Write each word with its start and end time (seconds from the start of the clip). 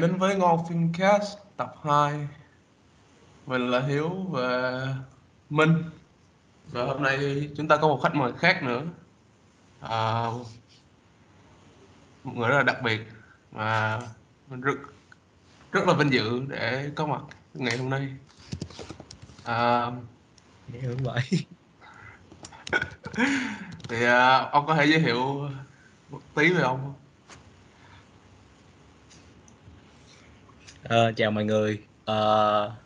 đến 0.00 0.16
với 0.16 0.36
Ngon 0.36 0.66
Phimcast 0.68 1.38
tập 1.56 1.74
2 1.84 2.28
Mình 3.46 3.70
là 3.70 3.80
Hiếu 3.80 4.10
và 4.30 4.86
Minh. 5.50 5.82
Và 6.72 6.84
hôm 6.84 7.02
nay 7.02 7.50
chúng 7.56 7.68
ta 7.68 7.76
có 7.76 7.88
một 7.88 8.00
khách 8.02 8.14
mời 8.14 8.32
khác 8.32 8.62
nữa. 8.62 8.82
À, 9.80 10.24
Một 12.24 12.32
người 12.36 12.48
rất 12.48 12.56
là 12.56 12.62
đặc 12.62 12.76
biệt 12.84 13.00
Và 13.50 14.00
mình 14.48 14.60
rất 14.60 14.74
rất 15.72 15.86
là 15.86 15.94
vinh 15.94 16.12
dự 16.12 16.42
để 16.48 16.90
có 16.94 17.06
mặt 17.06 17.22
ngày 17.54 17.78
hôm 17.78 17.90
nay. 17.90 18.08
À, 19.44 19.86
Hiểu 20.68 20.96
vậy. 21.02 21.22
Thì 23.88 24.04
à, 24.04 24.38
ông 24.38 24.66
có 24.66 24.74
thể 24.74 24.86
giới 24.86 25.00
thiệu 25.00 25.50
một 26.10 26.20
tí 26.34 26.52
về 26.52 26.62
ông 26.62 26.80
không? 26.82 27.09
Ờ, 30.90 31.12
chào 31.16 31.30
mọi 31.30 31.44
người. 31.44 31.88
Ờ, 32.04 32.76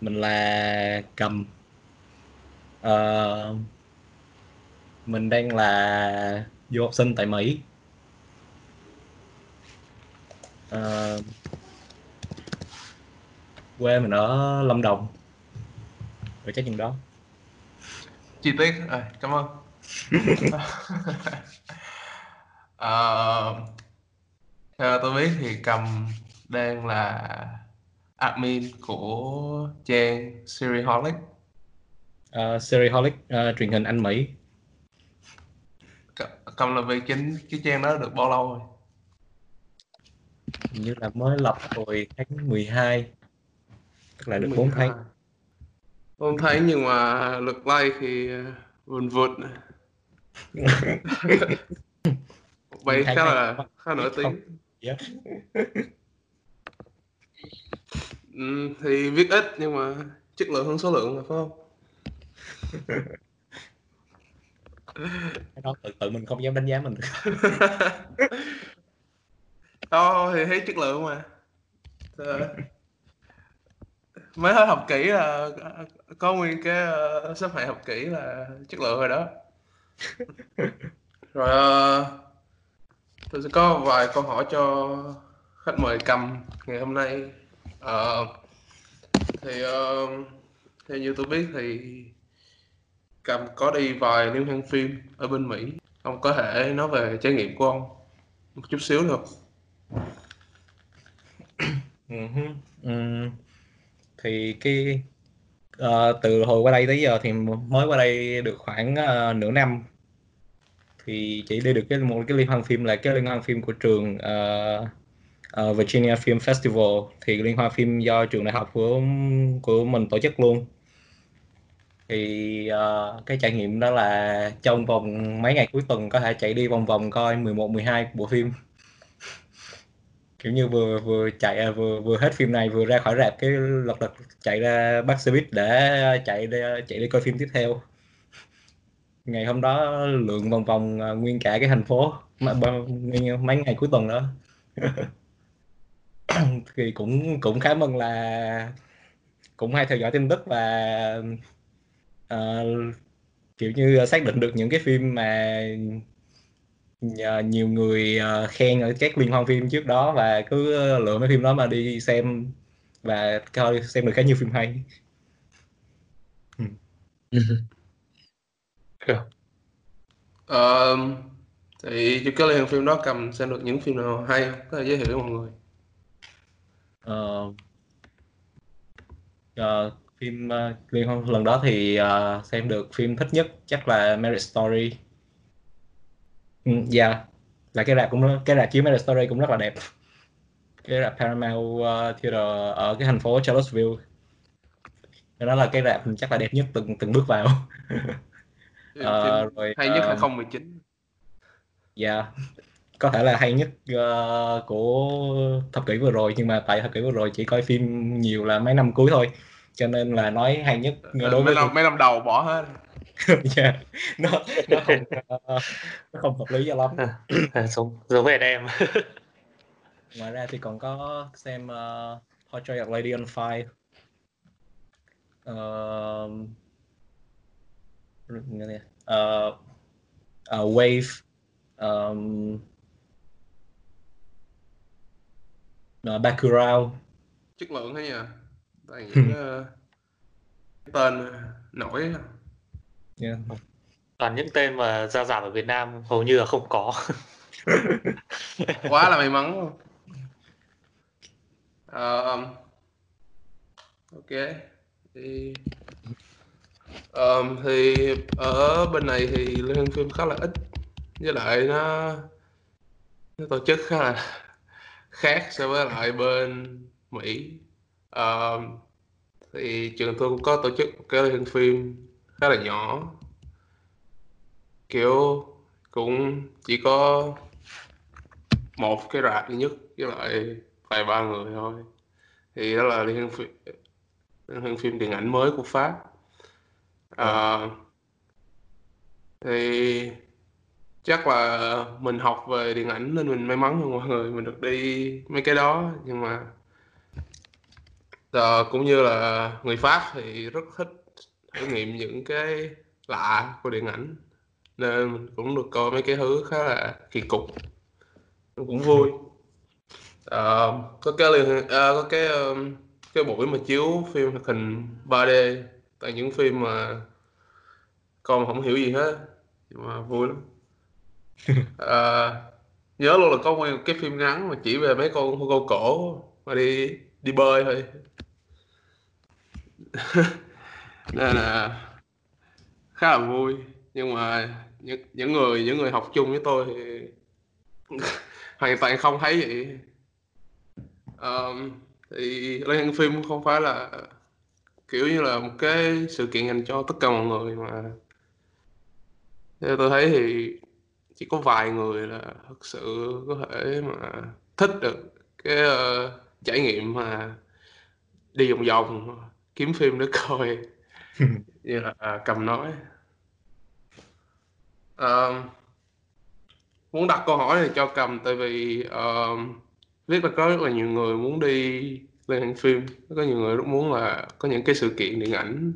mình 0.00 0.14
là 0.20 1.02
Cầm. 1.16 1.46
Ờ, 2.80 3.54
mình 5.04 5.28
đang 5.30 5.54
là 5.56 6.50
du 6.68 6.82
học 6.82 6.94
sinh 6.94 7.14
tại 7.16 7.26
Mỹ. 7.26 7.64
Ờ, 10.68 11.22
quê 13.76 14.00
mình 14.00 14.10
ở 14.10 14.62
Lâm 14.62 14.82
Đồng. 14.82 15.08
Rồi 16.42 16.52
chắc 16.56 16.62
chừng 16.66 16.76
đó. 16.76 16.96
Chi 18.42 18.52
tiết. 18.58 18.74
À, 18.88 19.12
cảm 19.20 19.30
ơn. 19.30 19.46
Ờ, 22.76 23.54
theo 24.78 24.98
tôi 25.02 25.14
biết 25.14 25.30
thì 25.40 25.56
cầm 25.62 26.06
đang 26.48 26.86
là 26.86 27.28
admin 28.16 28.64
của 28.86 29.70
trang 29.84 30.46
Serieholic. 30.46 31.14
Ờ, 32.30 32.58
Serieholic 32.58 33.14
ờ, 33.28 33.52
truyền 33.58 33.72
hình 33.72 33.84
Anh 33.84 34.02
Mỹ. 34.02 34.26
Cầm 36.56 36.74
là 36.74 36.80
việc 36.80 37.02
chính 37.06 37.36
cái 37.50 37.60
trang 37.64 37.82
đó 37.82 37.98
được 37.98 38.14
bao 38.14 38.30
lâu 38.30 38.48
rồi? 38.48 38.60
Như 40.72 40.94
là 41.00 41.10
mới 41.14 41.38
lập 41.38 41.58
hồi 41.74 42.06
tháng 42.16 42.48
12 42.48 43.10
tức 44.18 44.28
là 44.28 44.38
được 44.38 44.48
4 44.56 44.70
tháng. 44.70 45.04
Không 46.18 46.38
thấy 46.38 46.60
nhưng 46.66 46.84
mà 46.84 47.38
lượt 47.40 47.66
like 47.66 47.96
thì 48.00 48.30
ờ, 48.30 48.44
vùn 48.86 49.08
vụt. 49.08 49.30
Vậy 52.84 53.02
Tháng 53.06 53.16
khá 53.16 53.24
là 53.24 53.56
khá 53.76 53.94
nổi 53.94 54.10
tiếng. 54.16 54.40
Yeah. 54.80 54.98
Ừ, 58.34 58.68
thì 58.82 59.10
viết 59.10 59.28
ít 59.30 59.44
nhưng 59.58 59.76
mà 59.76 59.94
chất 60.36 60.48
lượng 60.48 60.66
hơn 60.66 60.78
số 60.78 60.90
lượng 60.92 61.16
mà 61.16 61.22
phải 61.28 61.38
không? 61.38 61.50
Cái 65.54 65.62
đó 65.62 65.74
tự 65.82 65.90
tự 66.00 66.10
mình 66.10 66.26
không 66.26 66.42
dám 66.42 66.54
đánh 66.54 66.66
giá 66.66 66.80
mình. 66.80 66.94
Đó 69.90 70.32
thì 70.34 70.44
thấy 70.44 70.60
chất 70.66 70.76
lượng 70.76 71.04
mà. 71.04 71.22
Ờ. 72.16 72.54
mới 74.34 74.54
hết 74.54 74.66
học 74.66 74.84
kỹ 74.88 75.04
là 75.04 75.48
có 76.18 76.32
nguyên 76.34 76.60
cái 76.64 76.76
ờ, 76.86 77.34
xếp 77.34 77.48
hạng 77.54 77.66
học 77.68 77.82
kỹ 77.86 78.04
là 78.06 78.48
chất 78.68 78.80
lượng 78.80 78.98
rồi 79.00 79.08
đó. 79.08 79.26
Rồi 81.34 81.50
ờ, 81.50 82.04
tôi 83.30 83.42
sẽ 83.42 83.48
có 83.52 83.78
vài 83.86 84.08
câu 84.14 84.22
hỏi 84.22 84.46
cho 84.50 84.86
khách 85.64 85.78
mời 85.78 85.98
cầm. 85.98 86.36
Ngày 86.66 86.78
hôm 86.78 86.94
nay 86.94 87.30
Ờ, 87.84 88.26
thì 89.42 89.62
uh, 89.62 90.26
theo 90.88 90.98
như 90.98 91.14
tôi 91.16 91.26
biết 91.26 91.46
thì 91.54 91.80
cầm 93.22 93.40
có 93.56 93.70
đi 93.70 93.92
vài 93.92 94.26
liên 94.26 94.46
hoan 94.46 94.62
phim 94.62 94.98
ở 95.16 95.28
bên 95.28 95.48
Mỹ. 95.48 95.72
Ông 96.02 96.20
có 96.20 96.32
thể 96.32 96.72
nói 96.74 96.88
về 96.88 97.18
trải 97.22 97.32
nghiệm 97.32 97.56
của 97.56 97.70
ông 97.70 97.82
một 98.54 98.62
chút 98.68 98.78
xíu 98.80 99.02
được. 99.08 99.24
Ừ 102.08 102.16
ừ. 102.82 103.28
Thì 104.22 104.56
cái 104.60 105.02
uh, 105.82 106.16
từ 106.22 106.44
hồi 106.44 106.60
qua 106.60 106.72
đây 106.72 106.86
tới 106.86 107.00
giờ 107.00 107.18
thì 107.22 107.32
mới 107.32 107.86
qua 107.86 107.96
đây 107.96 108.42
được 108.42 108.58
khoảng 108.58 108.94
uh, 108.94 109.36
nửa 109.36 109.50
năm. 109.50 109.84
Thì 111.04 111.44
chỉ 111.48 111.60
đi 111.60 111.72
được 111.72 111.84
cái 111.90 111.98
một 111.98 112.24
cái 112.28 112.38
liên 112.38 112.46
hoan 112.46 112.62
phim 112.62 112.84
là 112.84 112.96
cái 112.96 113.14
liên 113.14 113.26
hoan 113.26 113.42
phim 113.42 113.62
của 113.62 113.72
trường 113.72 114.16
uh, 114.16 114.88
Ờ, 115.54 115.72
Virginia 115.74 116.14
Film 116.14 116.38
Festival 116.38 117.08
thì 117.20 117.42
liên 117.42 117.56
hoan 117.56 117.70
phim 117.70 118.00
do 118.00 118.26
trường 118.26 118.44
đại 118.44 118.54
học 118.54 118.70
của 118.72 119.00
của 119.62 119.84
mình 119.84 120.08
tổ 120.08 120.18
chức 120.18 120.40
luôn. 120.40 120.66
Thì 122.08 122.70
uh, 122.72 123.26
cái 123.26 123.38
trải 123.40 123.52
nghiệm 123.52 123.80
đó 123.80 123.90
là 123.90 124.50
trong 124.62 124.86
vòng 124.86 125.42
mấy 125.42 125.54
ngày 125.54 125.68
cuối 125.72 125.82
tuần 125.88 126.08
có 126.08 126.20
thể 126.20 126.34
chạy 126.34 126.54
đi 126.54 126.68
vòng 126.68 126.86
vòng 126.86 127.10
coi 127.10 127.36
11 127.36 127.70
12 127.70 128.06
bộ 128.14 128.26
phim. 128.26 128.52
Kiểu 130.38 130.52
như 130.52 130.68
vừa 130.68 130.98
vừa 131.00 131.30
chạy 131.30 131.58
à, 131.58 131.70
vừa 131.70 132.00
vừa 132.00 132.18
hết 132.18 132.34
phim 132.34 132.52
này 132.52 132.68
vừa 132.68 132.84
ra 132.84 132.98
khỏi 132.98 133.14
rạp 133.18 133.38
cái 133.38 133.50
lật 133.84 134.00
đật 134.00 134.12
chạy 134.42 134.60
ra 134.60 135.02
bắt 135.02 135.20
xe 135.20 135.32
buýt 135.32 135.44
để 135.52 136.22
chạy 136.26 136.46
đi 136.46 136.58
chạy 136.88 136.98
đi 136.98 137.08
coi 137.08 137.22
phim 137.22 137.38
tiếp 137.38 137.48
theo. 137.54 137.80
Ngày 139.24 139.44
hôm 139.44 139.60
đó 139.60 140.06
lượn 140.06 140.50
vòng 140.50 140.64
vòng 140.64 141.00
à, 141.00 141.10
nguyên 141.10 141.38
cả 141.40 141.58
cái 141.58 141.68
thành 141.68 141.84
phố 141.84 142.14
mấy 143.40 143.56
ngày 143.56 143.74
cuối 143.74 143.88
tuần 143.92 144.08
đó. 144.08 144.22
thì 146.76 146.92
cũng 146.92 147.40
cũng 147.40 147.60
khá 147.60 147.74
mừng 147.74 147.96
là 147.96 148.72
cũng 149.56 149.74
hay 149.74 149.86
theo 149.86 149.98
dõi 149.98 150.10
tin 150.10 150.28
tức 150.28 150.42
và 150.46 151.22
uh, 152.34 152.94
kiểu 153.58 153.72
như 153.76 154.06
xác 154.06 154.24
định 154.24 154.40
được 154.40 154.52
những 154.54 154.70
cái 154.70 154.80
phim 154.80 155.14
mà 155.14 155.60
nhiều 157.44 157.68
người 157.68 158.18
ờ, 158.18 158.46
khen 158.46 158.80
ở 158.80 158.92
các 159.00 159.18
liên 159.18 159.30
hoan 159.30 159.46
phim 159.46 159.68
trước 159.70 159.86
đó 159.86 160.12
và 160.12 160.42
cứ 160.50 160.72
lựa 160.98 161.18
mấy 161.18 161.28
phim 161.28 161.42
đó 161.42 161.54
mà 161.54 161.66
đi 161.66 162.00
xem 162.00 162.52
và 163.02 163.40
coi 163.52 163.82
xem 163.82 164.06
được 164.06 164.12
khá 164.14 164.22
nhiều 164.22 164.36
phim 164.40 164.50
hay 164.50 164.84
Ờ, 170.46 170.96
thì 171.82 172.20
trên 172.24 172.34
cái 172.36 172.48
liên 172.48 172.56
hoan 172.56 172.68
phim 172.68 172.84
đó 172.84 173.00
cầm 173.04 173.32
xem 173.32 173.50
được 173.50 173.60
những 173.64 173.80
phim 173.80 173.96
nào 173.96 174.24
hay 174.28 174.44
không? 174.44 174.60
Có 174.70 174.78
thể 174.78 174.84
giới 174.84 174.96
thiệu 174.96 175.06
với 175.06 175.16
mọi 175.16 175.30
người. 175.30 175.50
Ờ, 177.04 177.52
ờ, 179.56 179.92
phim 180.20 180.48
ờ, 180.48 180.74
liên 180.90 181.06
hoan 181.06 181.24
lần 181.24 181.44
đó 181.44 181.60
thì 181.64 181.96
ờ, 181.96 182.40
xem 182.44 182.68
được 182.68 182.88
phim 182.94 183.16
thích 183.16 183.28
nhất 183.32 183.46
chắc 183.66 183.88
là 183.88 184.16
Marriage 184.16 184.38
Story. 184.38 184.92
Ừ, 186.64 186.72
dạ. 186.88 187.24
Là 187.74 187.84
cái 187.84 187.96
rạp 187.96 188.10
cũng 188.10 188.38
cái 188.44 188.56
rạp 188.56 188.70
chiếu 188.72 188.82
Marriage 188.82 189.02
Story 189.02 189.26
cũng 189.28 189.38
rất 189.38 189.50
là 189.50 189.56
đẹp. 189.56 189.74
Cái 190.84 191.00
rạp 191.00 191.18
Paramount 191.18 191.82
ờ, 191.84 192.12
Theater 192.12 192.74
ở 192.76 192.96
cái 192.98 193.06
thành 193.06 193.20
phố 193.20 193.40
Charlottesville. 193.40 193.96
Đó 195.38 195.54
là 195.54 195.70
cái 195.72 195.82
rạp 195.82 196.02
chắc 196.18 196.32
là 196.32 196.38
đẹp 196.38 196.54
nhất 196.54 196.66
từng 196.74 196.98
từng 196.98 197.12
bước 197.12 197.24
vào. 197.26 197.46
Phim 198.94 199.48
rồi, 199.56 199.74
hay 199.76 199.88
nhất 199.88 200.00
ờ, 200.02 200.08
2019. 200.08 200.78
Dạ, 201.96 202.32
có 202.98 203.10
thể 203.10 203.22
là 203.22 203.36
hay 203.36 203.52
nhất 203.52 203.68
ờ, 203.94 204.62
của 204.66 205.10
thập 205.72 205.86
kỷ 205.86 205.98
vừa 205.98 206.10
rồi 206.10 206.34
nhưng 206.36 206.46
mà 206.46 206.60
tại 206.66 206.80
thập 206.80 206.92
kỷ 206.92 207.00
vừa 207.00 207.10
rồi 207.10 207.30
chỉ 207.34 207.44
coi 207.44 207.62
phim 207.62 208.14
nhiều 208.20 208.44
là 208.44 208.58
mấy 208.58 208.74
năm 208.74 208.92
cuối 208.92 209.10
thôi 209.10 209.30
cho 209.74 209.86
nên 209.86 210.14
là 210.14 210.30
nói 210.30 210.62
hay 210.64 210.78
nhất 210.78 210.94
Ờ, 211.02 211.30
đối 211.30 211.30
mấy 211.30 211.42
với 211.44 211.54
năm 211.54 211.74
mấy 211.74 211.84
năm 211.84 211.98
đầu 211.98 212.20
bỏ 212.20 212.42
hết. 212.42 212.64
Dạ, 213.44 213.72
nó 214.18 214.30
nó 214.68 214.80
không 214.84 215.04
ờ, 215.28 215.38
nó 216.12 216.20
không 216.20 216.38
hợp 216.38 216.44
lý 216.48 216.64
cho 216.68 216.74
lắm. 216.74 216.90
À, 217.52 217.66
giống 217.66 217.98
giống 218.08 218.24
về 218.24 218.38
em 218.38 218.66
Ngoài 220.18 220.32
ra 220.32 220.46
thì 220.48 220.58
còn 220.58 220.78
có 220.78 221.28
xem 221.34 221.66
uh, 221.66 222.22
Portrait 222.52 222.78
of 222.78 222.90
Lady 222.90 223.10
on 223.10 223.24
Fire, 223.24 223.64
này, 228.68 228.80
ờ, 229.04 229.56
ờ, 230.44 230.64
Wave, 230.64 231.22
um, 231.76 232.58
uh, 236.10 236.20
Bacurau. 236.22 236.98
Chất 237.56 237.70
lượng 237.70 237.94
thế 237.94 238.02
nhỉ? 238.02 238.14
Toàn 238.86 239.06
những 239.14 239.32
ờ, 239.34 239.64
cái 240.84 240.92
tên 240.92 241.26
nổi. 241.72 242.14
Yeah. 243.20 243.38
toàn 244.18 244.34
những 244.34 244.48
tên 244.54 244.76
mà 244.76 245.06
ra 245.06 245.24
rạp 245.24 245.42
ở 245.42 245.50
Việt 245.50 245.66
Nam 245.66 246.02
hầu 246.08 246.22
như 246.22 246.38
là 246.38 246.46
không 246.46 246.66
có 246.68 246.92
Quá 248.88 249.10
là 249.10 249.16
may 249.16 249.30
mắn 249.30 249.60
luôn. 249.60 249.72
Ờ, 251.86 252.36
ok. 254.12 254.30
Thì 255.14 255.54
Ờm, 257.14 257.58
thì 257.64 258.08
ở 258.36 258.86
bên 258.86 259.06
này 259.06 259.26
thì 259.26 259.62
liên 259.62 259.76
hoan 259.76 259.90
phim 259.90 260.10
khá 260.10 260.24
là 260.24 260.36
ít 260.40 260.50
với 261.18 261.32
lại 261.32 261.60
nó, 261.62 262.14
nó 263.38 263.46
tổ 263.50 263.58
chức 263.66 263.80
khá 263.86 263.98
là 263.98 264.43
khác 265.14 265.48
so 265.50 265.68
với 265.68 265.86
lại 265.86 266.12
bên 266.12 266.80
Mỹ. 267.10 267.52
Ờ, 268.10 268.60
thì 269.52 269.92
trường 269.98 270.14
tôi 270.18 270.28
cũng 270.28 270.42
có 270.42 270.60
tổ 270.62 270.70
chức 270.76 270.88
một 270.98 271.04
cái 271.08 271.22
liên 271.22 271.32
hoan 271.32 271.44
phim 271.44 272.06
khá 272.26 272.48
là 272.48 272.62
nhỏ. 272.62 273.12
Kiểu 274.88 275.46
cũng 275.90 276.42
chỉ 276.64 276.80
có 276.84 277.32
một 278.76 279.10
cái 279.10 279.22
rạp 279.22 279.50
duy 279.50 279.56
nhất 279.56 279.72
với 279.98 280.08
lại 280.08 280.56
vài 280.90 281.04
ba 281.04 281.22
người 281.22 281.52
thôi. 281.54 281.74
Thì 282.54 282.76
đó 282.76 282.82
là 282.82 283.04
liên 283.04 283.16
hoan 283.16 283.30
phim 283.30 283.48
liên 284.48 284.60
hoan 284.60 284.76
phim 284.76 284.98
điện 284.98 285.10
ảnh 285.10 285.32
mới 285.32 285.50
của 285.50 285.62
Pháp. 285.62 286.04
Ờ, 287.10 287.70
thì 289.40 290.10
chắc 291.04 291.26
là 291.26 291.84
mình 292.00 292.18
học 292.18 292.46
về 292.48 292.74
điện 292.74 292.88
ảnh 292.88 293.14
nên 293.14 293.28
mình 293.28 293.46
may 293.46 293.56
mắn 293.56 293.80
hơn 293.80 293.90
mọi 293.90 294.08
người. 294.08 294.30
Mình 294.30 294.44
được 294.44 294.60
đi 294.60 295.22
mấy 295.28 295.42
cái 295.42 295.54
đó. 295.54 295.90
Nhưng 296.04 296.20
mà 296.20 296.40
giờ 298.32 298.64
cũng 298.70 298.84
như 298.84 299.02
là 299.02 299.52
người 299.62 299.76
Pháp 299.76 300.02
thì 300.14 300.50
rất 300.50 300.64
thích 300.76 300.88
trải 301.52 301.66
nghiệm 301.66 301.96
những 301.96 302.24
cái 302.24 302.70
lạ 303.06 303.54
của 303.62 303.70
điện 303.70 303.86
ảnh. 303.86 304.16
Nên 304.76 305.12
mình 305.12 305.28
cũng 305.36 305.54
được 305.54 305.66
coi 305.70 305.90
mấy 305.90 306.02
cái 306.02 306.16
thứ 306.16 306.44
khá 306.50 306.58
là 306.58 306.94
kỳ 307.10 307.20
cục. 307.20 307.46
Cũng 308.56 308.78
vui. 308.78 309.10
À, 310.26 310.66
có 311.00 311.12
cái 311.18 311.32
liên 311.32 311.68
ờ, 311.68 312.02
có 312.02 312.08
cái 312.08 312.26
ờ, 312.26 312.54
cái 313.14 313.24
buổi 313.24 313.46
mà 313.46 313.58
chiếu 313.66 314.04
phim 314.12 314.30
hoạt 314.30 314.46
hình 314.46 314.88
3D 315.08 315.62
tại 315.98 316.12
những 316.12 316.30
phim 316.30 316.60
mà 316.60 317.00
con 318.22 318.46
không 318.46 318.62
hiểu 318.62 318.76
gì 318.76 318.92
hết. 318.92 319.18
Nhưng 319.70 319.86
mà 319.86 320.00
vui 320.00 320.28
lắm 320.28 320.36
à, 321.78 322.32
nhớ 322.98 323.18
luôn 323.18 323.30
là 323.30 323.36
có 323.44 323.54
nguyên 323.56 323.72
một 323.72 323.82
cái 323.84 323.96
phim 324.00 324.18
ngắn 324.18 324.48
mà 324.48 324.54
chỉ 324.62 324.76
về 324.76 324.94
mấy 324.94 325.10
con 325.14 325.38
hươu 325.38 325.48
câu 325.48 325.66
cổ 325.68 326.22
mà 326.46 326.54
đi 326.54 326.98
đi 327.22 327.32
bơi 327.32 327.64
thôi. 327.64 327.84
Nên 331.12 331.36
là 331.36 331.80
khá 332.94 333.10
là 333.10 333.18
vui. 333.18 333.54
Nhưng 333.94 334.14
mà 334.14 334.54
những 334.80 335.02
những 335.12 335.32
người 335.32 335.64
những 335.64 335.78
người 335.78 335.90
học 335.90 336.10
chung 336.14 336.30
với 336.30 336.40
tôi 336.44 336.66
thì 336.66 337.00
hoàn 338.58 338.78
toàn 338.78 338.98
không 338.98 339.18
thấy 339.20 339.40
vậy. 339.40 339.78
Um, 341.18 341.70
thì 342.16 342.58
liên 342.58 342.92
phim 342.94 343.22
không 343.28 343.44
phải 343.44 343.60
là 343.60 343.90
kiểu 344.88 345.08
như 345.08 345.22
là 345.22 345.38
một 345.38 345.52
cái 345.58 346.06
sự 346.10 346.26
kiện 346.26 346.46
dành 346.46 346.64
cho 346.64 346.82
tất 346.82 346.94
cả 347.00 347.10
mọi 347.10 347.26
người 347.26 347.56
mà. 347.56 347.82
Theo 349.60 349.76
tôi 349.76 349.90
thấy 349.90 350.10
thì 350.10 350.52
chỉ 351.14 351.26
có 351.26 351.38
vài 351.38 351.70
người 351.70 352.06
là 352.06 352.20
thực 352.48 352.66
sự 352.66 353.14
có 353.28 353.38
thể 353.50 353.80
mà 353.80 354.22
thích 354.56 354.70
được 354.80 355.14
cái 355.44 355.56
ờ, 355.56 356.12
trải 356.44 356.60
nghiệm 356.60 356.94
mà 356.94 357.34
đi 358.34 358.52
vòng 358.52 358.64
vòng 358.64 359.20
kiếm 359.56 359.72
phim 359.72 359.98
để 359.98 360.06
coi. 360.12 360.58
Như 361.62 361.80
là 361.80 361.94
à, 361.98 362.20
cầm 362.24 362.46
nói. 362.46 362.72
Ờ, 364.96 365.42
muốn 366.92 367.06
đặt 367.06 367.22
câu 367.26 367.36
hỏi 367.36 367.60
này 367.60 367.70
cho 367.74 367.86
cầm 367.86 368.20
tại 368.24 368.34
vì 368.34 368.84
ờ, 368.90 369.28
biết 370.08 370.24
là 370.24 370.30
có 370.36 370.48
rất 370.48 370.60
là 370.60 370.70
nhiều 370.70 370.86
người 370.86 371.16
muốn 371.16 371.40
đi 371.40 371.80
lên 372.26 372.42
hành 372.42 372.54
phim. 372.54 372.86
Có 373.16 373.22
nhiều 373.22 373.38
người 373.38 373.56
rất 373.56 373.66
muốn 373.66 373.92
là 373.92 374.26
có 374.38 374.48
những 374.48 374.64
cái 374.64 374.74
sự 374.74 374.94
kiện 374.96 375.20
điện 375.20 375.32
ảnh 375.32 375.72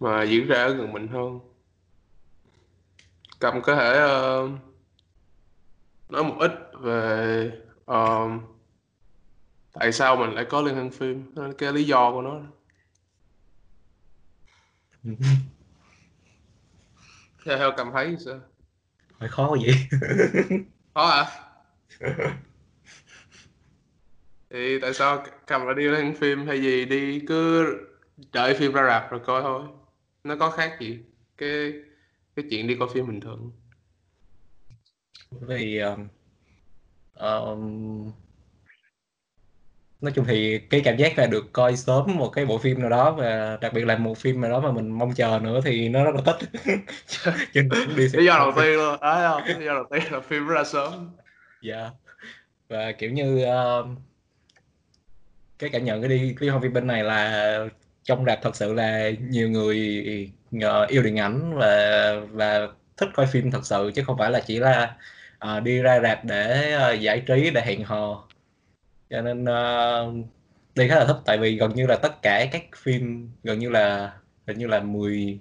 mà 0.00 0.22
diễn 0.22 0.46
ra 0.46 0.64
ở 0.64 0.74
gần 0.74 0.92
mình 0.92 1.08
hơn 1.08 1.40
cầm 3.42 3.62
có 3.62 3.76
thể 3.76 3.98
ờ, 3.98 4.48
nói 6.08 6.24
một 6.24 6.36
ít 6.38 6.52
về 6.80 7.50
ờ, 7.84 8.28
tại 9.72 9.92
sao 9.92 10.16
mình 10.16 10.30
lại 10.30 10.44
có 10.50 10.60
liên 10.62 10.74
hoan 10.74 10.90
phim? 10.90 11.34
Cái 11.58 11.72
lý 11.72 11.84
do 11.84 12.12
của 12.12 12.22
nó. 12.22 12.40
Theo 17.44 17.58
theo 17.58 17.72
cầm 17.76 17.90
thấy 17.92 18.16
sao? 18.24 18.40
Hỏi 19.18 19.28
khó 19.28 19.48
quá 19.48 19.58
vậy. 19.62 19.74
Khó 20.94 21.06
à 21.06 21.26
thì 24.50 24.78
tại 24.80 24.94
sao 24.94 25.24
cầm 25.46 25.66
lại 25.66 25.74
đi 25.74 25.84
lên 25.88 26.14
phim 26.14 26.46
hay 26.46 26.62
gì 26.62 26.84
đi 26.84 27.20
cứ 27.28 27.66
đợi 28.32 28.54
phim 28.54 28.72
ra 28.72 28.86
rạp 28.86 29.10
rồi 29.10 29.20
coi 29.26 29.42
thôi? 29.42 29.62
Nó 30.24 30.36
có 30.36 30.50
khác 30.50 30.76
gì 30.80 30.98
cái 31.36 31.72
cái 32.36 32.44
chuyện 32.50 32.66
đi 32.66 32.76
coi 32.78 32.88
phim 32.94 33.06
bình 33.06 33.20
thường. 33.20 33.52
Vì 35.30 35.78
um, 35.78 36.08
um, 37.14 38.12
nói 40.00 40.12
chung 40.14 40.24
thì 40.24 40.58
cái 40.58 40.80
cảm 40.84 40.96
giác 40.96 41.18
là 41.18 41.26
được 41.26 41.52
coi 41.52 41.76
sớm 41.76 42.16
một 42.16 42.28
cái 42.28 42.44
bộ 42.46 42.58
phim 42.58 42.80
nào 42.80 42.90
đó 42.90 43.12
và 43.12 43.58
đặc 43.60 43.72
biệt 43.72 43.84
là 43.84 43.96
một 43.96 44.18
phim 44.18 44.40
nào 44.40 44.50
đó 44.50 44.60
mà 44.60 44.72
mình 44.72 44.90
mong 44.90 45.14
chờ 45.14 45.40
nữa 45.42 45.60
thì 45.64 45.88
nó 45.88 46.04
rất 46.04 46.14
là 46.14 46.22
thích. 46.22 46.50
Cũng 47.54 47.96
đi 47.96 48.08
lý 48.12 48.26
do 48.26 48.38
đầu 48.38 48.52
tiên 48.56 48.74
luôn. 48.74 48.96
Đấy 49.00 49.30
không 49.30 49.60
lý 49.60 49.66
do 49.66 49.74
đầu 49.74 49.84
tiên 49.90 50.12
là 50.12 50.20
phim 50.20 50.46
ra 50.46 50.64
sớm. 50.64 51.10
Dạ. 51.62 51.90
Và 52.68 52.92
kiểu 52.92 53.10
như 53.10 53.44
um, 53.44 53.96
cái 55.58 55.70
cảm 55.70 55.84
nhận 55.84 56.02
cái 56.02 56.08
đi 56.08 56.34
cái 56.40 56.50
phim 56.62 56.72
bên 56.72 56.86
này 56.86 57.04
là 57.04 57.58
trong 58.02 58.24
rạp 58.24 58.38
thật 58.42 58.56
sự 58.56 58.72
là 58.72 59.10
nhiều 59.20 59.48
người 59.50 60.32
ờ, 60.60 60.86
yêu 60.86 61.02
điện 61.02 61.18
ảnh 61.18 61.54
và 61.58 62.12
và 62.30 62.68
thích 62.96 63.08
coi 63.14 63.26
phim 63.26 63.50
thật 63.50 63.66
sự 63.66 63.90
chứ 63.94 64.02
không 64.06 64.18
phải 64.18 64.30
là 64.30 64.40
chỉ 64.46 64.58
là 64.58 64.96
uh, 65.56 65.62
đi 65.62 65.82
ra 65.82 66.00
rạp 66.00 66.24
để 66.24 66.76
uh, 66.94 67.00
giải 67.00 67.20
trí 67.26 67.50
để 67.50 67.62
hẹn 67.64 67.84
hò. 67.84 68.28
Cho 69.10 69.20
nên 69.22 69.44
uh, 69.44 70.26
đi 70.74 70.88
khá 70.88 70.94
là 70.98 71.04
thích 71.06 71.16
tại 71.26 71.38
vì 71.38 71.56
gần 71.56 71.74
như 71.74 71.86
là 71.86 71.96
tất 71.96 72.22
cả 72.22 72.46
các 72.52 72.62
phim 72.76 73.30
gần 73.42 73.58
như 73.58 73.70
là 73.70 74.12
gần 74.46 74.58
như 74.58 74.66
là 74.66 74.80
10 74.80 75.38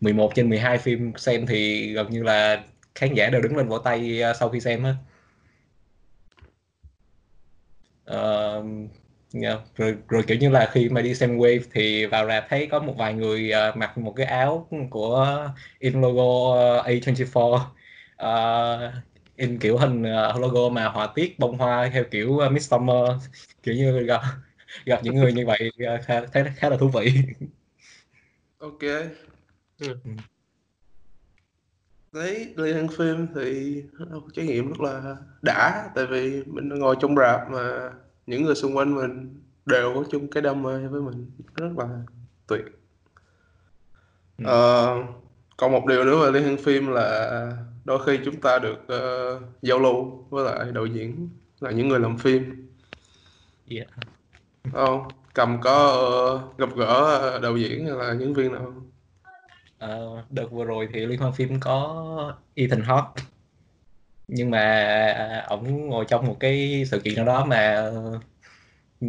11 0.00 0.32
trên 0.34 0.48
12 0.50 0.78
phim 0.78 1.12
xem 1.16 1.46
thì 1.46 1.92
gần 1.92 2.10
như 2.10 2.22
là 2.22 2.64
khán 2.94 3.14
giả 3.14 3.30
đều 3.30 3.40
đứng 3.42 3.56
lên 3.56 3.68
vỗ 3.68 3.78
tay 3.78 4.22
sau 4.34 4.48
khi 4.48 4.60
xem 4.60 4.84
hết 4.84 4.94
Uh, 8.10 8.64
Dạ, 9.42 9.58
Rồi, 9.76 9.96
rồi 10.08 10.22
kiểu 10.26 10.38
như 10.38 10.50
là 10.50 10.70
khi 10.72 10.88
mà 10.88 11.02
đi 11.02 11.14
xem 11.14 11.38
Wave 11.38 11.60
thì 11.72 12.06
vào 12.06 12.26
rạp 12.26 12.44
thấy 12.48 12.68
có 12.70 12.80
một 12.80 12.94
vài 12.98 13.14
người 13.14 13.50
ờ, 13.50 13.72
mặc 13.76 13.98
một 13.98 14.12
cái 14.16 14.26
áo 14.26 14.68
của 14.90 15.48
in 15.78 16.00
logo 16.00 16.54
ờ, 16.60 16.82
A24 16.82 17.60
ờ, 18.16 18.92
in 19.36 19.58
kiểu 19.58 19.76
hình 19.78 20.02
ờ, 20.02 20.38
logo 20.40 20.68
mà 20.68 20.88
họa 20.88 21.06
tiết 21.14 21.38
bông 21.38 21.58
hoa 21.58 21.90
theo 21.92 22.04
kiểu 22.10 22.28
uh, 22.46 22.52
Midsummer 22.52 23.10
kiểu 23.62 23.74
như 23.74 24.00
gặp 24.04 24.20
gặp 24.86 25.00
những 25.04 25.14
người 25.16 25.32
như 25.32 25.46
vậy 25.46 25.70
ờ, 25.86 25.98
khá, 26.04 26.20
thấy 26.32 26.44
khá 26.56 26.68
là 26.70 26.76
thú 26.76 26.88
vị. 26.88 27.12
Ok. 28.58 28.82
Ừ. 29.78 29.94
đấy 32.12 32.54
liên 32.56 32.74
hoan 32.74 32.88
phim 32.88 33.26
thì 33.34 33.82
trải 34.34 34.46
nghiệm 34.46 34.68
rất 34.68 34.80
là 34.80 35.16
đã 35.42 35.90
tại 35.94 36.06
vì 36.10 36.42
mình 36.46 36.68
ngồi 36.68 36.96
trong 37.00 37.16
rạp 37.16 37.50
mà 37.50 37.90
những 38.26 38.44
người 38.44 38.54
xung 38.54 38.76
quanh 38.76 38.94
mình 38.94 39.40
đều 39.66 39.94
có 39.94 40.04
chung 40.10 40.28
cái 40.28 40.42
đam 40.42 40.62
mê 40.62 40.86
với 40.86 41.02
mình. 41.02 41.30
Rất 41.54 41.68
là 41.76 41.88
tuyệt. 42.46 42.64
Ừ. 44.38 44.44
Ờ, 44.44 44.96
còn 45.56 45.72
một 45.72 45.86
điều 45.86 46.04
nữa 46.04 46.24
về 46.24 46.32
liên 46.32 46.42
hoan 46.42 46.56
phim 46.56 46.86
là 46.86 47.52
đôi 47.84 47.98
khi 48.06 48.18
chúng 48.24 48.40
ta 48.40 48.58
được 48.58 48.88
ờ, 48.88 49.40
giao 49.62 49.78
lưu 49.78 50.26
với 50.30 50.44
lại 50.44 50.72
đạo 50.72 50.86
diễn 50.86 51.28
là 51.60 51.70
những 51.70 51.88
người 51.88 52.00
làm 52.00 52.18
phim. 52.18 52.68
Dạ. 53.66 53.84
không 54.72 55.08
cầm 55.34 55.60
có 55.60 55.88
ờ, 55.88 56.40
gặp 56.58 56.76
gỡ 56.76 57.18
ờ, 57.20 57.38
đạo 57.38 57.56
diễn 57.56 57.86
hay 57.86 57.96
là 57.96 58.16
diễn 58.20 58.34
viên 58.34 58.52
nào 58.52 58.62
không? 58.64 58.90
Ờ, 59.78 60.24
đợt 60.30 60.46
vừa 60.50 60.64
rồi 60.64 60.88
thì 60.92 61.06
liên 61.06 61.20
hoan 61.20 61.32
phim 61.32 61.60
có 61.60 62.34
Ethan 62.54 62.80
Hawke 62.80 63.12
nhưng 64.28 64.50
mà 64.50 65.44
ổng 65.48 65.88
ngồi 65.88 66.04
trong 66.08 66.26
một 66.26 66.36
cái 66.40 66.84
sự 66.90 67.00
kiện 67.00 67.14
nào 67.14 67.24
đó 67.24 67.44
mà 67.44 67.90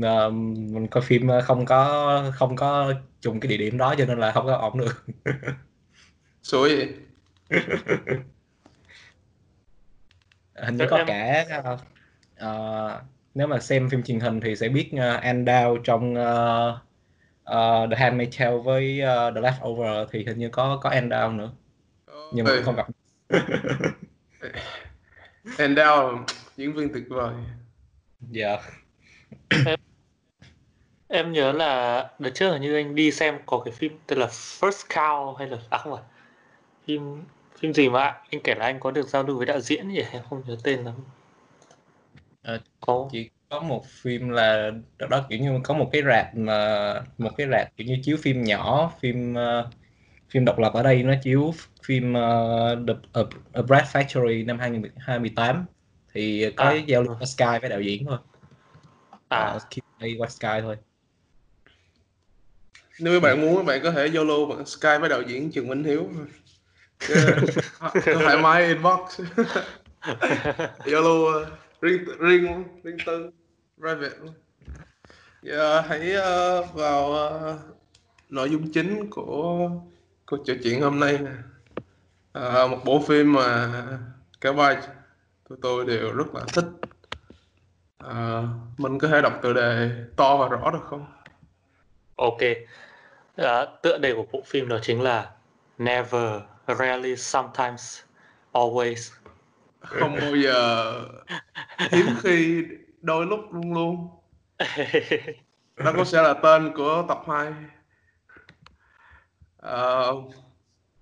ờ, 0.01 0.29
mình 0.31 0.87
coi 0.91 1.03
phim 1.03 1.29
không 1.43 1.65
có 1.65 2.31
không 2.35 2.55
có 2.55 2.93
trùng 3.21 3.39
cái 3.39 3.49
địa 3.49 3.57
điểm 3.57 3.77
đó 3.77 3.95
cho 3.97 4.05
nên 4.05 4.19
là 4.19 4.31
không 4.31 4.45
có 4.45 4.53
ổng 4.55 4.77
được. 4.77 5.05
Xui 6.43 6.75
vậy. 6.75 6.89
Hình 10.55 10.75
như 10.77 10.85
có 10.89 10.97
em- 10.97 11.07
cả 11.07 11.45
ờ, 11.63 11.77
ờ, 12.35 13.01
nếu 13.33 13.47
mà 13.47 13.59
xem 13.59 13.89
phim 13.89 14.03
truyền 14.03 14.19
hình 14.19 14.41
thì 14.41 14.55
sẽ 14.55 14.69
biết 14.69 14.89
uh, 14.93 15.23
Dow 15.45 15.77
trong 15.83 16.15
ờ, 16.15 16.79
ờ, 17.43 17.87
The 17.91 17.97
Handmaid's 17.97 18.31
Tale 18.39 18.57
với 18.57 19.01
ờ, 19.01 19.31
The 19.31 19.41
Leftover 19.41 20.05
thì 20.11 20.25
hình 20.25 20.37
như 20.39 20.49
có 20.49 20.79
có 20.83 20.89
Dow 20.89 21.35
nữa. 21.35 21.51
Nhưng 22.31 22.45
mà 22.45 22.61
không 22.65 22.75
gặp 22.75 22.87
Endel 25.57 26.15
diễn 26.57 26.73
viên 26.73 26.93
tuyệt 26.93 27.03
vời. 27.09 27.33
Dạ. 28.31 28.57
Em 31.07 31.31
nhớ 31.31 31.51
là 31.51 32.09
đợt 32.19 32.29
trước 32.29 32.51
hình 32.51 32.61
như 32.61 32.75
anh 32.75 32.95
đi 32.95 33.11
xem 33.11 33.37
có 33.45 33.61
cái 33.65 33.71
phim 33.71 33.99
tên 34.07 34.19
là 34.19 34.27
First 34.27 34.87
Cow 34.89 35.33
hay 35.35 35.47
là 35.47 35.57
à 35.69 35.77
không 35.77 35.93
phải 35.93 36.03
phim 36.87 37.23
phim 37.57 37.73
gì 37.73 37.89
mà 37.89 38.01
anh 38.31 38.41
kể 38.43 38.55
là 38.55 38.65
anh 38.65 38.79
có 38.79 38.91
được 38.91 39.07
giao 39.07 39.23
lưu 39.23 39.37
với 39.37 39.45
đạo 39.45 39.59
diễn 39.59 39.89
gì 39.89 40.03
em 40.11 40.21
không 40.29 40.43
nhớ 40.47 40.57
tên 40.63 40.83
lắm. 40.83 40.93
Ờ, 42.43 42.59
Có 42.79 43.09
chỉ 43.11 43.29
có 43.49 43.59
một 43.59 43.85
phim 43.85 44.29
là 44.29 44.71
đó, 44.97 45.07
đó 45.09 45.25
kiểu 45.29 45.39
như 45.39 45.59
có 45.63 45.73
một 45.73 45.89
cái 45.91 46.01
rạp 46.07 46.35
mà 46.35 46.93
một 47.17 47.31
cái 47.37 47.47
rạp 47.51 47.77
kiểu 47.77 47.87
như 47.87 47.97
chiếu 48.03 48.17
phim 48.21 48.43
nhỏ 48.43 48.93
phim 48.99 49.33
uh, 49.33 49.65
phim 50.29 50.45
độc 50.45 50.59
lập 50.59 50.73
ở 50.73 50.83
đây 50.83 51.03
nó 51.03 51.13
chiếu 51.23 51.53
phim 51.83 52.11
uh, 52.13 52.87
The 52.87 52.93
A, 53.13 53.21
A 53.53 53.61
Breath 53.61 53.95
Factory 53.95 54.45
năm 54.45 54.59
2018 54.59 55.65
thì 56.13 56.51
có 56.55 56.63
À. 56.63 56.73
giao 56.87 57.03
lưu 57.03 57.15
qua 57.19 57.25
Skype 57.25 57.59
với 57.59 57.69
đạo 57.69 57.81
diễn 57.81 58.05
thôi. 58.05 58.17
À. 59.27 59.53
Uh, 59.55 59.61
Q&A 59.69 60.07
qua 60.17 60.29
Skype 60.29 60.61
thôi. 60.61 60.77
Nếu 62.99 63.13
các 63.13 63.23
bạn 63.23 63.41
muốn 63.41 63.57
các 63.57 63.65
bạn 63.65 63.79
có 63.83 63.91
thể 63.91 64.07
Zalo 64.09 64.47
bằng 64.47 64.65
Skype 64.65 64.99
với 64.99 65.09
đạo 65.09 65.21
diễn 65.21 65.51
Trần 65.51 65.67
Minh 65.67 65.83
Hiếu. 65.83 66.09
Thoải 68.05 68.37
mái 68.41 68.67
inbox. 68.67 69.19
Zalo 70.85 71.33
ờ, 71.33 71.45
riêng 71.81 72.03
riêng 72.19 72.63
riêng 72.83 72.97
tư 73.05 73.31
private. 73.77 74.15
Luôn 74.21 74.33
Giờ 75.41 75.81
hãy 75.81 76.11
ờ, 76.13 76.63
vào 76.73 77.13
ờ, 77.13 77.59
nội 78.29 78.49
dung 78.49 78.71
chính 78.71 79.09
của 79.09 79.69
cuộc 80.25 80.37
trò 80.45 80.53
chuyện 80.63 80.81
hôm 80.81 80.99
nay. 80.99 81.19
Ờ, 82.31 82.67
một 82.67 82.77
bộ 82.85 83.03
phim 83.07 83.33
mà 83.33 83.69
cả 84.41 84.51
ba 84.51 84.75
tụi 85.49 85.57
tôi 85.61 85.85
đều 85.85 86.11
rất 86.11 86.35
là 86.35 86.41
thích. 86.53 86.65
Ờ, 87.97 88.47
mình 88.77 88.99
có 88.99 89.07
thể 89.07 89.21
đọc 89.21 89.39
tựa 89.41 89.53
đề 89.53 89.91
to 90.15 90.37
và 90.37 90.47
rõ 90.47 90.71
được 90.71 90.83
không? 90.89 91.05
Ok. 92.15 92.41
À, 93.35 93.65
tựa 93.81 93.97
đề 93.97 94.13
của 94.13 94.25
bộ 94.31 94.41
phim 94.45 94.67
đó 94.67 94.79
chính 94.81 95.01
là 95.01 95.31
Never, 95.77 96.41
Rarely, 96.67 97.15
Sometimes, 97.15 98.01
Always. 98.53 99.13
Không 99.79 100.15
bao 100.15 100.35
giờ 100.35 100.93
hiếm 101.91 102.05
khi 102.21 102.65
đôi 103.01 103.25
lúc 103.25 103.39
luôn 103.51 103.73
luôn. 103.73 104.09
Đó 105.77 105.93
cũng 105.95 106.05
sẽ 106.05 106.21
là 106.21 106.33
tên 106.33 106.73
của 106.75 107.05
tập 107.07 107.21
2 107.27 107.53
Ờ, 109.65 110.13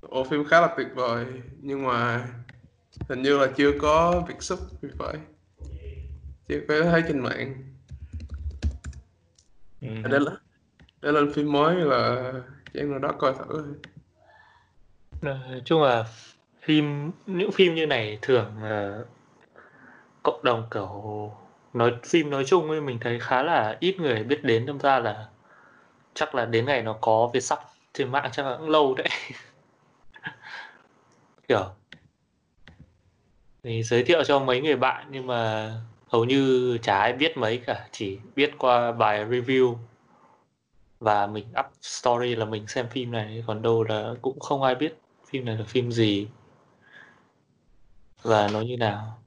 bộ 0.01 0.24
phim 0.24 0.43
khá 0.46 0.62
là 0.62 0.74
tuyệt 0.77 0.88
vời 0.96 1.25
nhưng 1.62 1.88
mà 1.88 2.27
hình 3.10 3.22
như 3.22 3.38
là 3.38 3.48
chưa 3.58 3.72
có 3.82 4.22
việc 4.27 4.43
sub 4.43 4.60
thì 4.82 4.88
phải. 4.98 5.13
Chưa 6.48 6.60
có 6.67 6.75
thấy 6.84 7.03
trên 7.08 7.20
mạng. 7.20 7.53
Ừ. 9.82 9.88
để 10.03 10.20
lên 10.20 10.34
để 11.01 11.12
lên 11.12 11.34
phim 11.34 11.51
mới 11.51 11.75
là 11.75 12.34
chắc 12.74 12.86
nào 12.86 13.00
đó 13.00 13.12
coi 13.20 13.34
thử 13.34 13.75
nói 15.22 15.62
chung 15.65 15.82
là 15.82 16.05
phim 16.62 17.12
những 17.25 17.51
phim 17.51 17.75
như 17.75 17.86
này 17.86 18.20
thường 18.22 18.63
là 18.63 19.00
cộng 20.24 20.43
đồng 20.43 20.67
kiểu 20.72 21.32
nói 21.74 21.96
phim 22.03 22.29
nói 22.29 22.43
chung 22.46 22.70
ấy 22.70 22.82
mình 22.82 22.98
thấy 23.01 23.20
khá 23.20 23.43
là 23.43 23.77
ít 23.79 24.00
người 24.00 24.24
biết 24.24 24.43
đến. 24.43 24.65
Đâm 24.65 24.79
ra 24.79 25.00
là 25.00 25.27
chắc 26.13 26.36
là 26.36 26.46
đến 26.46 26.65
ngày 26.65 26.82
nó 26.82 26.98
có 27.01 27.29
việt 27.34 27.41
sắp 27.41 27.60
trên 27.93 28.12
mạng 28.12 28.29
chắc 28.31 28.45
là 28.45 28.57
cũng 28.57 28.69
lâu 28.69 28.95
đấy. 28.95 29.07
Kiểu 31.47 31.69
thì 33.63 33.83
giới 33.83 34.03
thiệu 34.03 34.23
cho 34.23 34.39
mấy 34.39 34.62
người 34.62 34.75
bạn 34.75 35.07
nhưng 35.12 35.27
mà 35.27 35.71
hầu 36.07 36.25
như 36.25 36.77
chả 36.81 37.00
ai 37.00 37.13
biết 37.13 37.38
mấy 37.38 37.57
cả 37.57 37.88
chỉ 37.91 38.19
biết 38.35 38.51
qua 38.57 38.91
bài 38.91 39.25
review. 39.25 39.75
Và 41.00 41.27
mình 41.27 41.45
up 41.59 41.65
story 41.81 42.35
là 42.35 42.45
mình 42.45 42.67
xem 42.67 42.88
phim 42.89 43.12
này 43.12 43.43
còn 43.47 43.62
đâu 43.62 43.83
là 43.83 44.13
cũng 44.21 44.39
không 44.39 44.63
ai 44.63 44.75
biết 44.75 44.97
phim 45.27 45.45
này 45.45 45.57
là 45.57 45.63
phim 45.67 45.91
gì. 45.91 46.27
Và 48.21 48.47
nó 48.53 48.62
như 48.62 48.77
nào? 48.77 49.23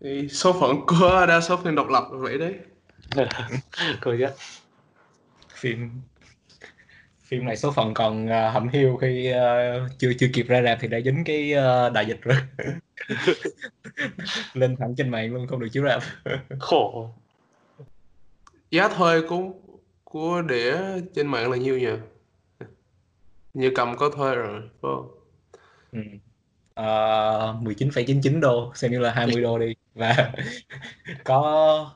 Thì 0.00 0.28
số 0.28 0.52
phận 0.60 0.86
của 0.86 1.26
đa 1.28 1.40
số 1.40 1.56
phim 1.56 1.74
độc 1.74 1.88
lập 1.88 2.04
vậy 2.10 2.38
đấy. 2.38 2.54
Công 4.00 4.18
nhận 4.18 4.32
phim 5.54 5.90
phim 7.26 7.44
này 7.44 7.56
số 7.56 7.70
phận 7.72 7.94
còn 7.94 8.26
uh, 8.26 8.54
hẩm 8.54 8.68
hiu 8.68 8.96
khi 8.96 9.32
uh, 9.32 9.90
chưa 9.98 10.12
chưa 10.18 10.26
kịp 10.32 10.46
ra 10.48 10.62
rạp 10.62 10.78
thì 10.80 10.88
đã 10.88 11.00
dính 11.00 11.24
cái 11.24 11.54
uh, 11.54 11.92
đại 11.92 12.06
dịch 12.06 12.20
rồi. 12.22 12.36
Lên 14.54 14.76
thẳng 14.76 14.94
trên 14.96 15.08
mạng 15.08 15.34
luôn 15.34 15.46
không 15.46 15.60
được 15.60 15.68
chiếu 15.72 15.84
rạp. 15.84 16.02
Khổ. 16.60 17.10
Giá 18.70 18.88
thuê 18.88 19.20
của 19.28 19.52
của 20.04 20.42
đĩa 20.42 20.76
trên 21.14 21.26
mạng 21.26 21.50
là 21.50 21.56
nhiêu 21.56 21.78
nhỉ 21.78 21.92
như 23.54 23.72
cầm 23.74 23.96
có 23.96 24.10
thuê 24.10 24.34
rồi 24.34 24.60
phải 24.60 24.68
không? 24.82 25.10
Ừ. 25.92 26.00
uh, 26.80 27.62
19,99 27.62 28.40
đô 28.40 28.72
xem 28.74 28.90
như 28.90 28.98
là 28.98 29.12
20 29.12 29.42
đô 29.42 29.58
đi. 29.58 29.74
Và 29.94 30.32
có 31.24 31.90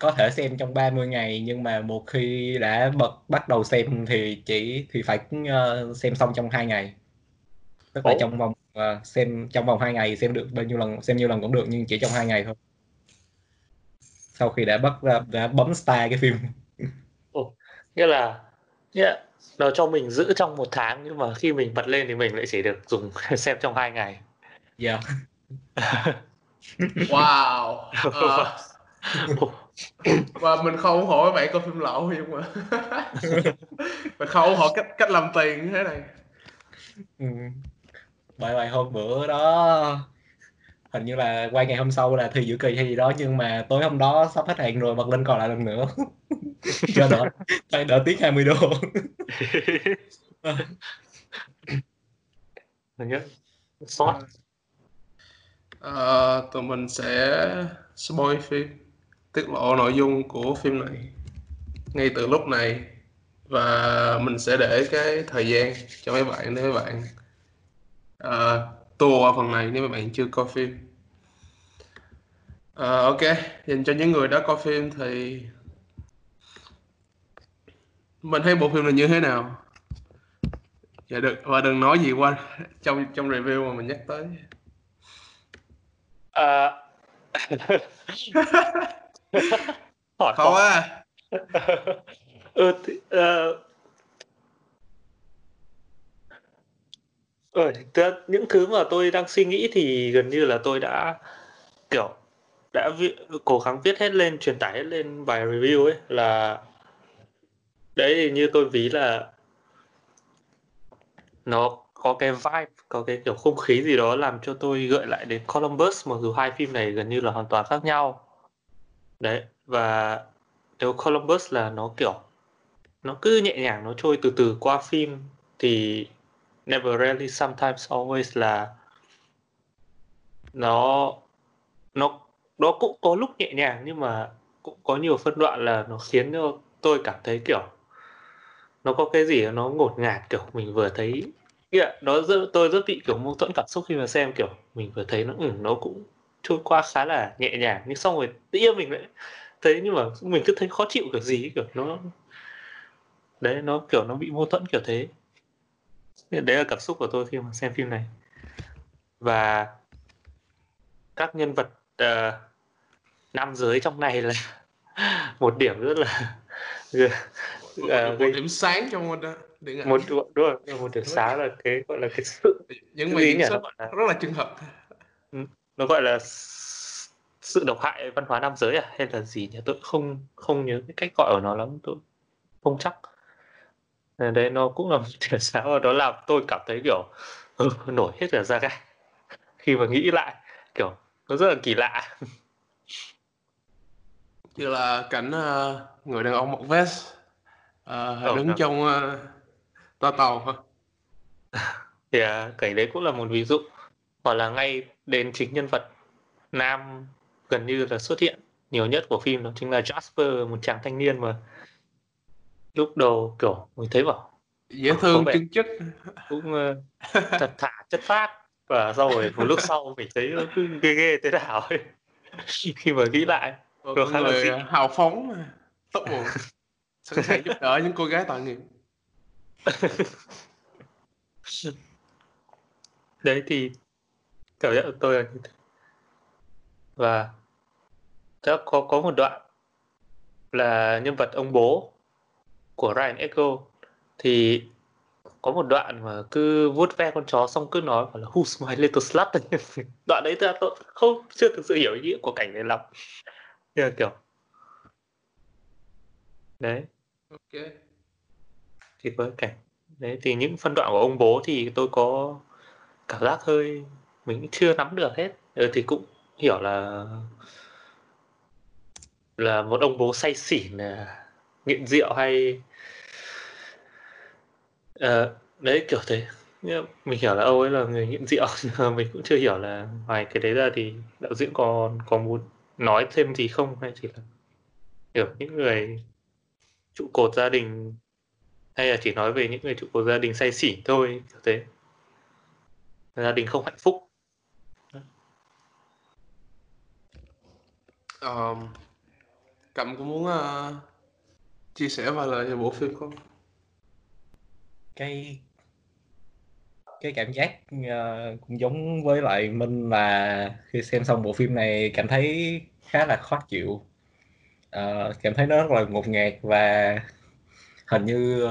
có 0.00 0.10
thể 0.10 0.30
xem 0.30 0.56
trong 0.56 0.74
30 0.74 1.06
ngày 1.06 1.42
nhưng 1.46 1.62
mà 1.62 1.80
một 1.80 2.04
khi 2.06 2.56
đã 2.60 2.90
bật 2.94 3.12
bắt 3.28 3.48
đầu 3.48 3.64
xem 3.64 4.06
thì 4.06 4.42
chỉ 4.46 4.86
thì 4.92 5.02
phải 5.02 5.18
uh, 5.36 5.96
xem 5.96 6.14
xong 6.14 6.32
trong 6.34 6.50
hai 6.50 6.66
ngày. 6.66 6.94
Tức 7.92 8.06
là 8.06 8.12
Ủa? 8.12 8.18
trong 8.20 8.38
vòng 8.38 8.52
uh, 8.78 9.06
xem 9.06 9.48
trong 9.52 9.66
vòng 9.66 9.80
hai 9.80 9.92
ngày 9.92 10.16
xem 10.16 10.32
được 10.32 10.48
bao 10.52 10.64
nhiêu 10.64 10.78
lần 10.78 11.02
xem 11.02 11.16
nhiêu 11.16 11.28
lần 11.28 11.40
cũng 11.40 11.52
được 11.52 11.64
nhưng 11.68 11.86
chỉ 11.86 11.98
trong 11.98 12.10
hai 12.10 12.26
ngày 12.26 12.44
thôi. 12.44 12.54
Sau 14.34 14.50
khi 14.50 14.64
đã 14.64 14.78
bắt 14.78 14.92
ra 15.02 15.20
đã 15.30 15.46
bấm 15.48 15.74
start 15.74 16.10
cái 16.10 16.18
phim. 16.18 16.34
Nghĩa 17.96 18.06
là 18.06 18.40
nghĩa 18.94 19.04
là 19.04 19.22
nó 19.58 19.70
cho 19.70 19.86
mình 19.86 20.10
giữ 20.10 20.32
trong 20.36 20.56
một 20.56 20.68
tháng 20.70 21.04
nhưng 21.04 21.18
mà 21.18 21.34
khi 21.34 21.52
mình 21.52 21.74
bật 21.74 21.88
lên 21.88 22.08
thì 22.08 22.14
mình 22.14 22.36
lại 22.36 22.44
chỉ 22.48 22.62
được 22.62 22.78
dùng 22.88 23.10
xem 23.36 23.56
trong 23.60 23.74
hai 23.74 23.90
ngày. 23.90 24.20
Dạ. 24.78 25.00
Wow. 26.94 27.76
Ờ, 28.12 28.58
và 30.32 30.62
mình 30.62 30.76
không 30.76 31.00
ủng 31.00 31.08
hộ 31.08 31.24
các 31.24 31.32
bạn 31.32 31.48
coi 31.52 31.62
phim 31.62 31.78
lậu 31.78 32.12
nhưng 32.12 32.30
mà. 32.30 32.48
Mình 34.18 34.28
không 34.28 34.48
ủng 34.48 34.58
hộ 34.58 34.72
cách 34.74 34.86
cách 34.98 35.10
làm 35.10 35.30
tiền 35.34 35.64
như 35.64 35.72
thế 35.72 35.82
này. 35.82 36.00
Ừ. 37.18 37.26
bởi 38.38 38.54
vậy 38.54 38.68
hôm 38.68 38.92
bữa 38.92 39.26
đó. 39.26 39.98
Hình 40.92 41.04
như 41.04 41.16
là 41.16 41.48
quay 41.52 41.66
ngày 41.66 41.76
hôm 41.76 41.90
sau 41.90 42.16
là 42.16 42.28
thi 42.28 42.42
giữa 42.42 42.56
kỳ 42.56 42.76
hay 42.76 42.88
gì 42.88 42.96
đó 42.96 43.12
nhưng 43.18 43.36
mà 43.36 43.66
tối 43.68 43.82
hôm 43.82 43.98
đó 43.98 44.30
sắp 44.34 44.48
hết 44.48 44.58
hạn 44.58 44.78
rồi 44.78 44.94
bật 44.94 45.08
lên 45.08 45.24
coi 45.24 45.38
lại 45.38 45.48
lần 45.48 45.64
nữa. 45.64 45.86
Cho 46.94 47.08
đỡ 47.10 47.24
phải 47.72 47.84
đỡ 47.84 48.02
tiếc 48.04 48.20
20 48.20 48.44
đô. 48.44 48.54
Nhớ 52.98 53.20
sót 53.86 54.20
Ờ, 55.80 56.48
tụi 56.52 56.62
mình 56.62 56.88
sẽ 56.88 57.38
spoil 57.96 58.38
phim 58.40 58.68
tiết 59.32 59.48
lộ 59.48 59.76
nội 59.76 59.94
dung 59.94 60.28
của 60.28 60.54
phim 60.54 60.84
này 60.84 61.10
ngay 61.94 62.10
từ 62.14 62.26
lúc 62.26 62.46
này. 62.46 62.84
Và 63.48 64.18
mình 64.22 64.38
sẽ 64.38 64.56
để 64.56 64.88
cái 64.90 65.24
thời 65.26 65.48
gian 65.48 65.74
cho 66.02 66.12
mấy 66.12 66.24
bạn 66.24 66.54
để 66.54 66.62
mấy 66.62 66.72
bạn 66.72 67.02
uh, 68.26 68.60
tua 68.98 69.18
qua 69.18 69.32
phần 69.36 69.52
này 69.52 69.70
nếu 69.70 69.82
mấy 69.82 69.88
bạn 69.88 70.10
chưa 70.12 70.26
coi 70.30 70.46
phim. 70.48 70.90
Ờ, 72.74 73.02
ok 73.02 73.20
dành 73.66 73.84
cho 73.84 73.92
những 73.92 74.12
người 74.12 74.28
đã 74.28 74.40
coi 74.46 74.56
phim 74.64 74.90
thì 74.90 75.42
mình 78.22 78.42
thấy 78.42 78.54
bộ 78.54 78.68
phim 78.68 78.84
này 78.84 78.92
như 78.92 79.06
thế 79.06 79.20
nào? 79.20 79.62
Và 81.10 81.20
đừng 81.20 81.36
và 81.42 81.60
đừng 81.60 81.80
nói 81.80 81.98
gì 81.98 82.12
qua 82.12 82.36
trong 82.82 83.06
trong 83.14 83.28
review 83.28 83.68
mà 83.68 83.72
mình 83.72 83.86
nhắc 83.86 83.98
tới. 84.06 84.26
À... 86.32 86.72
hỏi 90.18 90.34
khó. 90.36 90.54
á 90.54 91.04
ừ, 92.54 92.72
thì, 92.84 93.00
ờ, 93.08 93.58
ờ, 97.52 97.72
thực 97.94 98.14
những 98.28 98.44
thứ 98.48 98.66
mà 98.66 98.84
tôi 98.90 99.10
đang 99.10 99.28
suy 99.28 99.44
nghĩ 99.44 99.68
thì 99.72 100.10
gần 100.10 100.28
như 100.28 100.44
là 100.44 100.58
tôi 100.64 100.80
đã 100.80 101.18
kiểu 101.90 102.08
đã 102.72 102.90
vi- 102.98 103.16
cố 103.44 103.58
gắng 103.58 103.80
viết 103.84 103.98
hết 103.98 104.12
lên 104.14 104.38
truyền 104.38 104.58
tải 104.58 104.72
hết 104.72 104.82
lên 104.84 105.26
bài 105.26 105.40
review 105.46 105.84
ấy 105.84 105.94
là 106.08 106.58
đấy 107.96 108.14
thì 108.14 108.30
như 108.30 108.50
tôi 108.52 108.64
ví 108.68 108.88
là 108.88 109.26
nó 111.44 111.78
có 111.94 112.14
cái 112.14 112.32
vibe 112.32 112.66
có 112.88 113.02
cái 113.02 113.20
kiểu 113.24 113.34
không 113.34 113.56
khí 113.56 113.82
gì 113.82 113.96
đó 113.96 114.16
làm 114.16 114.38
cho 114.42 114.54
tôi 114.54 114.86
gợi 114.86 115.06
lại 115.06 115.24
đến 115.24 115.42
Columbus 115.46 116.08
mặc 116.08 116.16
dù 116.22 116.32
hai 116.32 116.50
phim 116.56 116.72
này 116.72 116.90
gần 116.90 117.08
như 117.08 117.20
là 117.20 117.30
hoàn 117.30 117.46
toàn 117.50 117.64
khác 117.68 117.84
nhau 117.84 118.20
đấy 119.20 119.44
và 119.66 120.20
nếu 120.78 120.92
Columbus 120.92 121.52
là 121.52 121.70
nó 121.70 121.90
kiểu 121.96 122.14
nó 123.02 123.16
cứ 123.22 123.40
nhẹ 123.44 123.56
nhàng 123.56 123.84
nó 123.84 123.94
trôi 123.96 124.18
từ 124.22 124.32
từ 124.36 124.56
qua 124.60 124.78
phim 124.78 125.18
thì 125.58 126.06
Never 126.66 127.00
Really 127.00 127.28
Sometimes 127.28 127.92
Always 127.92 128.40
là 128.40 128.68
nó 130.52 131.12
nó 131.94 132.20
nó 132.58 132.72
cũng 132.72 132.96
có 133.00 133.14
lúc 133.14 133.30
nhẹ 133.38 133.52
nhàng 133.52 133.82
nhưng 133.84 134.00
mà 134.00 134.30
cũng 134.62 134.78
có 134.82 134.96
nhiều 134.96 135.16
phân 135.16 135.34
đoạn 135.36 135.64
là 135.64 135.84
nó 135.88 135.98
khiến 135.98 136.32
cho 136.32 136.58
tôi 136.80 137.00
cảm 137.04 137.14
thấy 137.24 137.40
kiểu 137.44 137.60
nó 138.84 138.92
có 138.92 139.08
cái 139.12 139.26
gì 139.26 139.46
nó 139.46 139.68
ngột 139.68 139.98
ngạt 139.98 140.22
kiểu 140.30 140.40
mình 140.52 140.74
vừa 140.74 140.88
thấy. 140.88 141.32
Yeah, 141.70 142.02
nó 142.02 142.20
rất, 142.22 142.50
tôi 142.52 142.68
rất 142.68 142.80
bị 142.86 143.00
kiểu 143.06 143.18
mâu 143.18 143.34
thuẫn 143.34 143.52
cảm 143.54 143.64
xúc 143.68 143.84
khi 143.88 143.94
mà 143.94 144.06
xem 144.06 144.32
kiểu 144.36 144.48
mình 144.74 144.92
vừa 144.94 145.04
thấy 145.04 145.24
nó 145.24 145.34
ừ, 145.38 145.52
nó 145.60 145.74
cũng 145.74 146.02
trôi 146.42 146.58
qua 146.64 146.82
khá 146.82 147.04
là 147.04 147.34
nhẹ 147.38 147.56
nhàng 147.56 147.82
nhưng 147.86 147.96
xong 147.96 148.16
rồi 148.16 148.28
tự 148.50 148.58
nhiên 148.58 148.76
mình 148.76 148.90
lại 148.90 149.02
thấy 149.62 149.80
nhưng 149.84 149.94
mà 149.94 150.02
mình 150.22 150.42
cứ 150.46 150.54
thấy 150.56 150.68
khó 150.68 150.86
chịu 150.88 151.04
kiểu 151.12 151.20
gì 151.20 151.52
kiểu 151.54 151.64
nó 151.74 151.98
đấy 153.40 153.62
nó 153.62 153.82
kiểu 153.88 154.04
nó 154.04 154.14
bị 154.14 154.30
mâu 154.30 154.46
thuẫn 154.46 154.66
kiểu 154.66 154.80
thế. 154.84 155.08
Đấy 156.30 156.56
là 156.56 156.64
cảm 156.68 156.80
xúc 156.80 156.98
của 156.98 157.06
tôi 157.06 157.26
khi 157.26 157.38
mà 157.38 157.52
xem 157.52 157.74
phim 157.74 157.90
này. 157.90 158.04
Và 159.20 159.66
các 161.16 161.34
nhân 161.34 161.54
vật 161.54 161.68
uh, 162.02 162.34
nam 163.32 163.54
giới 163.54 163.80
trong 163.80 164.00
này 164.00 164.22
là 164.22 164.32
một 165.40 165.58
điểm 165.58 165.80
rất 165.80 165.98
là 165.98 166.36
uh, 167.04 167.10
một, 167.76 168.16
một 168.18 168.26
điểm 168.34 168.48
sáng 168.48 168.88
trong 168.92 169.08
một 169.08 169.18
một 169.84 170.00
đúng 170.08 170.24
rồi 170.34 170.56
một 170.80 170.94
điểm 170.94 171.04
sáng 171.04 171.38
là 171.38 171.48
cái 171.64 171.82
gọi 171.88 171.98
là 171.98 172.08
cái 172.08 172.24
sự 172.24 172.66
những 172.92 173.18
gì 173.18 173.34
nhỉ? 173.34 173.44
rất, 173.50 173.62
là, 173.78 173.86
rất 173.86 174.06
là 174.08 174.14
chân 174.20 174.34
thật. 174.34 174.54
Ừ, 175.32 175.38
nó 175.80 175.86
gọi 175.86 176.02
là 176.02 176.18
sự 177.42 177.64
độc 177.66 177.80
hại 177.80 178.10
văn 178.10 178.24
hóa 178.28 178.40
nam 178.40 178.52
giới 178.56 178.76
à? 178.76 178.90
Hay 178.98 179.08
là 179.12 179.20
gì 179.20 179.48
nhỉ? 179.52 179.58
Tôi 179.64 179.78
không 179.82 180.26
không 180.36 180.66
nhớ 180.66 180.80
cái 180.86 180.94
cách 180.96 181.12
gọi 181.16 181.32
của 181.34 181.40
nó 181.40 181.56
lắm 181.56 181.78
tôi 181.82 181.96
không 182.64 182.78
chắc. 182.78 182.96
Đấy 184.18 184.50
nó 184.50 184.68
cũng 184.68 184.90
là 184.90 184.98
một 184.98 185.04
điểm 185.30 185.40
sáng 185.40 185.72
và 185.72 185.78
nó 185.78 185.92
làm 185.92 186.14
tôi 186.26 186.44
cảm 186.48 186.60
thấy 186.66 186.80
kiểu 186.84 187.04
ừ, 187.56 187.68
nổi 187.86 188.12
hết 188.20 188.26
cả 188.32 188.42
da 188.42 188.58
gà. 188.58 188.68
Khi 189.58 189.76
mà 189.76 189.86
nghĩ 189.86 190.10
lại 190.10 190.34
kiểu 190.74 190.96
nó 191.28 191.36
rất 191.36 191.48
là 191.48 191.54
kỳ 191.62 191.74
lạ. 191.74 192.16
Như 194.56 194.68
là 194.68 195.06
cảnh 195.10 195.28
uh, 195.28 196.06
người 196.06 196.24
đàn 196.24 196.32
ông 196.32 196.52
mặc 196.52 196.60
vest 196.68 197.06
uh, 197.90 198.36
đứng 198.36 198.52
trong 198.56 198.82
uh, 198.82 198.92
toa 199.98 200.10
tàu 200.10 200.38
hả? 200.38 200.52
Thì 202.12 202.22
uh, 202.22 202.28
cảnh 202.58 202.76
đấy 202.76 202.90
cũng 202.92 203.04
là 203.04 203.12
một 203.12 203.26
ví 203.30 203.44
dụ. 203.44 203.58
Hoặc 204.24 204.34
là 204.34 204.50
ngay 204.50 204.84
đến 205.10 205.30
chính 205.34 205.54
nhân 205.54 205.66
vật 205.66 205.90
nam 206.52 207.06
gần 207.48 207.66
như 207.66 207.86
là 207.90 207.98
xuất 207.98 208.20
hiện 208.20 208.40
nhiều 208.70 208.86
nhất 208.86 209.06
của 209.08 209.20
phim 209.20 209.42
đó 209.42 209.52
chính 209.56 209.70
là 209.70 209.80
Jasper 209.80 210.48
một 210.48 210.58
chàng 210.62 210.78
thanh 210.84 210.98
niên 210.98 211.20
mà 211.20 211.36
lúc 212.74 212.96
đầu 212.96 213.36
kiểu 213.38 213.68
mình 213.76 213.88
thấy 213.90 214.04
bảo 214.04 214.40
dễ 214.68 214.92
thương 215.00 215.24
chân 215.32 215.48
chất 215.48 215.66
cũng 216.28 216.52
uh, 216.52 216.76
thật 217.12 217.52
thà 217.58 217.84
chất 217.88 218.00
phát 218.02 218.30
và 218.66 218.92
sau 218.92 219.10
rồi 219.10 219.32
một 219.36 219.44
lúc 219.44 219.60
sau 219.62 219.94
mình 219.96 220.08
thấy 220.14 220.28
nó 220.28 220.42
cứ 220.54 220.66
ghê 220.82 220.94
ghê 220.94 221.16
thế 221.22 221.30
nào 221.30 221.60
ấy. 221.60 221.78
Khi 222.76 222.92
mà 222.92 223.04
nghĩ 223.12 223.24
lại 223.24 223.54
nó 223.84 224.06
khá 224.12 224.20
là 224.20 224.64
hào 224.68 224.88
phóng 224.88 225.44
tốc 225.92 226.04
độ 226.10 226.24
sẵn 227.02 227.24
sàng 227.24 227.42
giúp 227.44 227.56
đỡ 227.60 227.80
những 227.82 227.92
cô 227.92 228.04
gái 228.04 228.24
tội 228.28 228.40
nghiệp. 228.40 228.58
Đấy 233.22 233.42
thì 233.46 233.70
cảm 234.60 234.74
nhận 234.74 234.84
của 234.84 234.98
tôi 235.00 235.14
là 235.14 235.22
như 235.22 235.40
thế. 235.44 235.50
Và 236.96 237.30
chắc 238.42 238.60
có 238.64 238.86
có 238.88 239.00
một 239.00 239.14
đoạn 239.16 239.40
là 240.52 240.98
nhân 240.98 241.16
vật 241.16 241.32
ông 241.32 241.52
bố 241.52 241.92
của 242.74 242.94
Ryan 242.96 243.16
Echo 243.16 243.58
thì 244.18 244.64
có 245.42 245.52
một 245.52 245.62
đoạn 245.62 246.04
mà 246.04 246.22
cứ 246.30 246.70
vuốt 246.70 246.96
ve 246.96 247.10
con 247.10 247.24
chó 247.26 247.46
xong 247.46 247.68
cứ 247.70 247.80
nói 247.80 248.06
là 248.14 248.28
who's 248.28 248.66
my 248.66 248.76
little 248.76 249.00
slut? 249.00 249.28
Đoạn 250.06 250.22
đấy 250.24 250.36
ta 250.40 250.54
tôi 250.60 250.76
không 250.86 251.26
chưa 251.34 251.56
thực 251.56 251.66
sự 251.66 251.74
hiểu 251.74 251.94
ý 251.94 252.00
nghĩa 252.00 252.16
của 252.22 252.32
cảnh 252.36 252.52
này 252.54 252.64
lắm. 252.64 252.80
Mà 253.76 253.90
kiểu 253.96 254.10
đấy. 256.60 256.84
Ok. 257.30 257.62
Thì 258.98 259.10
có 259.16 259.30
cảnh. 259.38 259.54
Đấy 259.98 260.18
thì 260.22 260.34
những 260.34 260.56
phân 260.56 260.74
đoạn 260.76 260.88
của 260.92 260.98
ông 260.98 261.18
bố 261.18 261.40
thì 261.44 261.70
tôi 261.74 261.88
có 261.92 262.38
cảm 263.08 263.20
giác 263.24 263.42
hơi 263.42 263.84
mình 264.34 264.48
chưa 264.52 264.74
nắm 264.74 264.96
được 264.96 265.12
hết 265.16 265.32
ừ, 265.54 265.70
thì 265.74 265.82
cũng 265.82 266.04
hiểu 266.38 266.60
là 266.60 267.04
là 269.36 269.62
một 269.62 269.80
ông 269.80 269.98
bố 269.98 270.14
say 270.14 270.34
xỉn 270.34 270.78
à, 270.78 271.24
nghiện 271.66 271.86
rượu 271.86 272.14
hay 272.14 272.62
à, 275.00 275.26
đấy, 275.60 275.84
kiểu 275.88 276.00
thế. 276.06 276.26
mình 277.04 277.18
hiểu 277.20 277.34
là 277.34 277.44
ông 277.44 277.60
ấy 277.60 277.70
là 277.70 277.84
người 277.84 278.06
nghiện 278.06 278.26
rượu, 278.26 278.46
nhưng 278.62 278.96
mình 278.96 279.08
cũng 279.12 279.22
chưa 279.22 279.36
hiểu 279.36 279.58
là 279.58 279.88
ngoài 280.06 280.24
cái 280.24 280.42
đấy 280.42 280.54
ra 280.54 280.70
thì 280.74 280.94
đạo 281.20 281.34
diễn 281.34 281.50
còn 281.52 281.98
có 282.06 282.18
muốn 282.18 282.40
nói 282.78 283.06
thêm 283.12 283.34
gì 283.34 283.48
không? 283.48 283.76
Hay 283.80 283.92
chỉ 284.02 284.08
là, 284.14 284.22
kiểu, 285.14 285.26
những 285.38 285.56
người 285.56 286.04
trụ 286.94 287.10
cột 287.12 287.34
gia 287.34 287.48
đình 287.48 287.94
hay 288.74 288.86
là 288.90 288.96
chỉ 289.02 289.14
nói 289.14 289.32
về 289.32 289.48
những 289.48 289.60
người 289.62 289.74
trụ 289.74 289.86
cột 289.92 290.06
gia 290.06 290.18
đình 290.18 290.34
say 290.34 290.52
xỉn 290.52 290.80
thôi, 290.84 291.22
kiểu 291.32 291.40
thế. 291.44 291.64
Gia 293.16 293.32
đình 293.32 293.46
không 293.46 293.64
hạnh 293.64 293.78
phúc. 293.78 294.09
Ờm, 298.20 298.68
Cẩm 299.74 299.96
có 299.96 300.04
muốn, 300.04 300.26
ơ, 300.26 300.74
chia 301.74 301.88
sẻ 301.88 302.10
vài 302.10 302.26
lời 302.26 302.44
về 302.44 302.56
bộ 302.56 302.70
phim 302.70 302.94
không? 302.94 303.10
cái 305.00 305.38
cái 307.00 307.12
cảm 307.12 307.32
giác 307.32 307.52
uh, 307.76 308.40
cũng 308.40 308.60
giống 308.60 309.04
với 309.04 309.22
lại 309.22 309.48
Minh 309.48 309.90
là 309.90 310.54
khi 310.66 310.82
xem 310.82 311.04
xong 311.04 311.22
bộ 311.22 311.32
phim 311.32 311.54
này 311.54 311.90
cảm 311.94 312.08
thấy 312.08 312.60
khá 312.88 313.06
là 313.06 313.16
khó 313.16 313.38
chịu 313.48 313.70
uh, 314.76 315.16
cảm 315.22 315.34
thấy 315.34 315.46
nó 315.46 315.56
rất 315.56 315.70
là 315.70 315.82
ngột 315.82 316.08
ngạt 316.08 316.32
và 316.42 316.96
hình 317.86 318.04
như 318.04 318.48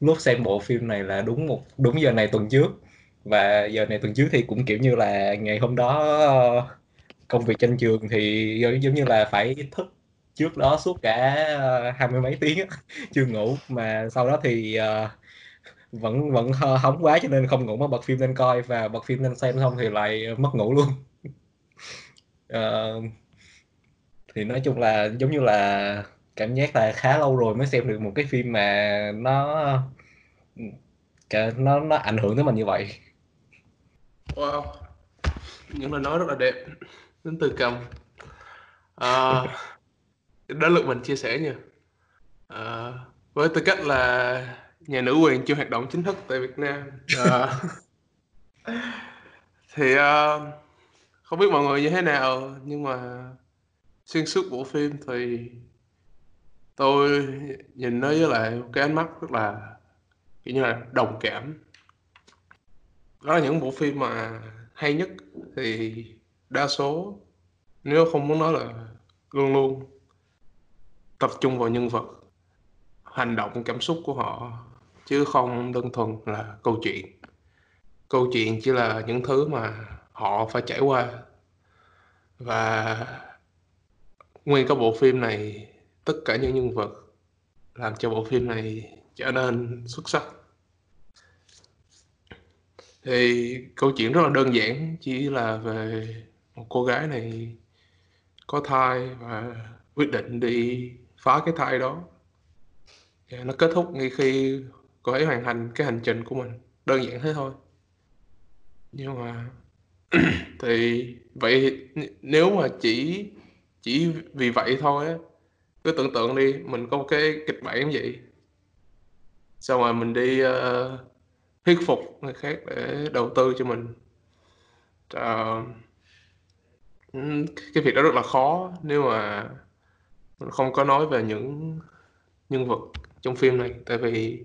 lúc 0.00 0.20
xem 0.20 0.42
bộ 0.42 0.58
phim 0.58 0.88
này 0.88 1.04
là 1.04 1.22
đúng 1.22 1.46
một 1.46 1.62
đúng 1.78 2.00
giờ 2.00 2.12
này 2.12 2.26
tuần 2.26 2.48
trước 2.48 2.68
và 3.24 3.64
giờ 3.64 3.86
này 3.86 3.98
tuần 3.98 4.14
trước 4.14 4.28
thì 4.32 4.42
cũng 4.42 4.64
kiểu 4.64 4.78
như 4.78 4.94
là 4.94 5.34
ngày 5.34 5.58
hôm 5.58 5.76
đó 5.76 6.77
công 7.28 7.44
việc 7.44 7.58
trên 7.58 7.76
trường 7.76 8.08
thì 8.08 8.58
giống 8.82 8.94
như 8.94 9.04
là 9.04 9.24
phải 9.24 9.56
thức 9.72 9.94
trước 10.34 10.56
đó 10.56 10.78
suốt 10.84 11.02
cả 11.02 11.34
ờ, 11.58 11.90
hai 11.90 12.08
mươi 12.08 12.20
mấy 12.20 12.36
tiếng 12.40 12.68
chưa 13.12 13.26
ngủ. 13.26 13.56
Mà 13.68 14.08
sau 14.10 14.28
đó 14.28 14.40
thì 14.42 14.78
uh, 14.80 15.10
vẫn 15.92 16.32
vẫn 16.32 16.52
hóng 16.52 16.98
quá 17.04 17.18
cho 17.22 17.28
nên 17.28 17.46
không 17.46 17.66
ngủ 17.66 17.76
mà 17.76 17.86
bật 17.86 18.04
phim 18.04 18.18
lên 18.18 18.34
coi 18.34 18.62
và 18.62 18.88
bật 18.88 19.04
phim 19.04 19.22
lên 19.22 19.36
xem 19.36 19.58
xong 19.58 19.76
thì 19.78 19.88
lại 19.88 20.26
mất 20.38 20.50
ngủ 20.54 20.74
luôn. 20.74 20.88
Uh, 22.52 23.04
thì 24.34 24.44
nói 24.44 24.60
chung 24.64 24.78
là 24.78 25.10
giống 25.18 25.30
như 25.30 25.40
là 25.40 26.04
cảm 26.36 26.54
giác 26.54 26.76
là 26.76 26.92
khá 26.92 27.18
lâu 27.18 27.36
rồi 27.36 27.54
mới 27.54 27.66
xem 27.66 27.88
được 27.88 28.00
một 28.00 28.12
cái 28.14 28.24
phim 28.24 28.52
mà 28.52 29.12
nó 29.14 29.64
nó 31.56 31.80
nó 31.80 31.96
ảnh 31.96 32.18
hưởng 32.18 32.36
tới 32.36 32.44
mình 32.44 32.54
như 32.54 32.64
vậy. 32.64 32.90
Wow 34.34 34.62
những 35.72 35.92
lời 35.92 36.00
nói 36.00 36.18
rất 36.18 36.28
là 36.28 36.34
đẹp 36.34 36.54
đến 37.24 37.38
từ 37.40 37.54
cầm. 37.56 37.74
À, 38.96 39.42
đó 40.48 40.68
lực 40.68 40.86
mình 40.86 41.02
chia 41.02 41.16
sẻ 41.16 41.38
nha. 41.38 41.54
À, 42.48 42.92
với 43.34 43.48
tư 43.48 43.62
cách 43.64 43.86
là 43.86 44.58
nhà 44.80 45.00
nữ 45.00 45.14
quyền 45.14 45.44
chưa 45.44 45.54
hoạt 45.54 45.70
động 45.70 45.86
chính 45.90 46.02
thức 46.02 46.16
tại 46.28 46.40
Việt 46.40 46.58
Nam. 46.58 46.90
À, 47.18 47.60
thì 49.74 49.94
uh, 49.94 50.42
không 51.22 51.38
biết 51.38 51.46
mọi 51.52 51.64
người 51.64 51.82
như 51.82 51.90
thế 51.90 52.02
nào 52.02 52.56
nhưng 52.64 52.82
mà 52.82 53.24
xuyên 54.04 54.26
suốt 54.26 54.46
bộ 54.50 54.64
phim 54.64 54.96
thì 55.06 55.50
tôi 56.76 57.28
nhìn 57.74 58.00
nó 58.00 58.08
với 58.08 58.28
lại 58.28 58.62
cái 58.72 58.84
ánh 58.84 58.94
mắt 58.94 59.06
rất 59.20 59.30
là 59.30 59.76
kiểu 60.42 60.54
như 60.54 60.62
là 60.62 60.80
đồng 60.92 61.18
cảm. 61.20 61.64
Đó 63.22 63.34
là 63.34 63.40
những 63.40 63.60
bộ 63.60 63.70
phim 63.70 63.98
mà 63.98 64.40
hay 64.74 64.94
nhất. 64.94 65.08
Thì 65.56 66.04
đa 66.50 66.68
số, 66.68 67.18
nếu 67.84 68.06
không 68.12 68.28
muốn 68.28 68.38
nói 68.38 68.52
là 68.52 68.88
luôn 69.30 69.52
luôn 69.52 69.84
tập 71.18 71.30
trung 71.40 71.58
vào 71.58 71.68
nhân 71.68 71.88
vật, 71.88 72.04
hành 73.04 73.36
động, 73.36 73.64
cảm 73.64 73.80
xúc 73.80 74.00
của 74.04 74.14
họ, 74.14 74.58
chứ 75.06 75.24
không 75.24 75.72
đơn 75.72 75.92
thuần 75.92 76.16
là 76.26 76.56
câu 76.62 76.80
chuyện. 76.82 77.06
Câu 78.08 78.30
chuyện 78.32 78.60
chỉ 78.62 78.70
là 78.72 79.02
những 79.06 79.22
thứ 79.22 79.48
mà 79.48 79.86
họ 80.12 80.48
phải 80.52 80.62
trải 80.66 80.80
qua. 80.80 81.18
Và 82.38 83.06
nguyên 84.44 84.68
cái 84.68 84.76
bộ 84.76 84.96
phim 85.00 85.20
này, 85.20 85.68
tất 86.04 86.14
cả 86.24 86.36
những 86.36 86.54
nhân 86.54 86.74
vật 86.74 86.90
làm 87.74 87.96
cho 87.96 88.10
bộ 88.10 88.24
phim 88.24 88.46
này 88.46 88.96
trở 89.14 89.32
nên 89.32 89.84
xuất 89.86 90.08
sắc. 90.08 90.22
Thì 93.02 93.56
câu 93.76 93.92
chuyện 93.96 94.12
rất 94.12 94.20
là 94.22 94.28
đơn 94.28 94.54
giản, 94.54 94.96
chỉ 95.00 95.30
là 95.30 95.56
về 95.56 96.14
một 96.58 96.66
cô 96.68 96.84
gái 96.84 97.06
này 97.06 97.56
có 98.46 98.60
thai 98.64 99.08
và 99.20 99.56
quyết 99.94 100.10
định 100.12 100.40
đi 100.40 100.90
phá 101.22 101.42
cái 101.44 101.54
thai 101.56 101.78
đó. 101.78 102.02
Và 103.30 103.44
nó 103.44 103.52
kết 103.58 103.70
thúc 103.74 103.90
ngay 103.94 104.10
khi 104.10 104.60
cô 105.02 105.12
ấy 105.12 105.24
hoàn 105.24 105.44
thành 105.44 105.70
cái 105.74 105.84
hành 105.84 106.00
trình 106.04 106.24
của 106.24 106.34
mình. 106.34 106.52
Đơn 106.86 107.04
giản 107.04 107.20
thế 107.22 107.32
thôi. 107.32 107.52
Nhưng 108.92 109.14
mà 109.14 109.50
thì 110.60 111.06
vậy 111.34 111.88
nếu 112.22 112.56
mà 112.56 112.68
chỉ 112.80 113.26
chỉ 113.82 114.12
vì 114.34 114.50
vậy 114.50 114.76
thôi 114.80 115.06
á 115.06 115.14
cứ 115.84 115.92
tưởng 115.92 116.12
tượng 116.12 116.36
đi 116.36 116.52
mình 116.52 116.88
có 116.90 116.96
một 116.96 117.06
cái 117.08 117.40
kịch 117.46 117.62
bản 117.62 117.90
như 117.90 117.98
vậy. 118.02 118.18
Xong 119.60 119.80
rồi 119.80 119.94
mình 119.94 120.12
đi 120.12 120.44
uh, 120.44 120.50
thuyết 121.64 121.78
phục 121.86 122.18
người 122.20 122.34
khác 122.34 122.58
để 122.66 123.08
đầu 123.12 123.30
tư 123.34 123.54
cho 123.58 123.64
mình. 123.64 123.86
Uh, 125.16 125.66
Ừm, 127.12 127.46
cái 127.74 127.82
việc 127.84 127.94
đó 127.94 128.02
rất 128.02 128.14
là 128.14 128.22
khó 128.22 128.72
nếu 128.82 129.02
mà 129.02 129.48
mình 130.40 130.50
không 130.50 130.72
có 130.72 130.84
nói 130.84 131.06
về 131.06 131.22
những 131.22 131.78
nhân 132.50 132.68
vật 132.68 132.80
trong 133.22 133.36
phim 133.36 133.58
này. 133.58 133.74
Tại 133.86 133.98
vì 133.98 134.44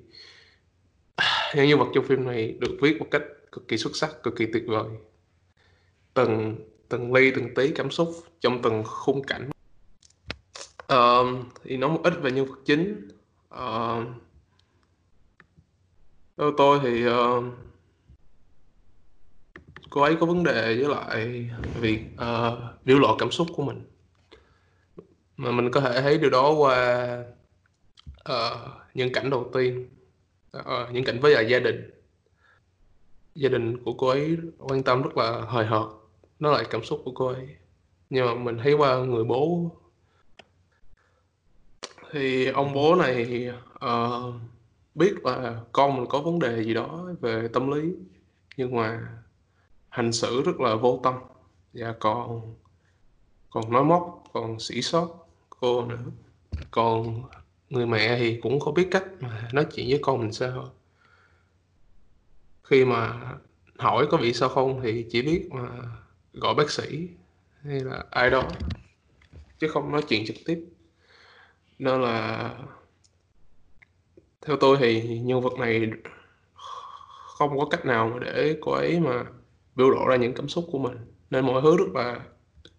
những 1.56 1.68
nhân 1.68 1.80
vật 1.80 1.88
trong 1.94 2.04
phim 2.06 2.26
này 2.26 2.52
được 2.60 2.78
viết 2.82 2.98
một 3.00 3.08
cách 3.12 3.22
cực 3.52 3.68
kỳ 3.68 3.78
xuất 3.78 3.96
sắc 3.96 4.24
cực 4.24 4.36
kỳ 4.36 4.46
tuyệt 4.54 4.64
vời. 4.68 4.86
Từng 6.14 6.56
từng 6.90 7.14
ly 7.14 7.32
từng 7.36 7.54
tí 7.56 7.72
cảm 7.72 7.92
xúc 7.92 8.10
trong 8.40 8.62
từng 8.62 8.84
khung 8.86 9.24
cảnh. 9.24 9.50
Ờ, 10.88 11.26
thì 11.64 11.78
nói 11.78 11.90
một 11.90 12.02
ít 12.04 12.14
về 12.22 12.32
nhân 12.32 12.46
vật 12.46 12.58
chính. 12.66 13.08
Ờ, 13.50 14.06
theo 16.38 16.52
tôi 16.58 16.80
thì 16.84 17.06
ờ, 17.06 17.42
cô 19.94 20.02
ấy 20.02 20.16
có 20.20 20.26
vấn 20.26 20.44
đề 20.44 20.76
với 20.76 20.96
lại 20.96 21.50
việc 21.80 22.00
uh, 22.16 22.86
biểu 22.86 23.00
lộ 23.00 23.16
cảm 23.20 23.32
xúc 23.32 23.48
của 23.56 23.64
mình. 23.64 23.82
Mà 25.38 25.52
mình 25.52 25.72
có 25.72 25.82
thể 25.82 26.02
thấy 26.02 26.18
điều 26.18 26.30
đó 26.30 26.52
qua 26.52 27.08
uh, 28.30 28.58
những 28.94 29.14
cảnh 29.14 29.30
đầu 29.30 29.50
tiên 29.54 29.90
uh, 30.58 30.64
những 30.92 31.04
cảnh 31.04 31.20
với 31.20 31.50
gia 31.50 31.60
đình. 31.60 31.92
Gia 33.36 33.50
đình 33.50 33.84
của 33.84 33.94
cô 33.94 34.08
ấy 34.08 34.38
quan 34.58 34.84
tâm 34.84 35.02
rất 35.02 35.18
là 35.18 35.42
hời 35.48 35.66
hợt 35.66 35.88
nó 36.40 36.52
lại 36.52 36.66
cảm 36.70 36.84
xúc 36.84 37.02
của 37.06 37.12
cô 37.16 37.28
ấy. 37.28 37.48
Nhưng 38.10 38.26
mà 38.26 38.36
mình 38.36 38.58
thấy 38.64 38.74
qua 38.74 38.96
người 38.96 39.24
bố 39.24 39.72
thì 42.12 42.48
ông 42.48 42.74
bố 42.74 42.96
này 42.96 43.50
uh, 43.86 44.34
biết 44.96 45.14
là 45.24 45.62
con 45.72 45.98
mình 45.98 46.06
có 46.10 46.20
vấn 46.20 46.40
đề 46.40 46.64
gì 46.64 46.74
đó 46.74 47.08
về 47.22 47.48
tâm 47.54 47.72
lý 47.72 47.94
nhưng 48.58 48.76
mà 48.76 49.02
hành 49.94 50.12
xử 50.12 50.42
rất 50.42 50.60
là 50.60 50.76
vô 50.76 51.00
tâm. 51.04 51.14
Và 51.74 51.96
còn 52.00 52.56
còn 53.50 53.72
nói 53.72 53.84
móc, 53.84 54.24
còn 54.34 54.60
sỉ 54.60 54.82
sót, 54.82 55.28
cô 55.50 55.86
nữa. 55.86 56.04
Còn 56.72 57.24
người 57.70 57.86
mẹ 57.86 58.18
thì 58.18 58.40
cũng 58.42 58.60
không 58.60 58.74
biết 58.74 58.88
cách 58.92 59.04
mà 59.20 59.50
nói 59.54 59.66
chuyện 59.76 59.90
với 59.90 60.00
con 60.02 60.20
mình 60.20 60.32
sao. 60.32 60.74
Khi 62.64 62.86
mà 62.86 63.20
hỏi 63.78 64.08
có 64.12 64.18
bị 64.18 64.34
sao 64.34 64.50
không 64.50 64.82
thì 64.84 65.06
chỉ 65.12 65.22
biết 65.22 65.50
mà 65.52 65.70
gọi 66.34 66.56
bác 66.56 66.72
sĩ 66.72 67.08
hay 67.64 67.80
là 67.80 68.04
ai 68.12 68.30
đó, 68.30 68.44
chứ 69.60 69.68
không 69.68 69.92
nói 69.92 70.02
chuyện 70.08 70.26
trực 70.26 70.38
tiếp. 70.46 70.66
Nên 71.80 72.02
là 72.02 72.50
theo 74.42 74.58
tôi 74.58 74.78
thì 74.80 75.20
nhân 75.20 75.42
vật 75.42 75.54
này 75.60 75.92
không 77.38 77.60
có 77.60 77.66
cách 77.72 77.86
nào 77.86 78.20
để 78.20 78.58
cô 78.62 78.72
ấy 78.72 79.00
mà 79.00 79.26
biểu 79.76 79.90
lộ 79.90 80.08
ra 80.08 80.16
những 80.16 80.34
cảm 80.34 80.50
xúc 80.50 80.66
của 80.72 80.80
mình. 80.80 80.98
Nên 81.30 81.46
mọi 81.46 81.62
thứ 81.62 81.78
rất 81.78 81.88
là 81.94 82.20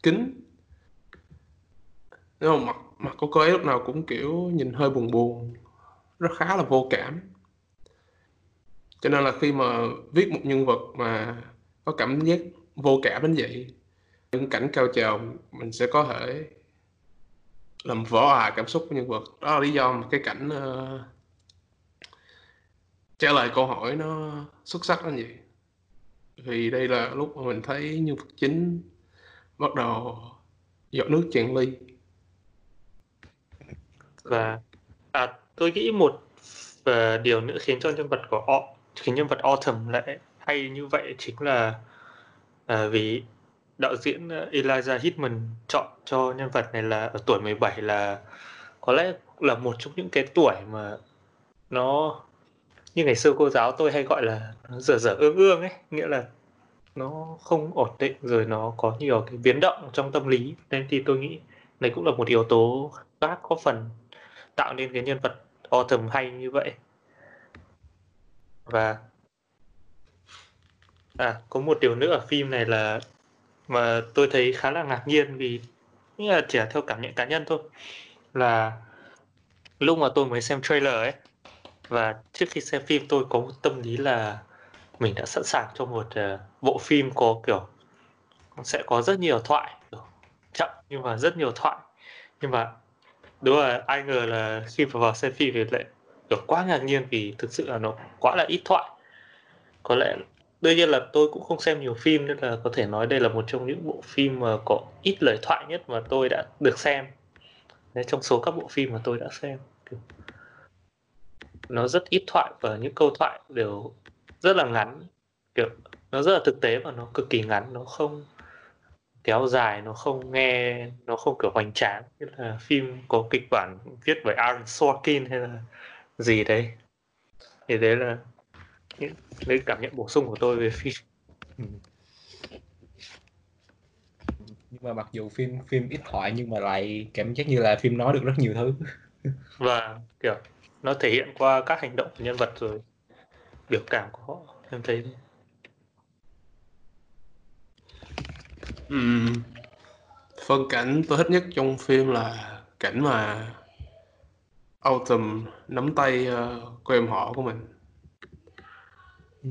kín. 0.02 0.40
Nếu 2.40 2.58
mà 2.58 2.64
mặt 2.64 2.76
mặt 2.98 3.14
của 3.18 3.26
cô 3.26 3.40
ấy 3.40 3.50
lúc 3.50 3.64
nào 3.64 3.82
cũng 3.86 4.06
kiểu 4.06 4.32
nhìn 4.34 4.72
hơi 4.72 4.90
buồn 4.90 5.10
buồn 5.10 5.54
rất 6.18 6.30
khá 6.36 6.56
là 6.56 6.62
vô 6.62 6.86
cảm. 6.90 7.20
Cho 9.00 9.10
nên 9.10 9.24
là 9.24 9.32
khi 9.40 9.52
mà 9.52 9.64
viết 10.12 10.30
một 10.32 10.40
nhân 10.42 10.66
vật 10.66 10.80
mà 10.94 11.42
có 11.84 11.92
cảm 11.92 12.20
giác 12.20 12.40
vô 12.76 13.00
cảm 13.02 13.22
đến 13.22 13.34
vậy 13.38 13.74
những 14.32 14.50
cảnh 14.50 14.68
cao 14.72 14.86
trào 14.94 15.20
mình 15.52 15.72
sẽ 15.72 15.86
có 15.92 16.04
thể 16.04 16.44
làm 17.84 18.04
vỡ 18.04 18.20
hòa 18.20 18.50
cảm 18.56 18.68
xúc 18.68 18.86
của 18.88 18.94
nhân 18.94 19.08
vật. 19.08 19.22
Đó 19.40 19.54
là 19.54 19.60
lý 19.60 19.72
do 19.72 19.92
mà 19.92 20.06
cái 20.10 20.20
cảnh 20.24 20.48
uh, 20.48 21.00
trả 23.18 23.32
lời 23.32 23.50
câu 23.54 23.66
hỏi 23.66 23.96
nó 23.96 24.32
xuất 24.64 24.84
sắc 24.84 25.04
đến 25.04 25.14
vậy 25.14 25.38
vì 26.36 26.70
đây 26.70 26.88
là 26.88 27.08
lúc 27.14 27.36
mà 27.36 27.42
mình 27.42 27.62
thấy 27.62 28.00
nhân 28.00 28.16
vật 28.16 28.26
chính 28.36 28.82
bắt 29.58 29.74
đầu 29.74 30.18
giọt 30.90 31.10
nước 31.10 31.30
tràn 31.32 31.56
ly. 31.56 31.72
Và 34.22 34.60
à, 35.12 35.32
tôi 35.56 35.72
nghĩ 35.72 35.92
một 35.92 36.22
và 36.84 37.16
điều 37.16 37.40
nữa 37.40 37.56
khiến 37.60 37.80
cho 37.80 37.90
nhân 37.90 38.08
vật 38.08 38.20
của 38.30 38.44
O, 38.46 38.60
khiến 38.96 39.14
nhân 39.14 39.26
vật 39.26 39.38
Autumn 39.38 39.92
lại 39.92 40.18
hay 40.38 40.68
như 40.68 40.86
vậy 40.86 41.14
chính 41.18 41.40
là 41.40 41.80
à, 42.66 42.86
vì 42.86 43.22
đạo 43.78 43.96
diễn 43.96 44.28
à, 44.28 44.46
Elijah 44.52 44.98
Hitman 45.00 45.40
chọn 45.68 45.86
cho 46.04 46.34
nhân 46.36 46.50
vật 46.50 46.72
này 46.72 46.82
là 46.82 47.06
ở 47.06 47.18
tuổi 47.26 47.40
17 47.40 47.82
là 47.82 48.18
có 48.80 48.92
lẽ 48.92 49.12
là 49.40 49.54
một 49.54 49.76
trong 49.78 49.92
những 49.96 50.08
cái 50.08 50.26
tuổi 50.34 50.54
mà 50.70 50.96
nó 51.70 52.20
như 52.94 53.04
ngày 53.04 53.16
xưa 53.16 53.34
cô 53.38 53.50
giáo 53.50 53.72
tôi 53.72 53.92
hay 53.92 54.02
gọi 54.02 54.22
là 54.22 54.52
nó 54.68 54.80
dở 54.80 54.98
dở 54.98 55.14
ương 55.18 55.36
ương 55.36 55.60
ấy, 55.60 55.72
nghĩa 55.90 56.06
là 56.06 56.24
nó 56.94 57.36
không 57.40 57.70
ổn 57.74 57.90
định 57.98 58.16
rồi 58.22 58.44
nó 58.44 58.74
có 58.76 58.96
nhiều 58.98 59.24
cái 59.26 59.36
biến 59.36 59.60
động 59.60 59.90
trong 59.92 60.12
tâm 60.12 60.28
lý. 60.28 60.54
Nên 60.70 60.86
thì 60.90 61.02
tôi 61.06 61.18
nghĩ 61.18 61.38
đây 61.80 61.90
cũng 61.94 62.06
là 62.06 62.12
một 62.12 62.28
yếu 62.28 62.44
tố 62.44 62.92
khác 63.20 63.38
có 63.42 63.56
phần 63.62 63.90
tạo 64.56 64.74
nên 64.74 64.92
cái 64.92 65.02
nhân 65.02 65.18
vật 65.22 65.34
Autumn 65.70 66.08
hay 66.08 66.30
như 66.30 66.50
vậy. 66.50 66.72
Và 68.64 68.98
à 71.16 71.40
có 71.50 71.60
một 71.60 71.78
điều 71.80 71.94
nữa 71.94 72.10
ở 72.10 72.20
phim 72.28 72.50
này 72.50 72.64
là 72.64 73.00
mà 73.68 74.00
tôi 74.14 74.28
thấy 74.30 74.52
khá 74.52 74.70
là 74.70 74.82
ngạc 74.82 75.02
nhiên 75.06 75.36
vì, 75.36 75.60
nghĩa 76.18 76.32
là 76.32 76.46
chỉ 76.48 76.58
là 76.58 76.66
theo 76.66 76.82
cảm 76.82 77.00
nhận 77.00 77.14
cá 77.14 77.24
nhân 77.24 77.44
thôi, 77.46 77.58
là 78.34 78.72
lúc 79.78 79.98
mà 79.98 80.08
tôi 80.14 80.26
mới 80.26 80.40
xem 80.40 80.62
trailer 80.62 80.94
ấy 80.94 81.12
và 81.88 82.14
trước 82.32 82.46
khi 82.50 82.60
xem 82.60 82.82
phim 82.86 83.08
tôi 83.08 83.24
có 83.30 83.40
một 83.40 83.52
tâm 83.62 83.82
lý 83.82 83.96
là 83.96 84.38
mình 84.98 85.14
đã 85.14 85.26
sẵn 85.26 85.44
sàng 85.44 85.68
cho 85.74 85.84
một 85.84 86.06
uh, 86.06 86.40
bộ 86.60 86.78
phim 86.78 87.10
có 87.14 87.40
kiểu 87.46 87.66
sẽ 88.64 88.82
có 88.86 89.02
rất 89.02 89.18
nhiều 89.18 89.38
thoại 89.38 89.74
chậm 90.54 90.68
nhưng 90.88 91.02
mà 91.02 91.16
rất 91.16 91.36
nhiều 91.36 91.52
thoại. 91.54 91.76
Nhưng 92.40 92.50
mà 92.50 92.72
đúng 93.40 93.58
là 93.58 93.82
ai 93.86 94.02
ngờ 94.02 94.26
là 94.26 94.62
khi 94.68 94.86
mà 94.86 95.00
vào 95.00 95.14
xem 95.14 95.32
phim 95.32 95.54
thì 95.54 95.64
lại 95.70 95.84
kiểu 96.30 96.38
quá 96.46 96.64
ngạc 96.64 96.84
nhiên 96.84 97.06
vì 97.10 97.34
thực 97.38 97.52
sự 97.52 97.68
là 97.68 97.78
nó 97.78 97.94
quá 98.20 98.36
là 98.36 98.44
ít 98.48 98.60
thoại. 98.64 98.90
Có 99.82 99.94
lẽ 99.94 100.16
đương 100.60 100.76
nhiên 100.76 100.88
là 100.88 101.00
tôi 101.12 101.28
cũng 101.32 101.42
không 101.42 101.60
xem 101.60 101.80
nhiều 101.80 101.94
phim 101.94 102.26
nên 102.26 102.38
là 102.38 102.56
có 102.64 102.70
thể 102.74 102.86
nói 102.86 103.06
đây 103.06 103.20
là 103.20 103.28
một 103.28 103.44
trong 103.46 103.66
những 103.66 103.86
bộ 103.86 104.00
phim 104.04 104.40
mà 104.40 104.56
có 104.64 104.80
ít 105.02 105.16
lời 105.20 105.38
thoại 105.42 105.64
nhất 105.68 105.82
mà 105.88 106.00
tôi 106.08 106.28
đã 106.28 106.44
được 106.60 106.78
xem. 106.78 107.06
Đấy, 107.94 108.04
trong 108.08 108.22
số 108.22 108.40
các 108.40 108.50
bộ 108.50 108.68
phim 108.70 108.92
mà 108.92 109.00
tôi 109.04 109.18
đã 109.18 109.26
xem 109.32 109.58
nó 111.68 111.88
rất 111.88 112.10
ít 112.10 112.24
thoại 112.26 112.52
và 112.60 112.76
những 112.76 112.94
câu 112.94 113.10
thoại 113.18 113.40
đều 113.48 113.92
rất 114.40 114.56
là 114.56 114.64
ngắn. 114.64 115.06
Kiểu 115.54 115.68
nó 116.10 116.22
rất 116.22 116.32
là 116.32 116.40
thực 116.44 116.60
tế 116.60 116.78
và 116.78 116.90
nó 116.90 117.08
cực 117.14 117.30
kỳ 117.30 117.42
ngắn 117.42 117.72
nó 117.72 117.84
không 117.84 118.24
kéo 119.24 119.46
dài 119.46 119.82
nó 119.82 119.92
không 119.92 120.32
nghe 120.32 120.86
nó 121.06 121.16
không 121.16 121.38
kiểu 121.42 121.50
hoành 121.54 121.72
tráng. 121.72 122.02
Như 122.18 122.26
là 122.36 122.58
phim 122.60 122.98
có 123.08 123.24
kịch 123.30 123.42
bản 123.50 123.78
viết 124.04 124.18
bởi 124.24 124.34
Aaron 124.34 124.66
Sorkin 124.66 125.26
hay 125.26 125.38
là 125.38 125.58
gì 126.18 126.44
đấy. 126.44 126.70
Thì 127.68 127.78
đấy 127.78 127.96
là 127.96 128.18
những 128.98 129.12
lấy 129.46 129.58
cảm 129.66 129.80
nhận 129.80 129.96
bổ 129.96 130.08
sung 130.08 130.26
của 130.26 130.36
tôi 130.40 130.56
về 130.56 130.70
phim. 130.70 130.92
Ừ. 131.58 131.64
nhưng 134.70 134.82
mà 134.82 134.92
mặc 134.92 135.08
dù 135.12 135.28
phim 135.28 135.58
phim 135.68 135.88
ít 135.88 136.00
thoại 136.04 136.32
nhưng 136.36 136.50
mà 136.50 136.60
lại 136.60 137.08
cảm 137.14 137.34
giác 137.34 137.48
như 137.48 137.58
là 137.58 137.76
phim 137.76 137.98
nói 137.98 138.12
được 138.12 138.22
rất 138.24 138.32
nhiều 138.36 138.54
thứ. 138.54 138.74
Và 139.58 140.00
kiểu 140.20 140.34
nó 140.84 140.94
thể 140.94 141.10
hiện 141.10 141.34
qua 141.38 141.62
các 141.66 141.80
hành 141.80 141.96
động 141.96 142.08
của 142.18 142.24
nhân 142.24 142.36
vật 142.36 142.52
rồi. 142.60 142.80
Biểu 143.70 143.80
cảm 143.90 144.08
của 144.12 144.22
họ 144.34 144.54
em 144.70 144.82
thấy 144.82 145.04
Ừm, 148.88 149.42
phân 150.46 150.62
cảnh 150.68 151.02
tôi 151.08 151.18
thích 151.18 151.30
nhất 151.30 151.44
trong 151.56 151.78
phim 151.78 152.08
là 152.08 152.52
cảnh 152.80 153.00
mà 153.04 153.46
Autumn 154.80 155.46
nắm 155.68 155.94
tay 155.96 156.28
uh, 156.28 156.80
cô 156.84 156.94
em 156.94 157.06
họ 157.08 157.32
của 157.34 157.42
mình. 157.42 157.66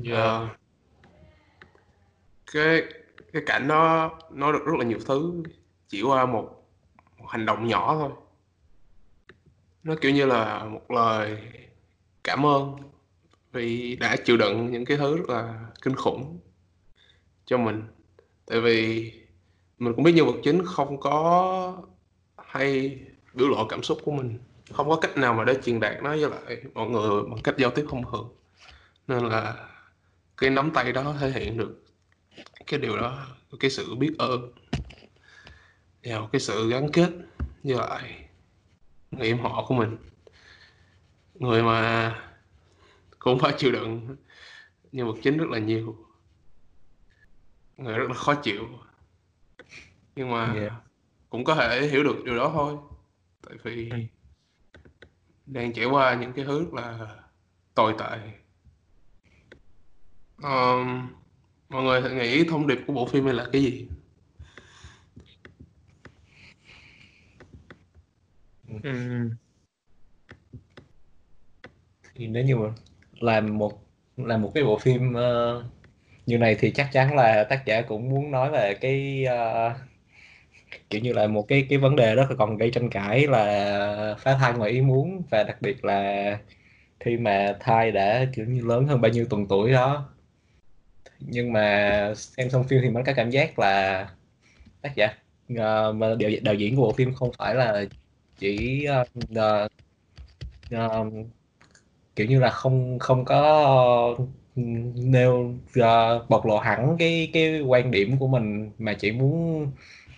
Yeah. 0.04 0.16
Ờ, 0.16 0.48
cái 2.52 2.82
cái 3.32 3.42
cảnh 3.46 3.68
đó 3.68 4.10
nói 4.30 4.52
được 4.52 4.62
rất 4.66 4.72
là 4.78 4.84
nhiều 4.84 4.98
thứ 5.06 5.32
chỉ 5.88 6.02
qua 6.02 6.26
một, 6.26 6.50
một 7.18 7.26
hành 7.28 7.46
động 7.46 7.66
nhỏ 7.68 7.94
thôi 7.94 8.10
nó 9.84 9.94
kiểu 10.00 10.12
như 10.12 10.26
là 10.26 10.64
một 10.64 10.90
lời 10.90 11.38
cảm 12.24 12.46
ơn 12.46 12.76
vì 13.52 13.96
đã 13.96 14.16
chịu 14.24 14.36
đựng 14.36 14.70
những 14.70 14.84
cái 14.84 14.96
thứ 14.96 15.16
rất 15.16 15.28
là 15.28 15.66
kinh 15.82 15.96
khủng 15.96 16.38
cho 17.46 17.58
mình. 17.58 17.82
Tại 18.46 18.60
vì 18.60 19.12
mình 19.78 19.94
cũng 19.94 20.04
biết 20.04 20.12
nhân 20.12 20.26
vật 20.26 20.36
chính 20.42 20.64
không 20.64 21.00
có 21.00 21.76
hay 22.38 22.98
biểu 23.34 23.48
lộ 23.48 23.66
cảm 23.68 23.82
xúc 23.82 23.98
của 24.04 24.12
mình, 24.12 24.38
không 24.72 24.88
có 24.88 24.96
cách 24.96 25.16
nào 25.16 25.34
mà 25.34 25.44
để 25.44 25.54
truyền 25.64 25.80
đạt 25.80 26.02
nó 26.02 26.10
với 26.10 26.30
lại 26.30 26.62
mọi 26.74 26.90
người 26.90 27.22
bằng 27.22 27.42
cách 27.44 27.54
giao 27.58 27.70
tiếp 27.70 27.84
thông 27.90 28.02
thường. 28.12 28.34
Nên 29.08 29.24
là 29.24 29.68
cái 30.36 30.50
nắm 30.50 30.70
tay 30.74 30.92
đó 30.92 31.14
thể 31.20 31.30
hiện 31.30 31.58
được 31.58 31.84
cái 32.66 32.80
điều 32.80 32.96
đó, 32.96 33.26
cái 33.60 33.70
sự 33.70 33.94
biết 33.94 34.14
ơn 34.18 34.52
và 36.04 36.28
cái 36.32 36.40
sự 36.40 36.68
gắn 36.70 36.92
kết 36.92 37.10
với 37.62 37.76
lại 37.76 38.23
người 39.18 39.26
em 39.28 39.38
họ 39.38 39.64
của 39.68 39.74
mình. 39.74 39.96
Người 41.34 41.62
mà 41.62 42.14
cũng 43.18 43.38
phải 43.38 43.54
chịu 43.58 43.72
đựng 43.72 44.16
nhân 44.92 45.06
vật 45.06 45.16
chính 45.22 45.38
rất 45.38 45.48
là 45.48 45.58
nhiều. 45.58 45.96
Người 47.76 47.98
rất 47.98 48.08
là 48.08 48.14
khó 48.14 48.34
chịu. 48.34 48.68
Nhưng 50.16 50.30
mà 50.30 50.54
Yeah. 50.54 50.72
cũng 51.30 51.44
có 51.44 51.54
thể 51.54 51.88
hiểu 51.88 52.04
được 52.04 52.24
điều 52.24 52.36
đó 52.36 52.50
thôi. 52.54 52.76
Tại 53.46 53.56
vì 53.62 53.90
Ừ. 53.90 53.96
đang 55.46 55.72
trải 55.72 55.84
qua 55.84 56.14
những 56.14 56.32
cái 56.32 56.44
thứ 56.44 56.64
rất 56.64 56.74
là 56.74 57.16
tồi 57.74 57.94
tệ. 57.98 58.18
Ờm, 60.42 61.08
mọi 61.68 61.82
người 61.82 62.14
nghĩ 62.14 62.44
thông 62.44 62.66
điệp 62.66 62.78
của 62.86 62.92
bộ 62.92 63.06
phim 63.06 63.24
này 63.24 63.34
là 63.34 63.46
cái 63.52 63.62
gì 63.62 63.88
Ừ. 68.82 69.30
Thì 72.14 72.26
nếu 72.26 72.44
như 72.44 72.56
mà 72.56 72.68
làm 73.20 73.58
một 73.58 73.72
làm 74.16 74.42
một 74.42 74.50
cái 74.54 74.64
bộ 74.64 74.78
phim 74.78 75.10
uh, 75.10 75.64
như 76.26 76.38
này 76.38 76.56
thì 76.60 76.70
chắc 76.70 76.88
chắn 76.92 77.16
là 77.16 77.44
tác 77.44 77.66
giả 77.66 77.82
cũng 77.82 78.08
muốn 78.08 78.30
nói 78.30 78.50
về 78.50 78.74
cái 78.74 79.26
uh, 79.26 79.76
kiểu 80.90 81.00
như 81.00 81.12
là 81.12 81.26
một 81.26 81.48
cái 81.48 81.66
cái 81.68 81.78
vấn 81.78 81.96
đề 81.96 82.14
rất 82.14 82.30
là 82.30 82.36
còn 82.36 82.56
gây 82.56 82.70
tranh 82.70 82.90
cãi 82.90 83.26
là 83.26 84.16
phá 84.18 84.36
thai 84.40 84.52
ngoài 84.52 84.70
ý 84.70 84.80
muốn 84.80 85.22
và 85.30 85.42
đặc 85.42 85.56
biệt 85.62 85.84
là 85.84 86.38
khi 87.00 87.16
mà 87.16 87.56
thai 87.60 87.92
đã 87.92 88.26
kiểu 88.34 88.46
như 88.46 88.62
lớn 88.62 88.86
hơn 88.86 89.00
bao 89.00 89.12
nhiêu 89.12 89.26
tuần 89.30 89.46
tuổi 89.48 89.72
đó. 89.72 90.08
Nhưng 91.20 91.52
mà 91.52 92.12
xem 92.16 92.50
xong 92.50 92.64
phim 92.64 92.80
thì 92.82 92.90
mới 92.90 93.04
có 93.04 93.12
cảm 93.16 93.30
giác 93.30 93.58
là 93.58 94.08
tác 94.82 94.94
giả 94.96 95.06
uh, 95.52 95.96
mà 95.96 96.14
đạo, 96.18 96.30
đạo 96.42 96.54
diễn 96.54 96.76
của 96.76 96.82
bộ 96.82 96.92
phim 96.92 97.14
không 97.14 97.30
phải 97.38 97.54
là 97.54 97.84
chỉ 98.38 98.86
uh, 99.02 99.08
uh, 100.74 101.12
kiểu 102.16 102.26
như 102.26 102.40
là 102.40 102.50
không 102.50 102.98
không 102.98 103.24
có 103.24 104.16
ừ, 104.56 104.62
nêu 104.94 105.54
uh, 105.80 106.30
bộc 106.30 106.46
lộ 106.46 106.58
hẳn 106.58 106.96
cái 106.98 107.30
cái 107.32 107.60
quan 107.60 107.90
điểm 107.90 108.18
của 108.18 108.26
mình 108.28 108.70
mà 108.78 108.94
chỉ 108.94 109.12
muốn 109.12 109.70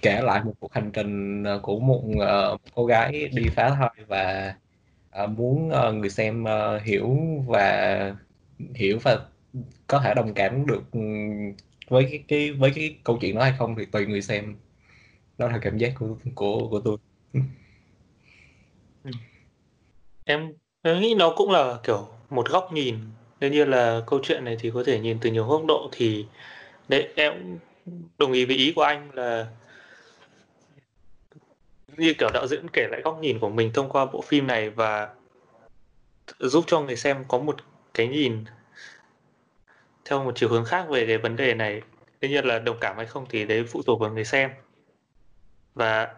kể 0.02 0.20
lại 0.22 0.44
một 0.44 0.52
cuộc 0.60 0.72
hành 0.72 0.90
trình 0.92 1.44
của 1.62 1.78
một, 1.80 2.02
uh, 2.06 2.16
một 2.16 2.58
cô 2.74 2.86
gái 2.86 3.28
đi 3.32 3.42
phá 3.56 3.70
thai 3.70 4.04
và 4.08 4.54
uh, 5.24 5.30
muốn 5.30 5.70
uh, 5.88 5.94
người 5.94 6.10
xem 6.10 6.44
uh, 6.44 6.82
hiểu 6.82 7.16
và 7.46 8.16
hiểu 8.74 8.98
và 9.02 9.18
có 9.86 10.00
thể 10.00 10.14
đồng 10.14 10.34
cảm 10.34 10.66
được 10.66 10.82
ừ, 10.92 11.00
với 11.88 12.06
cái, 12.10 12.24
cái 12.28 12.52
với 12.52 12.70
cái 12.74 12.96
câu 13.04 13.18
chuyện 13.20 13.34
đó 13.36 13.42
hay 13.42 13.54
không 13.58 13.74
thì 13.78 13.84
tùy 13.84 14.06
người 14.06 14.22
xem. 14.22 14.56
Đó 15.38 15.48
là 15.48 15.58
cảm 15.58 15.78
giác 15.78 15.92
của 15.98 16.16
của 16.34 16.68
của 16.70 16.80
tôi 16.80 16.96
em 20.26 20.52
nghĩ 20.82 21.14
nó 21.14 21.32
cũng 21.36 21.50
là 21.50 21.78
kiểu 21.82 22.08
một 22.30 22.48
góc 22.48 22.72
nhìn. 22.72 22.98
Nên 23.40 23.52
như 23.52 23.64
là 23.64 24.00
câu 24.06 24.20
chuyện 24.22 24.44
này 24.44 24.56
thì 24.60 24.70
có 24.74 24.82
thể 24.86 25.00
nhìn 25.00 25.18
từ 25.20 25.30
nhiều 25.30 25.46
góc 25.46 25.62
độ 25.68 25.88
thì 25.92 26.26
đấy, 26.88 27.08
em 27.14 27.58
đồng 28.18 28.32
ý 28.32 28.44
với 28.44 28.56
ý 28.56 28.72
của 28.76 28.82
anh 28.82 29.10
là 29.14 29.46
như 31.96 32.14
kiểu 32.18 32.28
đạo 32.34 32.46
diễn 32.46 32.68
kể 32.72 32.88
lại 32.90 33.00
góc 33.04 33.18
nhìn 33.20 33.38
của 33.38 33.48
mình 33.48 33.70
thông 33.74 33.88
qua 33.88 34.06
bộ 34.06 34.20
phim 34.20 34.46
này 34.46 34.70
và 34.70 35.14
giúp 36.38 36.64
cho 36.66 36.80
người 36.80 36.96
xem 36.96 37.24
có 37.28 37.38
một 37.38 37.56
cái 37.94 38.08
nhìn 38.08 38.44
theo 40.04 40.24
một 40.24 40.32
chiều 40.36 40.48
hướng 40.48 40.64
khác 40.64 40.86
về 40.88 41.06
cái 41.06 41.18
vấn 41.18 41.36
đề 41.36 41.54
này. 41.54 41.82
Tuy 42.20 42.28
nhiên 42.28 42.44
là 42.44 42.58
đồng 42.58 42.76
cảm 42.80 42.96
hay 42.96 43.06
không 43.06 43.26
thì 43.28 43.44
đấy 43.44 43.64
phụ 43.68 43.82
thuộc 43.86 44.00
vào 44.00 44.10
người 44.10 44.24
xem. 44.24 44.50
Và 45.74 46.14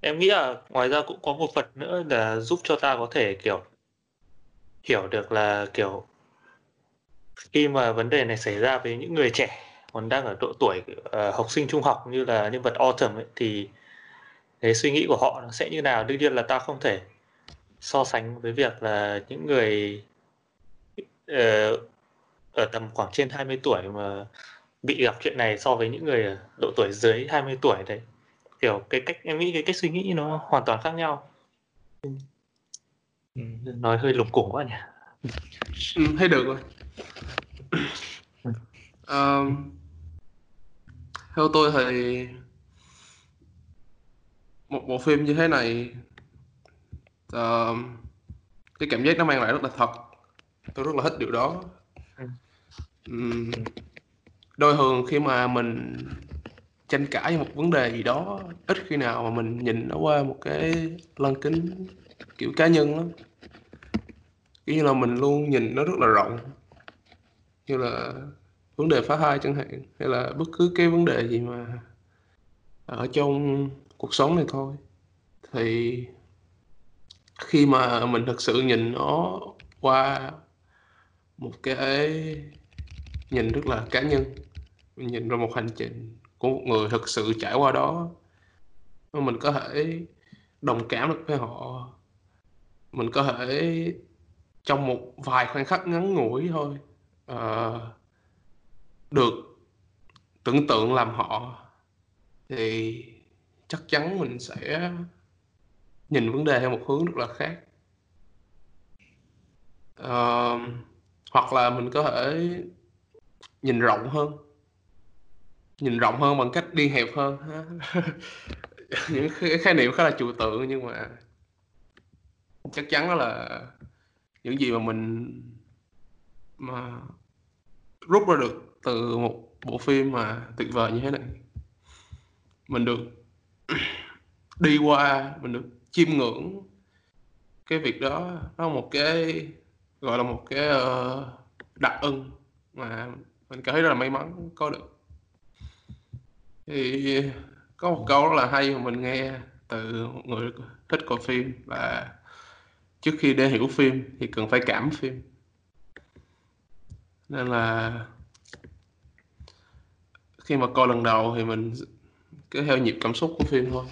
em 0.00 0.18
nghĩ 0.18 0.26
là 0.26 0.56
ngoài 0.68 0.88
ra 0.88 1.02
cũng 1.06 1.18
có 1.22 1.32
một 1.32 1.54
phần 1.54 1.64
nữa 1.74 2.04
là 2.10 2.36
giúp 2.36 2.60
cho 2.62 2.76
ta 2.76 2.96
có 2.96 3.08
thể 3.10 3.34
kiểu 3.34 3.62
hiểu 4.82 5.08
được 5.08 5.32
là 5.32 5.66
kiểu 5.74 6.06
khi 7.36 7.68
mà 7.68 7.92
vấn 7.92 8.08
đề 8.08 8.24
này 8.24 8.36
xảy 8.36 8.58
ra 8.58 8.78
với 8.78 8.96
những 8.96 9.14
người 9.14 9.30
trẻ 9.30 9.70
còn 9.92 10.08
đang 10.08 10.24
ở 10.24 10.36
độ 10.40 10.52
tuổi 10.60 10.82
uh, 10.88 11.34
học 11.34 11.50
sinh 11.50 11.68
trung 11.68 11.82
học 11.82 12.04
như 12.10 12.24
là 12.24 12.48
nhân 12.48 12.62
vật 12.62 12.74
Autumn 12.74 13.14
ấy, 13.14 13.24
thì 13.36 13.68
cái 14.60 14.74
suy 14.74 14.90
nghĩ 14.90 15.06
của 15.08 15.16
họ 15.16 15.40
nó 15.40 15.50
sẽ 15.52 15.70
như 15.70 15.82
nào? 15.82 16.04
Đương 16.04 16.18
nhiên 16.18 16.34
là 16.34 16.42
ta 16.42 16.58
không 16.58 16.80
thể 16.80 17.00
so 17.80 18.04
sánh 18.04 18.40
với 18.40 18.52
việc 18.52 18.82
là 18.82 19.20
những 19.28 19.46
người 19.46 20.02
uh, 21.32 21.80
ở 22.52 22.64
tầm 22.72 22.88
khoảng 22.94 23.08
trên 23.12 23.30
20 23.30 23.60
tuổi 23.62 23.82
mà 23.82 24.26
bị 24.82 25.04
gặp 25.04 25.16
chuyện 25.20 25.36
này 25.36 25.58
so 25.58 25.74
với 25.74 25.88
những 25.88 26.04
người 26.04 26.24
ở 26.24 26.36
độ 26.60 26.70
tuổi 26.76 26.88
dưới 26.92 27.26
20 27.30 27.58
tuổi 27.62 27.76
đấy 27.86 28.00
kiểu 28.60 28.82
cái 28.90 29.02
cách 29.06 29.16
em 29.22 29.38
nghĩ 29.38 29.52
cái 29.52 29.62
cách 29.62 29.76
suy 29.76 29.88
nghĩ 29.88 30.12
nó 30.16 30.40
hoàn 30.48 30.62
toàn 30.66 30.80
khác 30.82 30.90
nhau. 30.90 31.30
Ừ. 32.02 32.10
nói 33.64 33.98
hơi 33.98 34.14
lủng 34.14 34.32
củng 34.32 34.50
quá 34.50 34.64
nhỉ. 34.64 34.74
Ừ, 35.96 36.02
thấy 36.18 36.28
được 36.28 36.44
rồi. 36.46 36.56
Ờm, 39.06 39.70
theo 41.36 41.48
tôi 41.52 41.72
thì 41.74 42.28
một 44.68 44.84
bộ 44.88 44.98
phim 44.98 45.24
như 45.24 45.34
thế 45.34 45.48
này 45.48 45.90
ờm, 47.32 47.96
cái 48.78 48.88
cảm 48.90 49.04
giác 49.04 49.18
nó 49.18 49.24
mang 49.24 49.40
lại 49.40 49.52
rất 49.52 49.62
là 49.62 49.70
thật. 49.76 49.90
Tôi 50.74 50.84
rất 50.84 50.94
là 50.94 51.02
thích 51.02 51.18
điều 51.18 51.30
đó. 51.30 51.64
Ừm, 53.06 53.54
đôi 54.56 54.76
thường 54.76 55.06
khi 55.08 55.18
mà 55.18 55.46
mình 55.46 56.04
tranh 56.90 57.06
cãi 57.06 57.38
một 57.38 57.46
vấn 57.54 57.70
đề 57.70 57.92
gì 57.92 58.02
đó 58.02 58.40
ít 58.66 58.76
khi 58.86 58.96
nào 58.96 59.22
mà 59.22 59.30
mình 59.30 59.58
nhìn 59.58 59.88
nó 59.88 59.96
qua 59.96 60.22
một 60.22 60.36
cái 60.40 60.96
lăng 61.16 61.40
kính 61.40 61.86
kiểu 62.38 62.52
cá 62.56 62.66
nhân 62.66 62.96
lắm. 62.96 63.10
Kiểu 64.66 64.76
như 64.76 64.82
là 64.82 64.92
mình 64.92 65.14
luôn 65.14 65.50
nhìn 65.50 65.74
nó 65.74 65.84
rất 65.84 65.98
là 65.98 66.06
rộng, 66.06 66.38
như 67.66 67.76
là 67.76 68.12
vấn 68.76 68.88
đề 68.88 69.02
phá 69.02 69.16
thai 69.16 69.38
chẳng 69.38 69.54
hạn, 69.54 69.82
hay 69.98 70.08
là 70.08 70.32
bất 70.32 70.48
cứ 70.58 70.72
cái 70.74 70.88
vấn 70.88 71.04
đề 71.04 71.28
gì 71.28 71.40
mà 71.40 71.66
ở 72.86 73.06
trong 73.12 73.70
cuộc 73.96 74.14
sống 74.14 74.36
này 74.36 74.44
thôi. 74.48 74.74
Thì 75.52 76.04
khi 77.40 77.66
mà 77.66 78.06
mình 78.06 78.26
thực 78.26 78.40
sự 78.40 78.62
nhìn 78.62 78.92
nó 78.92 79.40
qua 79.80 80.32
một 81.38 81.52
cái 81.62 82.36
nhìn 83.30 83.48
rất 83.48 83.66
là 83.66 83.86
cá 83.90 84.00
nhân, 84.00 84.24
mình 84.96 85.06
nhìn 85.06 85.28
ra 85.28 85.36
một 85.36 85.54
hành 85.54 85.68
trình 85.76 86.16
của 86.40 86.48
một 86.48 86.62
người 86.66 86.88
thực 86.88 87.08
sự 87.08 87.32
trải 87.40 87.54
qua 87.54 87.72
đó 87.72 88.10
mình 89.12 89.38
có 89.40 89.52
thể 89.52 90.00
đồng 90.62 90.88
cảm 90.88 91.08
được 91.08 91.24
với 91.26 91.36
họ. 91.36 91.88
Mình 92.92 93.10
có 93.10 93.22
thể 93.22 93.94
trong 94.62 94.86
một 94.86 95.00
vài 95.16 95.46
khoảnh 95.52 95.64
khắc 95.64 95.86
ngắn 95.86 96.14
ngủi 96.14 96.48
thôi 96.48 96.78
uh, 97.32 97.82
được 99.10 99.34
tưởng 100.44 100.66
tượng 100.66 100.94
làm 100.94 101.10
họ 101.10 101.58
thì 102.48 103.04
chắc 103.68 103.82
chắn 103.88 104.18
mình 104.18 104.38
sẽ 104.38 104.92
nhìn 106.08 106.32
vấn 106.32 106.44
đề 106.44 106.60
theo 106.60 106.70
một 106.70 106.80
hướng 106.86 107.04
rất 107.04 107.16
là 107.16 107.26
khác. 107.34 107.60
Uh, 110.00 110.60
hoặc 111.30 111.52
là 111.52 111.70
mình 111.70 111.90
có 111.90 112.02
thể 112.02 112.50
nhìn 113.62 113.78
rộng 113.78 114.08
hơn 114.08 114.49
nhìn 115.80 115.98
rộng 115.98 116.20
hơn 116.20 116.38
bằng 116.38 116.50
cách 116.52 116.74
đi 116.74 116.88
hẹp 116.88 117.08
hơn 117.16 117.38
những 119.10 119.28
khái 119.62 119.74
niệm 119.74 119.92
khá 119.92 120.04
là 120.04 120.10
trừu 120.10 120.32
tượng 120.32 120.68
nhưng 120.68 120.86
mà 120.86 121.08
chắc 122.72 122.84
chắn 122.90 123.08
đó 123.08 123.14
là 123.14 123.60
những 124.44 124.60
gì 124.60 124.72
mà 124.72 124.78
mình 124.78 125.32
mà 126.58 127.00
rút 128.08 128.28
ra 128.28 128.36
được 128.40 128.76
từ 128.82 129.18
một 129.18 129.50
bộ 129.64 129.78
phim 129.78 130.12
mà 130.12 130.46
tuyệt 130.56 130.68
vời 130.72 130.92
như 130.92 131.00
thế 131.00 131.10
này. 131.10 131.22
Mình 132.68 132.84
được 132.84 132.98
đi 134.60 134.78
qua 134.78 135.34
mình 135.42 135.52
được 135.52 135.64
chiêm 135.90 136.08
ngưỡng 136.10 136.62
cái 137.66 137.78
việc 137.78 138.00
đó 138.00 138.40
nó 138.56 138.68
là 138.68 138.74
một 138.74 138.88
cái 138.90 139.48
gọi 140.00 140.18
là 140.18 140.24
một 140.24 140.44
cái 140.50 140.68
uh, 140.68 141.24
đặc 141.76 141.92
ân 142.02 142.30
mà 142.74 143.06
mình 143.50 143.62
cảm 143.62 143.72
thấy 143.72 143.82
rất 143.82 143.88
là 143.88 143.94
may 143.94 144.10
mắn 144.10 144.50
có 144.54 144.70
được 144.70 144.89
thì 146.70 147.22
có 147.76 147.90
một 147.90 148.04
câu 148.08 148.28
rất 148.28 148.36
là 148.36 148.46
hay 148.46 148.70
mà 148.70 148.78
mình 148.78 149.02
nghe 149.02 149.32
từ 149.68 150.06
một 150.06 150.22
người 150.26 150.50
thích 150.88 151.00
coi 151.06 151.18
phim 151.22 151.52
là 151.66 152.14
trước 153.00 153.14
khi 153.18 153.34
để 153.34 153.48
hiểu 153.48 153.66
phim 153.66 154.16
thì 154.20 154.26
cần 154.26 154.48
phải 154.48 154.60
cảm 154.66 154.90
phim. 154.90 155.22
Nên 157.28 157.46
là 157.46 157.92
khi 160.44 160.56
mà 160.56 160.66
coi 160.74 160.88
lần 160.88 161.02
đầu 161.02 161.34
thì 161.36 161.44
mình 161.44 161.74
cứ 162.50 162.62
theo 162.62 162.78
nhịp 162.78 162.98
cảm 163.00 163.14
xúc 163.14 163.34
của 163.38 163.44
phim 163.44 163.70
thôi. 163.70 163.84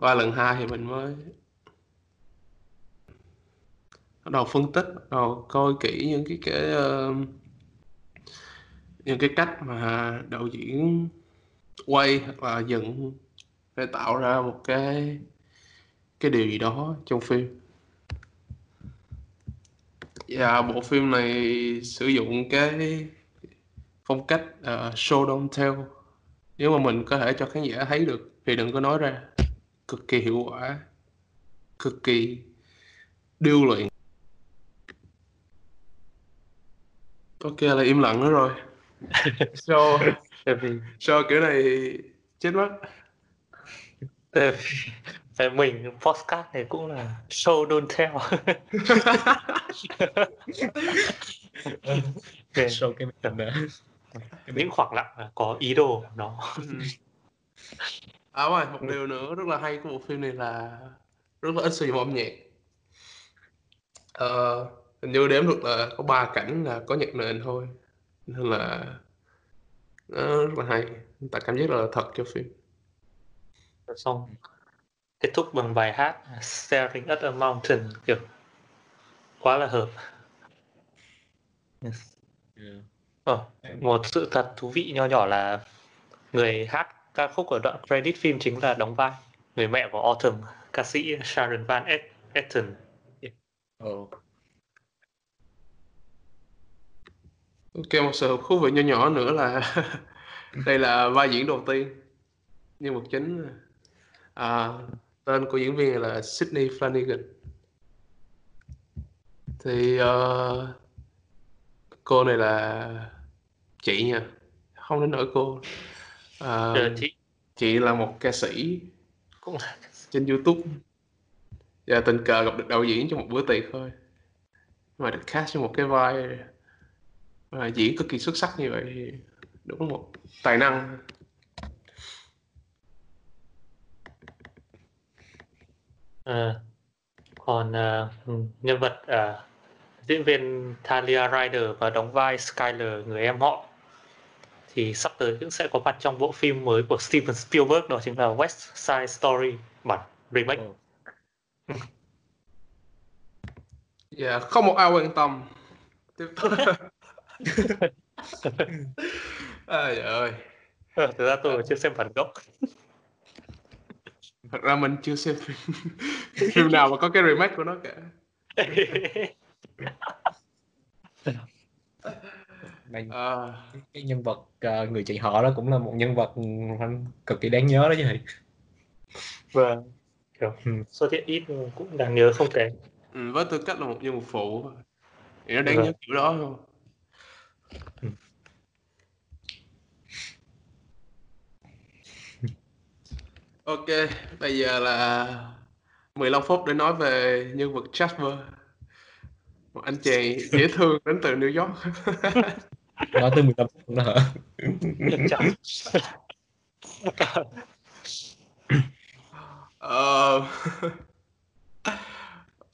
Qua 0.00 0.14
lần 0.14 0.32
hai 0.32 0.56
thì 0.58 0.66
mình 0.66 0.84
mới 0.84 1.14
bắt 4.24 4.32
đầu 4.32 4.44
phân 4.44 4.72
tích 4.72 4.86
bắt 4.94 5.10
đầu 5.10 5.46
coi 5.48 5.72
kỹ 5.80 6.06
những 6.10 6.24
cái 6.28 6.38
cái 6.42 6.64
uh, 6.64 6.76
ờ, 6.76 7.14
những 9.06 9.18
cái 9.18 9.30
cách 9.36 9.62
mà 9.62 10.12
đạo 10.28 10.46
diễn 10.46 11.08
quay 11.86 12.18
hoặc 12.18 12.42
là 12.42 12.60
dựng 12.60 13.12
để 13.76 13.86
tạo 13.86 14.16
ra 14.16 14.40
một 14.40 14.60
cái 14.64 15.18
cái 16.20 16.30
điều 16.30 16.46
gì 16.46 16.58
đó 16.58 16.96
trong 17.06 17.20
phim. 17.20 17.60
Và 20.28 20.62
bộ 20.62 20.80
phim 20.80 21.10
này 21.10 21.80
sử 21.82 22.06
dụng 22.06 22.48
cái 22.48 23.06
phong 24.04 24.26
cách 24.26 24.44
uh, 24.60 24.94
show 24.94 25.26
don't 25.26 25.48
tell. 25.48 25.74
Nếu 26.58 26.78
mà 26.78 26.84
mình 26.84 27.04
có 27.04 27.18
thể 27.18 27.32
cho 27.32 27.46
khán 27.46 27.62
giả 27.62 27.84
thấy 27.84 28.04
được 28.04 28.30
thì 28.46 28.56
đừng 28.56 28.72
có 28.72 28.80
nói 28.80 28.98
ra. 28.98 29.22
Cực 29.88 30.08
kỳ 30.08 30.18
hiệu 30.18 30.44
quả 30.48 30.78
cực 31.78 32.02
kỳ 32.04 32.38
điêu 33.40 33.64
luyện. 33.64 33.88
Ok 37.44 37.62
là 37.62 37.82
im 37.82 37.98
lặng 37.98 38.20
nữa 38.20 38.30
rồi. 38.30 38.50
vì 40.60 40.68
show 40.98 41.22
kiểu 41.28 41.40
này 41.40 41.62
chết 42.38 42.50
mất. 42.50 42.68
Tại 44.30 44.52
tại 45.36 45.50
mình 45.50 45.90
podcast 46.00 46.46
này 46.52 46.66
cũng 46.68 46.86
là 46.86 47.16
show 47.28 47.66
don't 47.66 47.86
tell. 47.96 48.16
Về 52.54 52.66
Show 52.66 52.92
cái 52.92 53.06
mình 53.06 53.14
ờ, 53.24 53.50
những 54.46 54.70
khoảng 54.70 54.94
lặng 54.94 55.30
có 55.34 55.56
ý 55.58 55.74
đồ 55.74 56.04
nó. 56.16 56.54
Ừ. 56.56 56.62
à 58.32 58.48
rồi 58.48 58.66
một 58.72 58.82
điều 58.82 59.06
nữa 59.06 59.34
rất 59.34 59.46
là 59.46 59.58
hay 59.58 59.78
của 59.82 59.88
bộ 59.88 60.00
phim 60.08 60.20
này 60.20 60.32
là 60.32 60.78
rất 61.42 61.54
là 61.54 61.62
ít 61.62 61.72
sử 61.72 61.86
dụng 61.86 61.98
âm 61.98 62.14
nhạc. 62.14 62.32
Ờ, 64.12 64.66
hình 65.02 65.12
như 65.12 65.28
đếm 65.28 65.46
được 65.46 65.64
là 65.64 65.88
có 65.96 66.04
ba 66.04 66.30
cảnh 66.34 66.64
là 66.64 66.80
có 66.86 66.94
nhạc 66.94 67.14
nền 67.14 67.40
thôi 67.44 67.68
nên 68.26 68.50
là 68.50 68.94
nó 70.08 70.46
rất 70.46 70.58
là 70.58 70.64
hay 70.64 70.86
ta 71.32 71.38
cảm 71.40 71.56
giác 71.56 71.70
là 71.70 71.86
thật 71.92 72.10
cho 72.14 72.24
phim 72.34 72.52
xong 73.96 74.34
kết 75.20 75.30
thúc 75.34 75.54
bằng 75.54 75.74
bài 75.74 75.92
hát 75.92 76.16
Staring 76.42 77.06
at 77.06 77.20
a 77.20 77.30
Mountain 77.30 77.88
kiểu 78.06 78.16
quá 79.40 79.58
là 79.58 79.66
hợp 79.66 79.88
Ừ. 82.56 82.80
Ờ, 83.24 83.46
một 83.80 84.06
sự 84.06 84.28
thật 84.30 84.52
thú 84.56 84.70
vị 84.70 84.92
nho 84.94 85.04
nhỏ 85.06 85.26
là 85.26 85.64
người 86.32 86.66
hát 86.66 86.88
ca 87.14 87.28
khúc 87.28 87.46
ở 87.48 87.58
đoạn 87.62 87.76
credit 87.86 88.16
phim 88.16 88.38
chính 88.38 88.62
là 88.62 88.74
đóng 88.74 88.94
vai 88.94 89.12
người 89.56 89.68
mẹ 89.68 89.88
của 89.92 90.02
Autumn, 90.02 90.42
ca 90.72 90.82
sĩ 90.82 91.16
Sharon 91.24 91.64
Van 91.64 91.84
Et- 91.84 92.08
Etten. 92.32 92.74
Ồ. 93.78 94.10
ok 97.76 98.04
một 98.04 98.10
sự 98.14 98.36
thú 98.48 98.58
vị 98.58 98.70
nhỏ 98.70 98.82
nhỏ 98.82 99.08
nữa 99.08 99.32
là 99.32 99.74
đây 100.66 100.78
là 100.78 101.08
vai 101.08 101.30
diễn 101.30 101.46
đầu 101.46 101.62
tiên. 101.66 101.88
Nhân 102.80 102.94
vật 102.94 103.02
chính 103.10 103.46
à, 104.34 104.68
tên 105.24 105.44
của 105.50 105.58
diễn 105.58 105.76
viên 105.76 106.00
là 106.00 106.22
Sydney 106.22 106.68
Flanagan. 106.68 107.22
Thì 109.58 109.96
ờ, 109.96 110.74
cô 112.04 112.24
này 112.24 112.36
là 112.36 113.10
chị 113.82 114.04
nha 114.04 114.20
không 114.74 115.00
đến 115.00 115.10
nỗi 115.10 115.30
cô. 115.34 115.60
À, 116.40 116.74
chị. 116.96 117.12
chị 117.56 117.78
là 117.78 117.94
một 117.94 118.16
ca 118.20 118.32
sĩ 118.32 118.80
cũng 119.40 119.56
là 119.60 119.76
trên 120.10 120.26
YouTube. 120.26 120.60
Và 121.86 122.00
tình 122.00 122.24
cờ 122.24 122.44
gặp 122.44 122.58
được 122.58 122.68
đạo 122.68 122.84
diễn 122.84 123.08
trong 123.08 123.18
một 123.20 123.26
bữa 123.30 123.46
tiệc 123.46 123.64
thôi. 123.72 123.90
Mà 124.98 125.10
được 125.10 125.20
cast 125.26 125.54
trong 125.54 125.62
một 125.62 125.72
cái 125.76 125.86
vai 125.86 126.38
mà 127.50 127.66
diễn 127.66 127.96
cực 127.96 128.08
kỳ 128.08 128.18
xuất 128.18 128.36
sắc 128.36 128.50
như 128.58 128.70
vậy 128.70 128.82
thì 128.94 129.12
đúng 129.64 129.88
một 129.88 130.10
tài 130.42 130.58
năng 130.58 130.98
Ờ, 136.26 136.60
còn 137.38 137.72
ờ, 137.72 138.08
nhân 138.62 138.78
vật 138.80 139.02
ờ, 139.06 139.44
diễn 140.08 140.24
viên 140.24 140.74
Talia 140.82 141.28
Ryder 141.32 141.70
và 141.78 141.90
đóng 141.90 142.12
vai 142.12 142.38
Skyler 142.38 143.06
người 143.06 143.22
em 143.22 143.40
họ 143.40 143.66
thì 144.74 144.94
sắp 144.94 145.12
tới 145.18 145.36
cũng 145.40 145.50
sẽ 145.50 145.68
có 145.72 145.78
mặt 145.84 145.96
trong 146.00 146.18
bộ 146.18 146.32
phim 146.32 146.64
mới 146.64 146.82
của 146.88 146.96
Steven 147.00 147.34
Spielberg 147.34 147.88
đó 147.88 148.00
chính 148.02 148.18
là 148.18 148.26
West 148.26 148.74
Side 148.74 149.06
Story 149.06 149.58
bản 149.84 150.00
remake. 150.30 150.62
Ồ. 150.62 151.74
và 154.10 154.38
không 154.38 154.66
một 154.66 154.74
ai 154.76 154.92
quan 154.92 155.14
tâm 155.14 155.42
tiếp 156.16 156.26
tục 156.36 156.52
à, 159.66 159.94
trời 159.94 160.00
ơi 160.00 160.32
Ờ, 160.94 161.06
thực 161.06 161.26
ra 161.26 161.36
tôi 161.42 161.62
chưa 161.68 161.74
xem 161.76 161.92
bản 161.96 162.08
gốc. 162.14 162.32
thật 164.52 164.62
ra 164.62 164.76
mình 164.76 164.96
chưa 165.02 165.14
xem 165.14 165.34
phim 165.40 165.56
phim 166.52 166.72
nào 166.72 166.88
mà 166.88 166.96
có 166.96 167.08
cái 167.08 167.22
remake 167.22 167.54
của 167.56 167.64
nó 167.64 167.76
cả 167.84 167.92
Đây, 172.90 173.06
à, 173.10 173.52
cái 173.94 174.02
nhân 174.02 174.22
vật 174.22 174.38
ờ, 174.60 174.86
người 174.86 175.02
chị 175.04 175.16
họ 175.16 175.42
đó 175.42 175.52
cũng 175.56 175.68
là 175.68 175.78
một 175.78 175.92
nhân 175.96 176.14
vật 176.14 176.32
ừ, 176.36 176.42
cực 177.26 177.40
kỳ 177.40 177.48
đáng 177.48 177.66
nhớ 177.66 177.88
đó 177.88 177.94
chứ 177.98 178.02
thầy 178.04 178.20
Vâng. 179.52 179.92
Kiểu 180.40 180.52
Ừ. 180.64 180.72
xuất 180.90 181.12
hiện 181.12 181.24
ít 181.26 181.44
nhưng 181.48 181.70
cũng 181.74 181.96
đáng 181.96 182.14
nhớ 182.14 182.32
không 182.34 182.48
kém. 182.54 182.72
ừ, 183.14 183.32
với 183.32 183.44
tư 183.44 183.58
cách 183.66 183.80
là 183.80 183.86
một 183.86 183.98
nhân 184.02 184.20
vật 184.20 184.26
phụ 184.26 184.70
thì 185.46 185.54
nó 185.54 185.62
đáng 185.62 185.76
Vâng. 185.76 185.84
nhớ 185.84 185.92
kiểu 186.00 186.16
đó 186.16 186.28
không 186.40 186.56
Ừ. 186.56 186.56
ok 193.64 193.86
bây 194.40 194.58
giờ 194.58 194.78
là 194.78 195.26
15 196.14 196.42
phút 196.46 196.64
để 196.66 196.74
nói 196.74 196.94
về 196.94 197.44
nhân 197.54 197.74
vật 197.74 197.84
Jasper. 197.92 198.36
Một 199.74 199.84
anh 199.84 199.96
chàng 200.02 200.38
dễ 200.52 200.68
thương 200.68 200.98
đến 201.04 201.20
từ 201.22 201.34
New 201.34 201.60
York. 201.60 201.78
Nói 203.12 203.30
tới 203.34 203.42
15 203.42 203.66
phút 203.68 203.88
nữa 203.88 204.02
hả. 204.02 204.32
Ờ, 209.78 210.40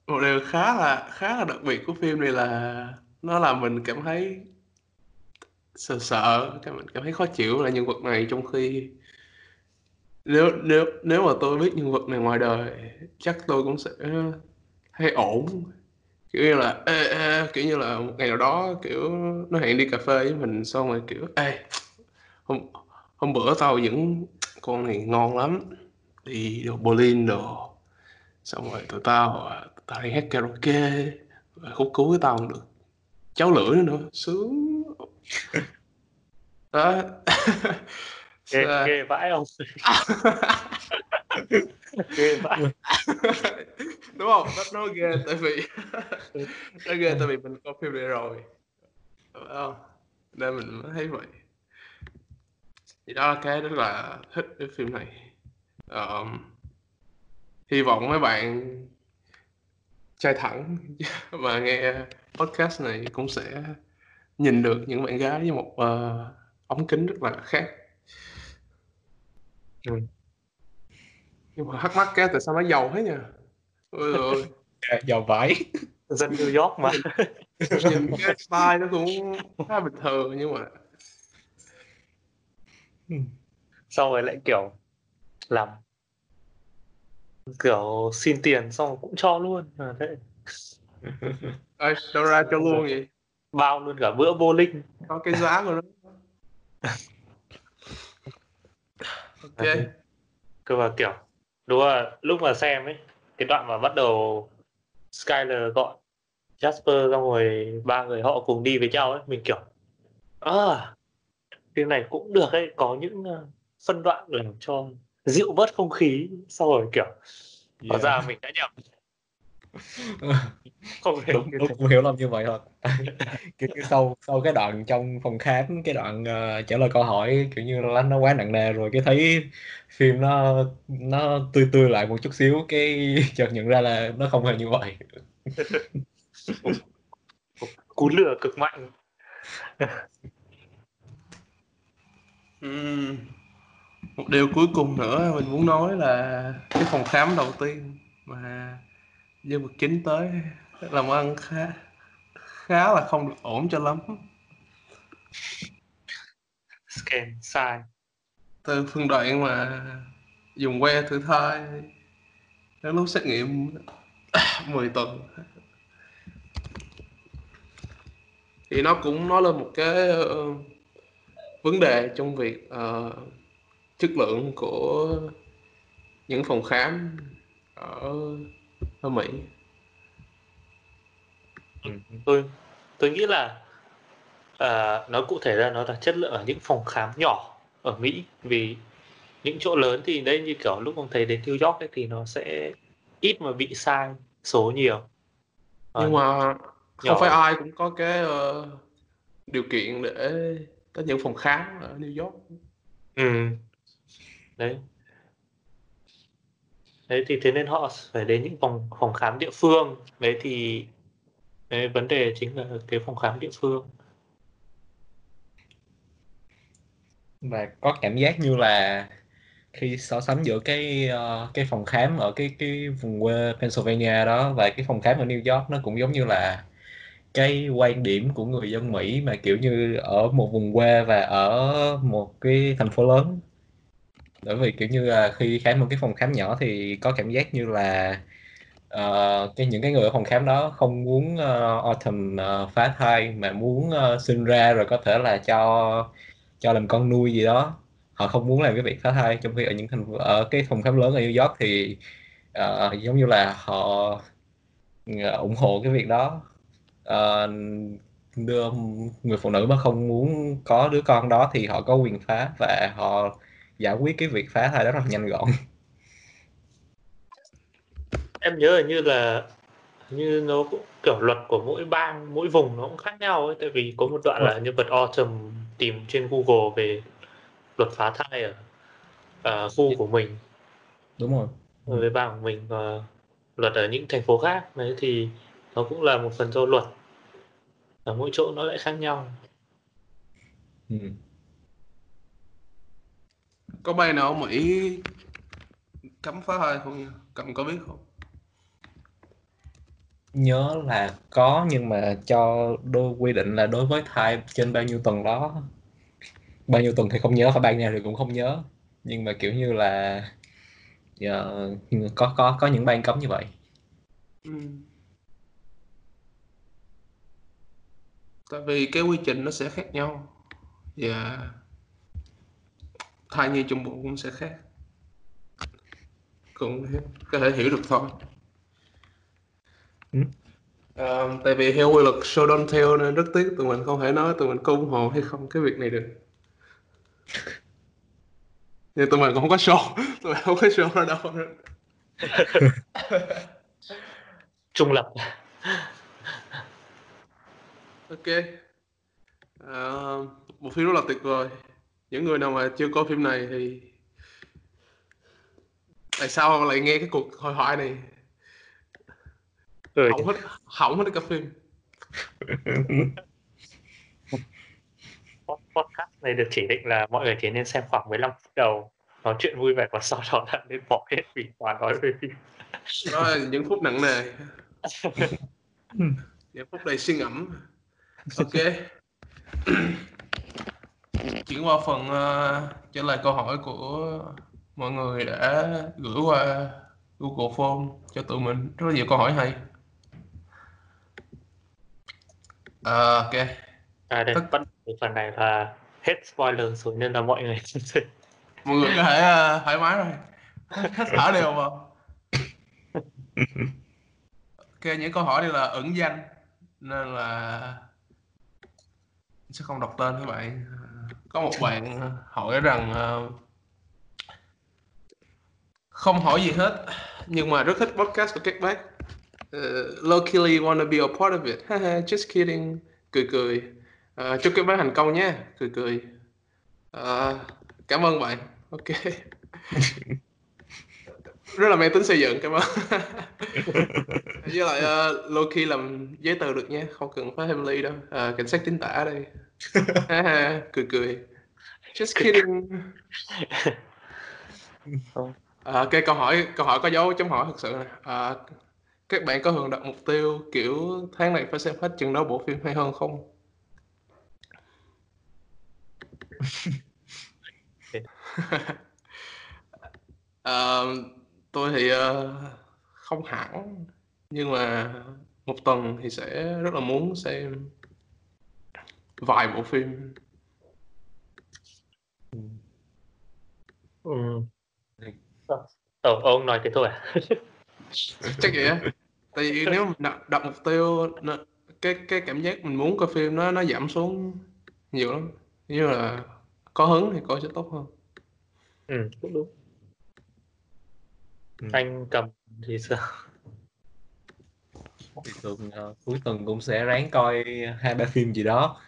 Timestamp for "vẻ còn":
369.73-370.01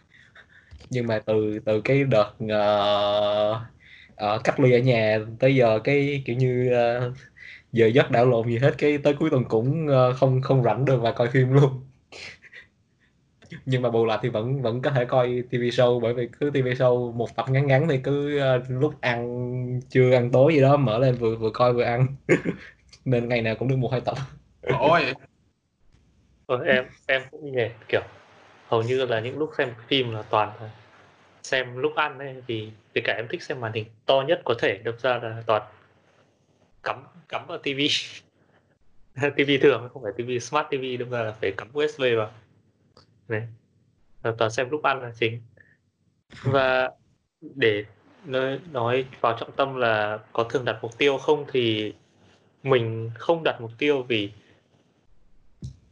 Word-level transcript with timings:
nhưng 0.90 1.08
mà 1.08 1.20
từ 1.26 1.60
từ 1.66 1.82
cái 1.82 2.04
đợt 2.04 2.32
ờ, 2.50 3.66
ờ, 4.16 4.40
cách 4.44 4.60
ly 4.60 4.72
ở 4.72 4.80
nhà 4.80 5.20
tới 5.40 5.56
giờ 5.56 5.80
cái 5.84 6.24
kiểu 6.26 6.36
như 6.36 6.72
ờ, 6.74 7.12
giờ 7.72 7.88
giấc 7.88 8.12
đảo 8.12 8.26
lộn 8.26 8.48
gì 8.48 8.58
hết 8.58 8.76
cái 8.78 8.98
tới 8.98 9.14
cuối 9.20 9.30
tuần 9.30 9.44
cũng 9.50 9.88
ờ, 9.88 10.14
không 10.14 10.42
không 10.42 10.64
rảnh 10.64 10.86
được 10.86 10.98
và 11.02 11.12
coi 11.12 11.28
phim 11.28 11.54
luôn. 11.54 11.82
Nhưng 13.66 13.82
mà 13.82 13.90
bù 13.90 14.06
lại 14.06 14.20
thì 14.22 14.30
vẫn 14.30 14.62
vẫn 14.62 14.82
có 14.82 14.92
thể 14.92 15.06
coi 15.06 15.44
TV 15.52 15.62
show 15.70 16.00
bởi 16.00 16.14
vì 16.14 16.30
cứ 16.40 16.50
TV 16.54 16.68
show 16.68 17.12
một 17.12 17.36
tập 17.36 17.46
ngắn 17.50 17.68
ngắn 17.68 17.88
thì 17.90 17.98
cứ 18.04 18.40
ờ, 18.40 18.62
lúc 18.70 19.02
ăn 19.02 19.82
trưa 19.90 20.14
ăn 20.14 20.32
tối 20.32 20.54
gì 20.54 20.62
đó 20.62 20.78
mở 20.78 20.98
lên 20.98 21.16
vừa 21.16 21.36
vừa 21.36 21.50
coi 21.54 21.74
vừa 21.74 21.84
ăn. 21.84 22.08
Nên 23.06 23.30
ngày 23.30 23.42
nào 23.42 23.56
cũng 23.56 23.68
được 23.68 23.76
một 23.76 23.92
hai 23.92 24.02
tập. 24.02 24.16
Ủa 24.80 24.90
vậy 24.92 25.14
ờ, 26.46 26.64
em 26.64 26.86
em 27.08 27.22
cũng 27.32 27.46
như 27.46 27.52
vậy 27.56 27.72
kiểu 27.88 28.02
hầu 28.68 28.84
như 28.84 29.06
là 29.06 29.20
những 29.20 29.38
lúc 29.38 29.52
xem 29.58 29.74
phim 29.88 30.12
là 30.12 30.22
toàn 30.22 30.52
là 30.62 30.70
xem 31.44 31.78
lúc 31.78 31.96
ăn 31.96 32.20
ấy 32.20 32.44
vì 32.48 32.72
kể 32.94 33.02
cả 33.04 33.14
em 33.14 33.28
thích 33.30 33.44
xem 33.44 33.62
màn 33.62 33.74
hình 33.74 33.86
to 34.06 34.24
nhất 34.28 34.42
có 34.46 34.56
thể 34.60 34.78
đâm 34.78 34.96
ra 35.00 35.18
là 35.18 35.44
toàn 35.46 35.62
cắm 36.84 37.04
cắm 37.30 37.48
vào 37.48 37.58
tivi 37.58 37.90
tivi 39.36 39.58
thường 39.58 39.90
không 39.94 40.04
phải 40.04 40.12
tivi 40.18 40.40
smart 40.40 40.68
tivi 40.70 40.98
đâm 40.98 41.10
ra 41.10 41.24
là 41.24 41.32
phải 41.32 41.52
cắm 41.58 41.68
USB 41.74 42.04
vào. 42.18 42.32
Này 43.28 43.48
là 44.24 44.34
toàn 44.38 44.52
xem 44.52 44.70
lúc 44.70 44.84
ăn 44.84 45.02
là 45.02 45.12
chính. 45.20 45.42
Và 46.44 46.92
để 47.42 47.86
nói, 48.26 48.60
nói 48.72 49.06
vào 49.22 49.38
trọng 49.40 49.52
tâm 49.52 49.76
là 49.76 50.20
có 50.34 50.44
thường 50.44 50.66
đặt 50.66 50.80
mục 50.82 50.98
tiêu 50.98 51.18
không 51.18 51.46
thì 51.52 51.94
mình 52.64 53.12
không 53.16 53.44
đặt 53.44 53.62
mục 53.62 53.72
tiêu 53.78 54.04
vì 54.04 54.32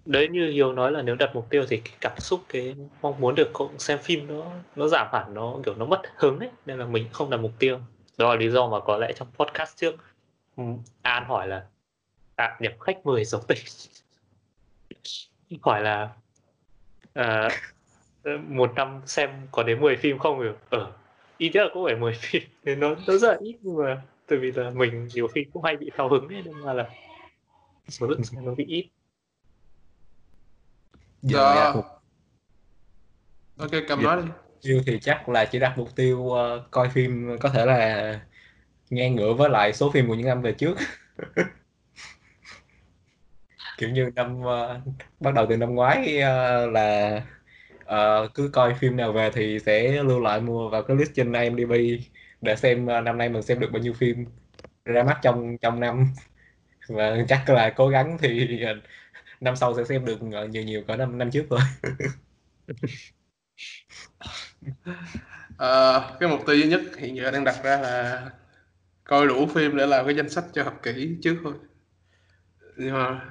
đấy 0.06 0.28
như 0.28 0.52
Hiếu 0.52 0.74
nói 0.74 0.92
là 0.92 1.02
nếu 1.02 1.16
đặt 1.16 1.30
mục 1.36 1.50
tiêu 1.50 1.66
thì 1.70 1.78
cái 1.78 1.94
cảm 2.02 2.20
xúc 2.20 2.42
cái 2.50 2.76
mong 3.02 3.20
muốn 3.20 3.36
được 3.36 3.50
cũng 3.54 3.80
xem 3.80 4.00
phim 4.00 4.28
nó 4.28 4.52
nó 4.76 4.88
giảm 4.88 5.08
hẳn 5.12 5.34
nó 5.34 5.56
kiểu 5.66 5.76
nó 5.76 5.86
mất 5.86 6.02
hứng 6.16 6.40
ấy 6.40 6.50
nên 6.66 6.80
là 6.80 6.86
mình 6.86 7.08
không 7.12 7.30
đặt 7.30 7.38
mục 7.38 7.52
tiêu. 7.60 7.80
Đó 8.18 8.30
là 8.30 8.36
lý 8.36 8.50
do 8.50 8.70
mà 8.70 8.80
có 8.80 8.98
lẽ 8.98 9.14
trong 9.16 9.28
podcast 9.36 9.78
trước 9.78 9.96
ừ, 10.58 10.64
An 11.02 11.26
hỏi 11.26 11.48
là 11.48 11.66
à, 12.36 12.58
điểm 12.60 12.72
khách 12.80 13.06
mười 13.06 13.26
giống 13.26 13.42
tình 13.48 13.58
hỏi 15.62 15.82
là 15.82 16.10
à, 17.14 17.50
một 18.48 18.72
năm 18.76 19.02
xem 19.06 19.30
có 19.52 19.64
đến 19.64 19.82
10 19.82 19.96
phim 19.96 20.18
không? 20.18 20.44
Được 20.44 20.58
ở 20.70 20.80
ờ, 20.80 20.92
ít 21.38 21.52
nhất 21.54 21.64
là 21.64 21.70
cũng 21.74 21.86
phải 21.86 21.96
10 21.96 22.14
phim. 22.20 22.44
Nên 22.64 22.80
nó 22.80 22.96
nó 23.08 23.18
rất 23.18 23.32
là 23.32 23.38
ít 23.42 23.56
nhưng 23.62 23.78
mà 23.78 24.02
tại 24.28 24.40
vì 24.40 24.52
là 24.52 24.70
mình 24.70 25.08
nhiều 25.14 25.28
khi 25.28 25.46
cũng 25.54 25.64
hay 25.64 25.78
bị 25.78 25.92
thao 25.98 26.10
hứng 26.10 26.28
ấy 26.28 26.42
nên 26.46 26.58
là, 26.58 26.74
là 26.74 26.90
số 27.88 28.08
lượng 28.08 28.24
xem 28.24 28.46
nó 28.46 28.56
bị 28.56 28.66
ít 28.68 28.88
giờ 31.24 31.54
Dạ. 31.56 31.72
mục 31.76 31.86
ok 33.58 33.72
cầm 33.88 34.00
Dạ. 34.02 34.16
nói 34.16 34.22
đi 34.22 34.28
tiêu 34.62 34.82
thì 34.86 35.00
chắc 35.02 35.30
là 35.30 35.46
chỉ 35.46 35.60
đặt 35.60 35.78
mục 35.78 35.96
tiêu 35.96 36.30
ờ, 36.30 36.68
coi 36.72 36.90
phim 36.90 37.38
có 37.40 37.50
thể 37.50 37.66
là 37.66 38.20
ngang 38.90 39.16
ngửa 39.16 39.34
với 39.34 39.50
lại 39.50 39.74
số 39.74 39.92
phim 39.92 40.08
của 40.08 40.16
những 40.16 40.28
năm 40.28 40.42
về 40.42 40.52
trước 40.54 40.76
kiểu 43.78 43.90
như 43.90 44.10
năm 44.16 44.44
ờ, 44.44 44.82
bắt 45.20 45.34
đầu 45.34 45.46
từ 45.50 45.58
năm 45.58 45.76
ngoái 45.76 46.20
ờ, 46.22 46.66
là 46.68 47.22
ờ, 47.86 48.28
cứ 48.34 48.50
coi 48.54 48.74
phim 48.74 48.96
nào 48.98 49.14
về 49.14 49.32
thì 49.34 49.60
sẽ 49.66 50.04
lưu 50.04 50.20
lại 50.20 50.42
mua 50.42 50.70
vào 50.70 50.84
cái 50.84 50.98
list 50.98 51.12
trên 51.16 51.34
IMDb 51.34 51.72
để 52.42 52.56
xem 52.56 52.88
ờ, 52.88 53.02
năm 53.02 53.18
nay 53.18 53.30
mình 53.30 53.42
xem 53.44 53.60
được 53.60 53.70
bao 53.74 53.82
nhiêu 53.82 53.94
phim 53.94 54.26
ra 54.86 55.04
mắt 55.04 55.20
trong 55.24 55.58
trong 55.62 55.80
năm 55.80 56.06
và 56.90 57.18
chắc 57.30 57.50
là 57.50 57.72
cố 57.78 57.90
gắng 57.90 58.20
thì 58.22 58.60
năm 59.44 59.56
sau 59.56 59.76
sẽ 59.76 59.84
xem 59.84 60.06
được 60.06 60.18
ờ, 60.32 60.48
nhiều 60.48 60.64
nhiều 60.64 60.84
cỡ 60.88 60.96
năm 60.96 61.18
năm 61.18 61.32
trước 61.32 61.46
thôi. 61.50 61.60
Ờ, 65.58 66.18
cái 66.20 66.30
mục 66.30 66.40
tiêu 66.48 66.56
duy 66.56 66.68
nhất 66.70 66.82
hiện 66.98 67.16
giờ 67.16 67.32
đang 67.32 67.44
đặt 67.44 67.56
ra 67.64 67.78
là 67.78 68.26
coi 69.04 69.28
đủ 69.28 69.48
phim 69.48 69.78
để 69.78 69.88
làm 69.88 70.06
cái 70.06 70.16
danh 70.16 70.30
sách 70.30 70.44
cho 70.54 70.64
học 70.64 70.80
kỹ 70.84 71.18
trước 71.22 71.36
thôi. 71.44 71.54
Nhưng 72.78 72.94
mà 72.94 73.30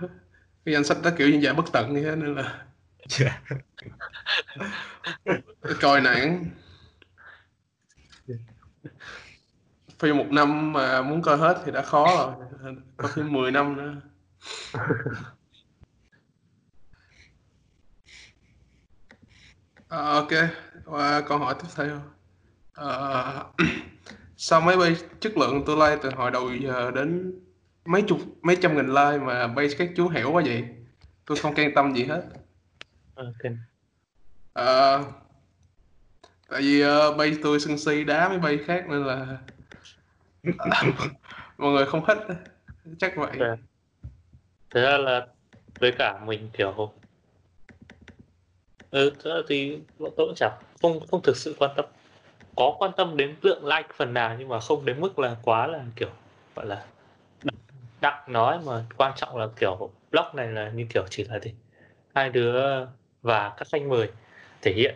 cái 0.65 0.75
danh 0.75 0.85
sách 0.85 0.99
đó 1.03 1.11
kiểu 1.19 1.31
như 1.31 1.41
dạng 1.41 1.57
bất 1.57 1.73
tận 1.73 1.95
như 1.95 2.03
thế 2.03 2.17
nên 2.17 2.35
là 2.35 2.65
coi 5.81 6.01
nản 6.01 6.51
phim 9.99 10.17
một 10.17 10.27
năm 10.31 10.73
mà 10.73 11.03
muốn 11.03 11.23
coi 11.23 11.37
hết 11.37 11.63
thì 11.65 11.73
đã 11.73 11.83
khó 11.83 12.07
rồi 12.17 12.35
có 12.97 13.09
phim 13.09 13.33
10 13.33 13.51
năm 13.51 13.77
nữa 13.77 13.95
Ờ, 19.93 20.15
ok. 20.15 20.29
Qua 20.85 21.21
câu 21.21 21.39
hỏi 21.39 21.55
tiếp 21.59 21.69
theo. 21.77 22.01
Ờ, 22.75 23.45
sao 24.37 24.61
máy 24.61 24.77
bay 24.77 24.97
chất 25.21 25.39
lượng 25.39 25.63
tôi 25.67 25.77
like 25.77 26.03
từ 26.03 26.11
hồi 26.11 26.31
đầu 26.31 26.55
giờ 26.55 26.91
đến 26.91 27.41
mấy 27.85 28.03
chục 28.03 28.19
mấy 28.43 28.57
trăm 28.57 28.77
nghìn 28.77 28.87
like 28.87 29.19
mà 29.19 29.47
bay 29.47 29.69
các 29.79 29.91
chú 29.97 30.09
hẻo 30.09 30.33
quá 30.33 30.43
vậy? 30.47 30.65
Tôi 31.27 31.39
không 31.39 31.55
can 31.55 31.75
tâm 31.75 31.95
gì 31.95 32.05
hết. 32.05 32.23
Ok. 33.15 33.53
Ờ, 34.53 35.05
tại 36.49 36.63
vì 36.63 36.85
uh, 36.85 37.17
bay 37.17 37.37
tôi 37.43 37.61
sân 37.61 37.79
si 37.79 38.05
đá 38.05 38.29
máy 38.29 38.39
bay 38.39 38.59
khác 38.67 38.85
nên 38.89 39.05
là 39.05 39.39
mọi 41.59 41.73
người 41.73 41.87
không 41.87 42.07
thích 42.07 42.19
chắc 42.99 43.17
vậy. 43.17 43.39
Thế 44.75 44.81
ra 44.81 44.99
là 44.99 45.27
với 45.81 45.93
cả 45.99 46.21
mình 46.25 46.51
kiểu 46.53 46.93
ừ 48.93 49.13
thì 49.49 49.79
bọn 49.99 50.11
tôi 50.17 50.27
cũng 50.27 50.35
chẳng 50.37 50.53
không 50.83 51.01
không 51.11 51.23
thực 51.23 51.37
sự 51.37 51.55
quan 51.59 51.71
tâm. 51.77 51.85
Có 52.57 52.77
quan 52.79 52.93
tâm 52.97 53.17
đến 53.17 53.37
lượng 53.43 53.67
like 53.67 53.89
phần 53.97 54.15
nào 54.15 54.37
nhưng 54.39 54.49
mà 54.49 54.61
không 54.61 54.85
đến 54.85 55.01
mức 55.01 55.19
là 55.19 55.37
quá 55.43 55.67
là 55.67 55.85
kiểu 55.97 56.09
gọi 56.57 56.67
là 56.67 56.85
đặng, 58.01 58.33
nói 58.33 58.59
mà 58.67 58.85
quan 58.97 59.13
trọng 59.17 59.37
là 59.37 59.49
kiểu 59.57 59.91
blog 60.11 60.27
này 60.35 60.49
là 60.49 60.71
như 60.71 60.87
kiểu 60.95 61.05
chỉ 61.11 61.25
là 61.25 61.39
gì? 61.39 61.55
Hai 62.15 62.31
đứa 62.31 62.87
và 63.23 63.53
các 63.57 63.69
khách 63.73 63.83
mời 63.83 64.09
thể 64.63 64.73
hiện 64.73 64.95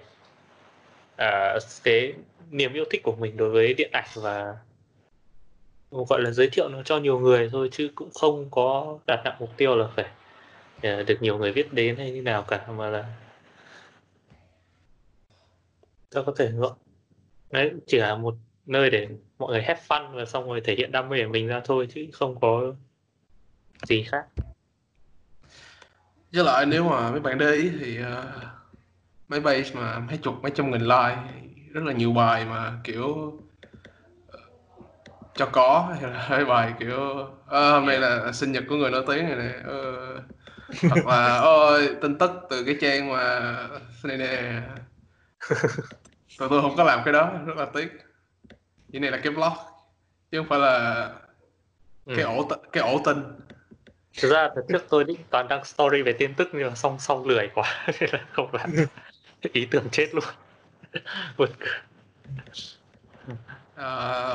à, 1.16 1.58
cái 1.84 2.12
niềm 2.50 2.72
yêu 2.72 2.84
thích 2.90 3.02
của 3.02 3.16
mình 3.16 3.36
đối 3.36 3.50
với 3.50 3.74
điện 3.74 3.90
ảnh 3.92 4.08
và 4.14 4.56
gọi 5.90 6.22
là 6.22 6.30
giới 6.30 6.48
thiệu 6.50 6.68
nó 6.68 6.82
cho 6.82 6.98
nhiều 6.98 7.18
người 7.18 7.48
thôi 7.52 7.68
chứ 7.72 7.90
cũng 7.94 8.10
không 8.20 8.50
có 8.50 8.98
đặt 9.06 9.20
nặng 9.24 9.36
mục 9.40 9.50
tiêu 9.56 9.76
là 9.76 9.86
phải 9.96 10.06
à, 10.82 11.02
được 11.06 11.16
nhiều 11.20 11.38
người 11.38 11.52
biết 11.52 11.72
đến 11.72 11.96
hay 11.96 12.10
như 12.10 12.22
nào 12.22 12.42
cả 12.42 12.66
mà 12.76 12.90
là 12.90 13.04
ta 16.10 16.22
có 16.26 16.34
thể 16.36 16.50
gọi 16.50 16.72
đấy 17.50 17.72
chỉ 17.86 17.98
là 17.98 18.14
một 18.14 18.34
nơi 18.66 18.90
để 18.90 19.08
mọi 19.38 19.52
người 19.52 19.62
have 19.62 19.80
fun 19.88 20.16
và 20.16 20.24
xong 20.24 20.48
rồi 20.48 20.60
thể 20.60 20.74
hiện 20.74 20.92
đam 20.92 21.08
mê 21.08 21.24
của 21.24 21.32
mình 21.32 21.46
ra 21.46 21.60
thôi 21.64 21.88
chứ 21.94 22.06
không 22.12 22.40
có 22.40 22.74
gì 23.82 24.02
khác. 24.02 24.26
Với 26.32 26.44
lại 26.44 26.66
nếu 26.66 26.84
mà 26.84 27.10
mấy 27.10 27.20
bạn 27.20 27.38
để 27.38 27.52
ý 27.52 27.70
thì 27.80 27.98
uh, 28.00 28.06
mấy 29.28 29.40
page 29.40 29.70
mà 29.74 29.98
mấy 29.98 30.16
chục 30.16 30.34
mấy 30.42 30.52
trăm 30.54 30.70
nghìn 30.70 30.80
like 30.80 31.18
rất 31.72 31.84
là 31.84 31.92
nhiều 31.92 32.12
bài 32.12 32.44
mà 32.44 32.72
kiểu 32.84 33.32
cho 35.36 35.46
có 35.46 35.94
hay 36.00 36.10
là 36.10 36.44
bài 36.48 36.72
kiểu 36.80 37.28
à, 37.46 37.70
hôm 37.70 37.86
nay 37.86 37.98
là 37.98 38.32
sinh 38.32 38.52
nhật 38.52 38.64
của 38.68 38.76
người 38.76 38.90
nổi 38.90 39.04
tiếng 39.06 39.24
này 39.24 39.36
nè 39.36 39.52
ờ, 39.64 40.20
hoặc 40.88 41.06
là 41.06 41.38
ôi 41.38 41.96
tin 42.02 42.18
tức 42.18 42.30
từ 42.50 42.64
cái 42.64 42.76
trang 42.80 43.12
mà 43.12 43.56
này 44.02 44.16
nè 44.16 44.62
tụi 46.38 46.48
tôi 46.48 46.62
không 46.62 46.76
có 46.76 46.84
làm 46.84 47.00
cái 47.04 47.12
đó 47.12 47.32
rất 47.46 47.56
là 47.56 47.66
tiếc. 47.66 47.88
Cái 48.92 49.00
này 49.00 49.10
là 49.10 49.20
cái 49.22 49.32
blog 49.32 49.52
chứ 50.30 50.38
không 50.38 50.48
phải 50.48 50.58
là 50.58 51.08
ừ. 52.04 52.12
cái 52.16 52.24
ổ 52.24 52.48
cái 52.72 52.82
ổ 52.82 53.00
tin. 53.04 53.16
Thực 54.20 54.32
ra 54.32 54.48
thật 54.54 54.62
trước 54.68 54.86
tôi 54.88 55.04
định 55.04 55.20
toàn 55.30 55.48
đăng 55.48 55.64
story 55.64 56.02
về 56.02 56.12
tin 56.12 56.34
tức 56.34 56.48
nhưng 56.52 56.68
mà 56.68 56.74
xong 56.74 56.98
xong 56.98 57.26
lười 57.26 57.50
quá 57.54 57.86
nên 58.00 58.10
là 58.12 58.26
không 58.32 58.54
làm. 58.54 58.70
Ý 59.52 59.66
tưởng 59.70 59.88
chết 59.92 60.14
luôn. 60.14 60.24
Vượt 61.36 61.50
à, 63.74 64.34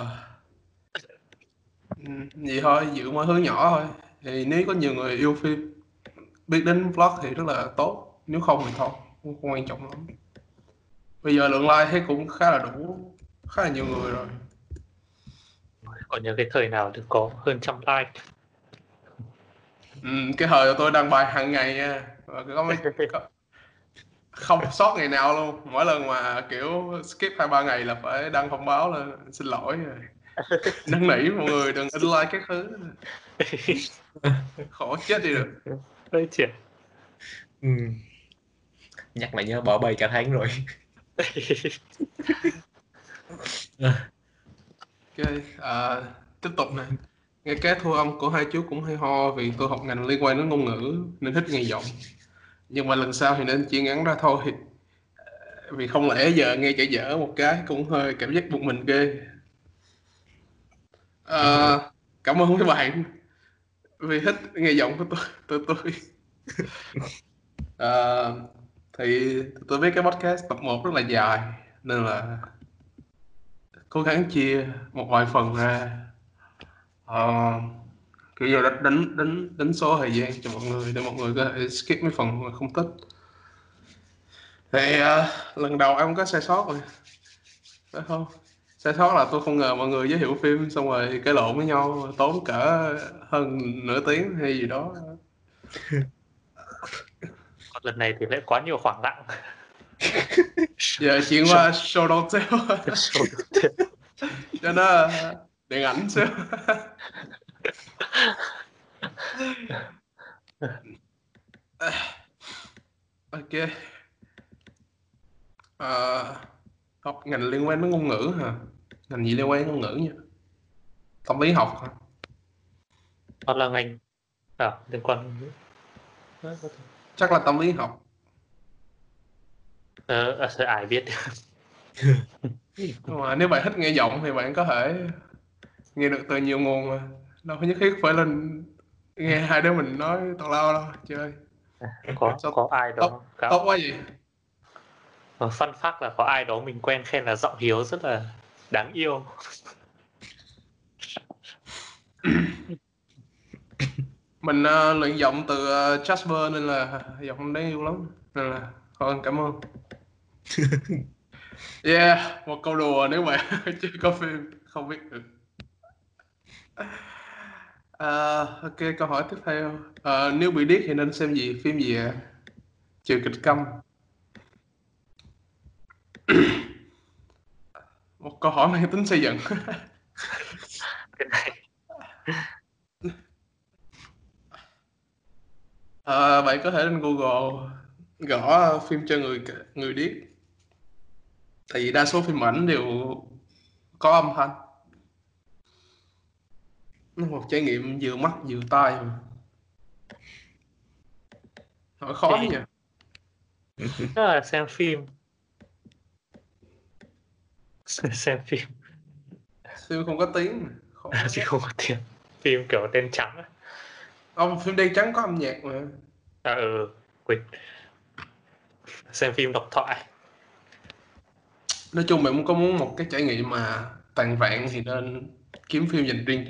vậy 2.36 2.60
thôi 2.62 2.88
giữ 2.94 3.12
mọi 3.12 3.26
thứ 3.26 3.38
nhỏ 3.38 3.70
thôi. 3.70 3.88
Thì 4.22 4.46
nếu 4.46 4.64
có 4.68 4.74
nhiều 4.74 4.94
người 4.94 5.18
yêu 5.18 5.38
phim 5.42 5.74
biết 6.48 6.64
đến 6.66 6.92
vlog 6.92 7.12
thì 7.24 7.30
rất 7.30 7.48
là 7.48 7.68
tốt. 7.78 8.22
Nếu 8.28 8.42
không 8.42 8.64
thì 8.66 8.74
thôi 8.78 8.90
không 9.24 9.52
quan 9.52 9.66
trọng 9.66 9.90
lắm 9.90 10.08
bây 11.24 11.36
giờ 11.36 11.48
lượng 11.48 11.62
like 11.62 11.88
thấy 11.92 12.04
cũng 12.08 12.28
khá 12.28 12.52
là 12.52 12.58
đủ 12.58 13.12
khá 13.48 13.64
là 13.64 13.70
nhiều 13.70 13.86
người 13.86 14.12
rồi. 14.12 14.28
Còn 16.08 16.24
nhớ 16.24 16.34
cái 16.38 16.46
thời 16.52 16.70
nào 16.70 16.92
được 16.92 17.06
có 17.10 17.32
hơn 17.46 17.60
trăm 17.62 17.80
like. 17.80 18.12
Ừ, 20.04 20.10
cái 20.38 20.48
thời 20.48 20.74
tôi 20.78 20.92
đăng 20.92 21.10
bài 21.10 21.26
hàng 21.34 21.52
ngày 21.52 21.74
nha. 21.74 22.08
Có 22.28 22.64
mấy 22.64 22.78
có, 23.12 23.30
không 24.32 24.60
sót 24.72 24.96
ngày 24.98 25.08
nào 25.08 25.34
luôn. 25.34 25.62
Mỗi 25.66 25.86
lần 25.86 26.08
mà 26.08 26.42
kiểu 26.50 27.02
skip 27.04 27.32
hai 27.40 27.48
ba 27.48 27.64
ngày 27.64 27.86
là 27.86 27.96
phải 27.96 28.30
đăng 28.30 28.50
thông 28.50 28.66
báo 28.66 28.92
là 28.92 29.06
xin 29.32 29.48
lỗi 29.48 29.78
rồi. 29.78 29.98
Năn 30.88 31.08
nỉ 31.08 31.30
mọi 31.30 31.46
người 31.46 31.74
đừng 31.74 31.88
in 31.94 32.04
like 32.04 32.30
các 32.32 32.42
thứ. 32.48 32.70
Khổ 34.70 34.98
chết 35.08 35.24
đi 35.24 35.34
được 35.34 35.48
hơi 36.12 36.28
chuyện 36.32 36.50
ừ. 37.62 37.68
nhắc 39.16 39.36
lại 39.36 39.46
nhớ 39.46 39.62
bỏ 39.62 39.78
bầy 39.78 39.96
cả 39.96 40.08
tháng 40.12 40.32
rồi 40.32 40.48
ok 45.18 45.28
à, 45.60 46.02
tiếp 46.42 46.50
tục 46.58 46.68
này 46.74 46.88
nghe 47.46 47.56
cái 47.56 47.76
thu 47.82 47.94
âm 47.94 48.20
của 48.20 48.30
hai 48.30 48.46
chú 48.52 48.64
cũng 48.70 48.84
hay 48.84 48.96
ho 48.96 49.32
vì 49.32 49.52
tôi 49.58 49.70
học 49.70 49.82
ngành 49.84 50.06
liên 50.06 50.24
quan 50.24 50.38
đến 50.38 50.50
ngôn 50.50 50.66
ngữ 50.66 51.06
nên 51.20 51.34
thích 51.34 51.44
nghe 51.50 51.62
giọng. 51.62 51.84
Nhưng 52.70 52.88
mà 52.88 52.96
lần 52.96 53.14
sau 53.14 53.36
thì 53.38 53.44
nên 53.44 53.66
chia 53.70 53.82
ngắn 53.82 54.04
ra 54.04 54.16
thôi. 54.20 54.54
À, 55.16 55.26
vì 55.72 55.88
không 55.88 56.10
lẽ 56.10 56.30
giờ 56.30 56.56
nghe 56.60 56.74
chả 56.74 56.84
dở 56.84 57.18
một 57.18 57.34
cái 57.36 57.64
cũng 57.68 57.90
hơi 57.90 58.14
cảm 58.14 58.34
giác 58.34 58.44
buộc 58.50 58.62
mình 58.62 58.86
ghê. 58.86 59.20
À, 61.24 61.80
cảm 62.24 62.42
ơn 62.42 62.58
các 62.60 62.66
bạn 62.66 63.04
vì 64.00 64.20
thích 64.20 64.36
nghe 64.54 64.72
giọng 64.72 64.98
của 64.98 65.06
tôi 65.10 65.20
tôi 65.48 65.60
tôi. 65.68 65.94
À, 67.78 68.30
thì 69.06 69.44
tôi 69.68 69.80
biết 69.80 69.92
cái 69.96 70.04
podcast 70.04 70.44
tập 70.50 70.58
1 70.62 70.86
rất 70.86 70.94
là 70.94 71.02
dài 71.02 71.40
nên 71.84 72.06
là 72.06 72.38
cố 73.90 74.02
gắng 74.02 74.30
chia 74.30 74.68
một 74.94 75.08
vài 75.10 75.26
phần 75.26 75.56
ra. 75.56 75.98
Uh, 77.12 77.64
kiểu 78.36 78.50
như 78.50 78.62
đánh 78.62 78.84
đánh 78.84 79.18
đánh 79.18 79.58
đánh 79.58 79.74
số 79.74 79.98
thời 79.98 80.12
gian 80.12 80.32
cho 80.42 80.50
mọi 80.54 80.64
người 80.64 80.92
để 80.96 81.02
mọi 81.02 81.14
người 81.14 81.34
có 81.36 81.46
thể 81.46 81.70
skip 81.70 82.02
mấy 82.02 82.12
phần 82.12 82.44
mà 82.44 82.52
không 82.52 82.74
thích. 82.74 82.88
Thì 84.72 85.02
uh, 85.02 85.58
lần 85.58 85.78
đầu 85.78 85.98
em 85.98 86.16
có 86.16 86.26
sai 86.26 86.42
sót 86.42 86.68
rồi. 86.68 86.80
Phải 87.92 88.02
không? 88.08 88.26
Sai 88.78 88.94
sót 88.98 89.16
là 89.16 89.26
tôi 89.32 89.42
không 89.42 89.58
ngờ 89.58 89.76
mọi 89.76 89.88
người 89.88 90.10
giới 90.10 90.20
thiệu 90.20 90.38
phim 90.44 90.70
xong 90.70 90.86
rồi 90.90 91.22
cái 91.26 91.34
lộn 91.34 91.58
với 91.58 91.66
nhau 91.66 92.14
tốn 92.18 92.44
cỡ 92.44 92.94
hơn 93.30 93.60
nửa 93.86 94.00
tiếng 94.00 94.36
hay 94.36 94.58
gì 94.58 94.66
đó. 94.68 94.96
lần 97.82 98.00
này 98.00 98.14
thì 98.20 98.26
lại 98.30 98.42
quá 98.46 98.62
nhiều 98.66 98.78
khoảng 98.78 99.02
lặng. 99.02 99.24
Giờ 101.00 101.22
chuyển 101.30 101.46
qua 101.52 101.72
show 101.72 102.08
don't 102.08 102.30
tell 102.30 102.46
cho 104.62 104.72
nó 104.72 105.10
điện 105.70 105.84
ảnh 105.84 106.10
xíu. 106.10 106.26
Ok. 113.32 113.70
À, 115.78 116.24
học 117.00 117.22
ngành 117.26 117.44
liên 117.44 117.68
quan 117.68 117.82
đến 117.82 117.92
ngôn 117.92 118.08
ngữ 118.08 118.34
hả? 118.40 118.54
Ngành 119.10 119.26
gì 119.26 119.36
liên 119.36 119.50
quan 119.50 119.60
đến 119.60 119.68
ngôn 119.68 119.82
ngữ 119.82 119.96
nhỉ? 119.96 120.10
Tâm 121.26 121.40
lý 121.40 121.52
học 121.52 121.80
hả? 121.82 121.88
Hoặc 123.46 123.58
là 123.58 123.70
ngành. 123.70 123.98
À, 124.58 124.72
liên 124.90 125.02
quan 125.04 125.42
chắc 127.22 127.32
là 127.32 127.40
tâm 127.40 127.60
lý 127.60 127.72
học. 127.72 128.04
Ờ 130.08 130.38
à, 130.40 130.48
sẽ 130.48 130.66
ai 130.66 130.86
biết. 130.86 131.06
Mà 133.06 133.36
nếu 133.36 133.48
bạn 133.48 133.64
thích 133.64 133.78
nghe 133.78 133.90
giọng 133.90 134.20
thì 134.24 134.32
bạn 134.32 134.54
có 134.54 134.66
thể 134.66 134.96
nghe 135.96 136.10
được 136.10 136.22
từ 136.30 136.38
nhiều 136.38 136.60
nguồn 136.60 136.90
mà. 136.90 137.02
Đâu 137.44 137.58
có 137.62 137.68
nhất 137.68 137.78
thiết 137.80 137.94
phải 138.02 138.14
lên 138.14 138.64
nghe 139.16 139.40
hai 139.40 139.62
đứa 139.62 139.74
mình 139.74 139.98
nói 139.98 140.20
tào 140.40 140.50
lao 140.50 140.74
đâu 140.74 140.84
chơi 141.08 141.34
có 142.16 142.38
Sao... 142.44 142.52
có 142.52 142.68
ai 142.72 142.92
đó 142.92 143.10
tốt, 143.10 143.24
tốt 143.50 143.64
quá 143.66 143.78
gì 143.78 143.94
fun 145.40 145.74
fact 145.74 145.94
là 146.02 146.14
có 146.18 146.24
ai 146.24 146.46
đó 146.46 146.60
mình 146.60 146.80
quen 146.82 147.04
khen 147.06 147.26
là 147.26 147.36
giọng 147.36 147.56
hiếu 147.60 147.84
rất 147.84 148.04
là 148.04 148.26
đáng 148.72 148.94
yêu 148.94 149.26
mình 154.42 154.64
uh, 154.64 154.98
luyện 154.98 155.18
giọng 155.18 155.44
từ 155.48 155.56
uh, 155.56 156.08
Jasper 156.08 156.54
nên 156.54 156.68
là 156.68 157.02
giọng 157.22 157.54
đáng 157.54 157.70
yêu 157.70 157.84
lắm 157.84 158.08
nên 158.36 158.50
là 158.50 158.72
thôi 159.00 159.20
cảm 159.24 159.40
ơn. 159.40 159.60
Yeah 161.84 162.48
một 162.48 162.60
câu 162.64 162.76
đùa 162.76 163.08
nếu 163.12 163.24
mà 163.24 163.38
chưa 163.82 163.90
có 164.02 164.12
phim 164.12 164.52
không 164.66 164.88
biết 164.88 165.00
được. 165.12 165.22
Uh, 168.04 168.64
ok 168.64 168.78
câu 168.98 169.08
hỏi 169.08 169.24
tiếp 169.30 169.38
theo. 169.46 169.80
Uh, 169.94 170.34
nếu 170.34 170.52
bị 170.52 170.66
điếc 170.66 170.82
thì 170.88 170.94
nên 170.94 171.14
xem 171.14 171.34
gì? 171.34 171.60
Phim 171.64 171.80
gì 171.80 171.96
ạ? 171.96 172.14
Trừ 173.04 173.22
kịch 173.24 173.44
câm. 173.44 173.58
Một 178.20 178.38
câu 178.42 178.52
hỏi 178.52 178.68
mang 178.68 178.92
tính 178.92 179.06
xây 179.06 179.22
dựng. 179.22 179.38
Cái 181.18 181.28
này 181.32 181.52
à, 186.04 186.42
bạn 186.42 186.60
có 186.64 186.72
thể 186.72 186.84
lên 186.84 187.00
Google 187.00 187.70
gõ 188.20 188.80
phim 188.80 189.08
cho 189.08 189.18
người 189.18 189.42
người 189.76 189.94
điếc. 189.94 190.12
Tại 191.74 191.82
vì 191.82 191.92
đa 191.92 192.06
số 192.06 192.22
phim 192.22 192.44
ảnh 192.44 192.68
đều 192.68 192.86
có 194.00 194.12
âm 194.12 194.30
thanh. 194.36 194.56
Nó 197.16 197.26
một 197.26 197.46
trải 197.50 197.62
nghiệm 197.62 198.00
vừa 198.02 198.16
mắt 198.16 198.32
vừa 198.44 198.60
tai 198.70 198.92
mà. 198.92 199.20
Hỏi 202.00 202.16
khó 202.16 202.44
nhỉ 202.50 202.58
Chắc 204.16 204.24
là 204.24 204.42
xem 204.42 204.66
phim. 204.70 205.06
Xem 208.14 208.40
phim. 208.48 208.68
Phim 209.88 210.06
không 210.06 210.18
có 210.18 210.26
tiếng. 210.26 210.64
Mà. 210.64 210.70
khó 210.94 211.10
chứ 211.30 211.42
không 211.46 211.60
có 211.64 211.70
tiền 211.78 211.98
phim 212.42 212.68
kiểu 212.70 212.88
đen 212.94 213.10
trắng. 213.12 213.44
Ông 214.34 214.60
phim 214.60 214.76
đen 214.76 214.94
trắng 214.96 215.14
có 215.14 215.22
âm 215.22 215.36
nhạc 215.36 215.64
mà. 215.64 215.82
À 216.44 216.54
ừ 216.54 216.88
quên 217.24 217.40
xem 219.12 219.34
phim 219.34 219.52
độc 219.52 219.68
thoại. 219.72 220.06
Nói 221.94 222.06
chung 222.08 222.24
bạn 222.24 222.46
có 222.46 222.54
muốn 222.54 222.78
một 222.78 222.94
cái 222.98 223.08
trải 223.10 223.22
nghiệm 223.22 223.50
mà 223.50 223.90
toàn 224.16 224.38
vẹn 224.38 224.68
thì 224.72 224.82
nên 224.82 225.32
kiếm 225.70 225.88
phim 225.90 226.06
dành 226.06 226.26
riêng 226.26 226.46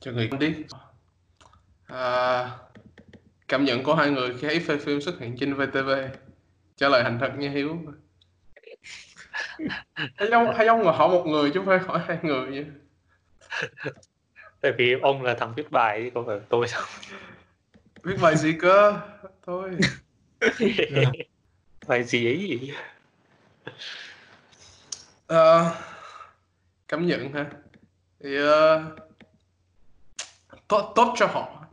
cho 0.00 0.12
người 0.12 0.30
điếc. 0.40 0.52
À, 1.86 2.50
cảm 3.48 3.64
nhận 3.64 3.82
của 3.82 3.94
hai 3.94 4.10
người 4.10 4.34
khi 4.38 4.48
thấy 4.48 4.60
phê 4.60 4.78
phim 4.78 5.00
xuất 5.00 5.20
hiện 5.20 5.36
trên 5.36 5.54
VTV 5.54 6.08
trả 6.76 6.88
lời 6.88 7.02
thành 7.02 7.18
thật 7.20 7.32
nha 7.38 7.50
Hiếu. 7.50 7.78
Hay 9.94 10.28
giống 10.30 10.54
hay 10.54 10.66
giống 10.66 10.84
hỏi 10.84 11.08
một 11.08 11.24
người 11.26 11.50
chứ 11.50 11.60
không 11.60 11.66
phải 11.66 11.78
hỏi 11.78 12.00
hai 12.06 12.18
người 12.22 12.50
vậy 12.50 12.66
tại 14.60 14.72
vì 14.72 14.92
ông 15.02 15.22
là 15.22 15.34
thằng 15.34 15.52
viết 15.56 15.70
bài 15.70 16.00
chứ 16.04 16.10
không 16.14 16.26
phải 16.26 16.38
tôi 16.48 16.68
sao? 16.68 16.82
Viết 18.02 18.16
bài 18.22 18.36
gì 18.36 18.56
cơ? 18.60 19.00
Thôi. 19.46 19.70
Bài 21.86 22.04
gì 22.04 22.26
ấy 22.26 22.72
Ờ, 25.26 25.76
cảm 26.88 27.06
nhận 27.06 27.32
ha. 27.32 27.50
Thì 28.20 28.36
ờ, 28.36 28.84
tốt 30.68 30.92
tốt 30.96 31.14
cho 31.16 31.26
họ. 31.26 31.64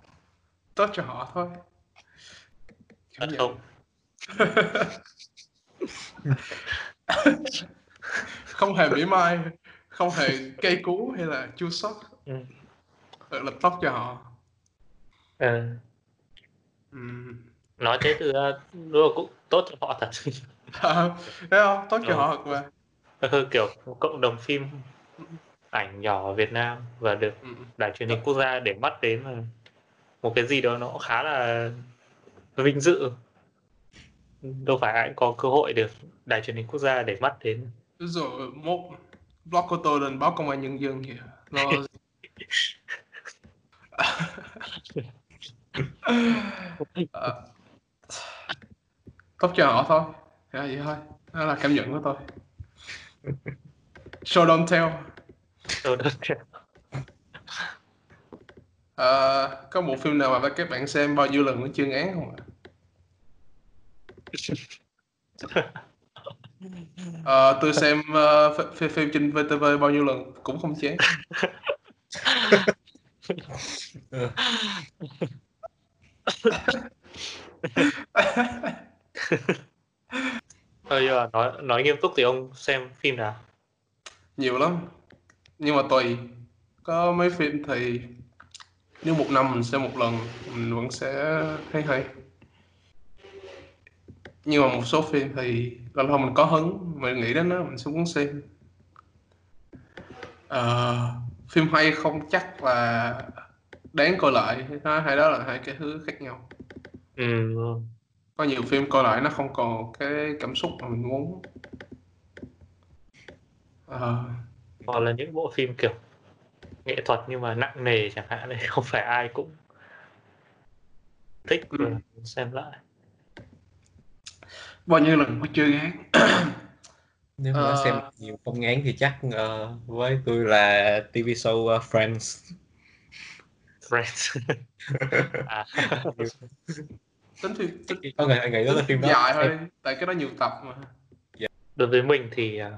Tốt 0.75 0.89
cho 0.93 1.03
họ 1.03 1.31
thôi. 1.33 1.47
Cảm 3.17 3.29
nhận. 3.29 3.37
Không? 3.37 3.59
không 8.45 8.75
hề 8.75 8.89
mỉa 8.89 9.05
mai 9.05 9.39
không 9.87 10.09
hề 10.09 10.51
cây 10.61 10.79
cú 10.83 11.13
hay 11.17 11.25
là 11.25 11.47
chua 11.55 11.69
xót. 11.69 11.95
Ừ. 12.25 12.33
thật 13.35 13.43
là 13.43 13.51
tốt 13.61 13.79
cho 13.81 13.91
họ 13.91 14.17
Ờ, 15.37 15.63
Ừm. 16.91 17.37
nói 17.77 17.97
thế 18.01 18.11
uh, 18.29 18.55
đúng 18.73 19.01
là 19.03 19.07
cũng 19.15 19.31
tốt 19.49 19.65
cho 19.69 19.75
họ 19.81 19.97
thật. 20.01 20.09
À, 20.73 21.09
thấy 21.51 21.59
không 21.59 21.87
tốt 21.89 22.01
cho 22.07 22.13
Ờ. 22.13 22.17
họ 22.17 22.43
mà 22.45 22.63
Hơi 23.21 23.45
kiểu 23.51 23.67
một 23.85 23.97
cộng 23.99 24.21
đồng 24.21 24.37
phim 24.37 24.67
ảnh 25.69 26.01
nhỏ 26.01 26.25
ở 26.25 26.33
Việt 26.33 26.51
Nam 26.51 26.77
và 26.99 27.15
được 27.15 27.33
Ừm. 27.41 27.65
đài 27.77 27.91
truyền 27.91 28.09
hình 28.09 28.19
quốc 28.23 28.33
gia 28.33 28.59
để 28.59 28.73
mắt 28.73 28.93
đến 29.01 29.23
là 29.23 29.35
một 30.21 30.33
cái 30.35 30.47
gì 30.47 30.61
đó 30.61 30.77
nó 30.77 30.97
khá 30.97 31.23
là 31.23 31.69
vinh 32.55 32.79
dự. 32.79 33.11
Đâu 34.41 34.77
phải 34.81 34.93
ai 34.93 35.13
có 35.15 35.35
cơ 35.37 35.49
hội 35.49 35.73
được 35.73 35.91
đài 36.25 36.41
truyền 36.41 36.55
hình 36.55 36.67
quốc 36.67 36.79
gia 36.79 37.03
để 37.03 37.17
mắt 37.21 37.35
đến. 37.43 37.69
Dụ 37.99 38.23
mốt 38.55 38.79
blog 39.45 39.65
của 39.69 39.77
tôi 39.83 39.99
lên 39.99 40.19
báo 40.19 40.33
công 40.37 40.49
an 40.49 40.61
nhân 40.61 40.81
dân 40.81 41.03
lo 41.51 41.71
Ờ, 47.11 47.41
tốt 49.39 49.51
cho 49.55 49.65
họ 49.65 49.85
thôi. 49.87 50.01
Dạ 50.53 50.61
vậy 50.61 50.79
thôi. 50.83 50.95
Đó 51.33 51.45
là 51.45 51.57
cảm 51.61 51.73
nhận 51.75 51.91
của 51.91 52.01
tôi. 52.03 52.15
Show 54.21 54.45
don't 54.45 54.67
tell. 54.67 54.85
Đâu 55.83 55.95
đó 55.95 56.09
Ờ, 58.95 59.67
có 59.71 59.81
bộ 59.81 59.95
phim 59.97 60.17
nào 60.17 60.39
mà 60.39 60.49
các 60.49 60.69
bạn 60.69 60.87
xem 60.87 61.15
bao 61.15 61.27
nhiêu 61.27 61.43
lần 61.43 61.61
cũng 61.61 61.73
chưa 61.73 61.85
ngán 61.85 62.13
không 62.13 62.35
ạ? 62.37 62.43
Ờ, 67.25 67.57
tôi 67.61 67.73
xem 67.73 68.01
ph- 68.07 68.89
phim 68.89 69.09
trên 69.13 69.31
VTV 69.31 69.77
bao 69.77 69.89
nhiêu 69.89 70.03
lần 70.05 70.31
cũng 70.43 70.59
không 70.59 70.75
chán 70.81 70.97
Thôi 80.89 81.05
giờ 81.07 81.29
nói 81.33 81.51
nói 81.61 81.83
nghiêm 81.83 81.95
túc 82.01 82.11
thì 82.17 82.23
ông 82.23 82.49
xem 82.55 82.89
phim 82.93 83.15
nào? 83.15 83.35
nhiều 84.37 84.57
lắm. 84.57 84.77
Nhưng 85.59 85.75
mà 85.75 85.81
tùy. 85.89 86.17
Có 86.83 87.11
mấy 87.11 87.29
phim 87.29 87.63
thì 87.67 88.01
nếu 89.03 89.15
một 89.15 89.27
năm 89.29 89.51
mình 89.51 89.63
xem 89.63 89.83
một 89.83 89.97
lần 89.97 90.17
mình 90.55 90.75
vẫn 90.75 90.91
sẽ 90.91 91.41
thấy 91.71 91.81
hay. 91.81 92.05
Nhưng 94.45 94.61
mà 94.61 94.67
một 94.67 94.83
số 94.85 95.01
phim 95.01 95.35
thì 95.35 95.77
lâu 95.93 96.07
lâu 96.07 96.17
mình 96.17 96.33
có 96.33 96.45
hứng 96.45 96.93
mình 96.95 97.21
nghĩ 97.21 97.33
đến 97.33 97.49
nó 97.49 97.63
mình 97.63 97.77
sẽ 97.77 97.91
muốn 97.91 98.05
xem. 98.05 98.41
Ờ, 100.47 101.11
phim 101.49 101.67
hay 101.73 101.91
không 101.91 102.29
chắc 102.29 102.63
là 102.63 103.13
đáng 103.93 104.15
coi 104.17 104.31
lại 104.31 104.65
hai 104.85 105.01
hai 105.01 105.15
đó 105.17 105.29
là 105.29 105.43
hai 105.47 105.59
cái 105.65 105.75
thứ 105.79 106.03
khác 106.07 106.21
nhau 106.21 106.49
Ừ. 107.15 107.25
có 108.37 108.43
nhiều 108.43 108.61
phim 108.63 108.89
coi 108.89 109.03
lại 109.03 109.21
nó 109.21 109.29
không 109.29 109.53
còn 109.53 109.93
cái 109.99 110.33
cảm 110.39 110.55
xúc 110.55 110.71
mà 110.81 110.87
mình 110.87 111.07
muốn 111.09 111.41
Ờ, 113.85 114.23
Hoặc 114.87 114.99
là 114.99 115.11
những 115.11 115.33
bộ 115.33 115.51
phim 115.55 115.75
kiểu 115.77 115.91
nghệ 116.85 116.95
thuật 117.05 117.19
nhưng 117.27 117.41
mà 117.41 117.55
nặng 117.55 117.83
nề 117.83 118.09
chẳng 118.09 118.25
hạn 118.29 118.49
này 118.49 118.59
không 118.67 118.83
phải 118.87 119.01
ai 119.01 119.29
cũng 119.33 119.51
thích 121.47 121.67
Ừ. 121.69 121.85
xem 122.23 122.51
lại. 122.51 122.77
bao 124.85 124.99
nhiêu 124.99 125.17
lần 125.17 125.39
cũng 125.41 125.53
chưa 125.53 125.67
ngán 125.67 125.91
nếu 127.37 127.53
mà 127.53 127.59
Ờ. 127.69 127.75
xem 127.83 127.99
nhiều 128.17 128.39
không 128.45 128.59
ngán 128.59 128.81
thì 128.83 128.93
chắc 128.97 129.17
ờ, 129.31 129.73
với 129.87 130.19
tôi 130.25 130.37
là 130.45 130.99
TV 131.13 131.27
show 131.27 131.67
ờ, 131.67 131.77
Friends 131.91 132.53
Friends. 133.89 134.39
à, 135.47 135.65
tính 137.41 137.55
phim 137.55 137.85
tính 137.87 137.99
có 138.17 138.27
người 138.27 138.49
nghĩ 138.51 138.65
đó 138.65 138.73
là 138.73 138.83
phim 138.83 139.01
đó 139.01 139.07
dài 139.09 139.33
thôi 139.33 139.59
tại 139.81 139.95
cái 139.95 140.05
đó 140.05 140.11
nhiều 140.13 140.29
tập 140.39 140.51
mà 140.63 140.75
đối 141.75 141.87
với 141.87 142.03
mình 142.03 142.29
thì 142.31 142.57
à, 142.57 142.71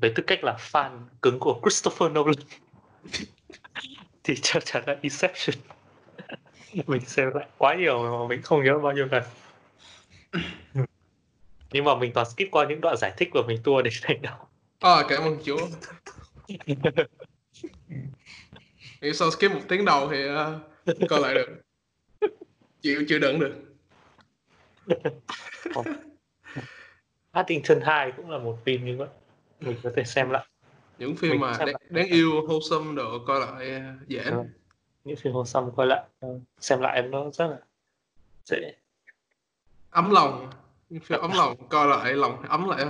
với 0.00 0.12
tư 0.14 0.22
cách 0.26 0.44
là 0.44 0.56
fan 0.72 1.00
cứng 1.22 1.38
của 1.40 1.60
Christopher 1.62 2.10
Nolan 2.12 2.34
thì 4.24 4.34
chắc 4.42 4.64
chắn 4.64 4.82
là 4.86 4.96
Inception. 5.00 5.54
mình 6.86 7.00
xem 7.00 7.30
lại 7.34 7.48
quá 7.58 7.74
nhiều 7.74 8.02
mà 8.02 8.28
mình 8.28 8.42
không 8.42 8.64
nhớ 8.64 8.78
bao 8.78 8.92
nhiêu 8.92 9.06
lần. 9.10 9.22
Nhưng 11.74 11.84
mà 11.84 11.94
mình 11.94 12.12
toàn 12.12 12.26
skip 12.26 12.50
qua 12.50 12.66
những 12.68 12.80
đoạn 12.80 12.96
giải 12.96 13.12
thích 13.16 13.28
và 13.34 13.42
mình 13.46 13.60
tua 13.64 13.82
đến 13.82 13.92
thành 14.02 14.22
đầu. 14.22 14.36
à, 14.80 15.04
cảm 15.08 15.22
ơn 15.22 15.38
chúa 15.44 15.68
thì 19.00 19.12
sau 19.14 19.30
skip 19.30 19.50
một 19.50 19.60
tiếng 19.68 19.84
đầu 19.84 20.08
thì 20.10 20.24
uh, 20.28 21.08
coi 21.08 21.20
lại 21.20 21.34
được 21.34 21.48
chịu 22.80 23.04
chịu 23.08 23.18
đựng 23.18 23.40
được 23.40 23.54
Paddington 27.32 27.80
2 27.80 28.12
cũng 28.16 28.30
là 28.30 28.38
một 28.38 28.58
phim 28.64 28.84
như 28.84 28.96
vậy. 28.96 29.08
Mình 29.60 29.76
có 29.82 29.90
thể 29.96 30.04
xem 30.04 30.30
lại. 30.30 30.46
những 30.98 31.16
phim 31.16 31.30
Mình 31.30 31.40
mà 31.40 31.56
đáng, 31.58 31.66
lại. 31.66 31.74
đáng 31.88 32.06
yêu 32.06 32.30
wholesome 32.30 32.94
đồ 32.94 33.18
coi 33.26 33.40
lại 33.40 33.76
uh, 33.76 34.08
dễ 34.08 34.24
Ừ. 34.24 34.44
Những 35.04 35.16
phim 35.16 35.32
sau 35.46 35.72
quay 35.76 35.88
lại 35.88 36.04
xem 36.60 36.80
lại 36.80 37.02
nó 37.02 37.30
rất 37.30 37.46
là 37.46 37.58
dễ. 38.44 38.74
ấm 39.90 40.10
lòng 40.10 40.50
phim 40.90 41.20
ấm 41.20 41.32
lòng 41.36 41.68
coi 41.68 41.88
lại 41.88 42.12
lòng 42.12 42.42
ấm 42.42 42.68
lại 42.68 42.84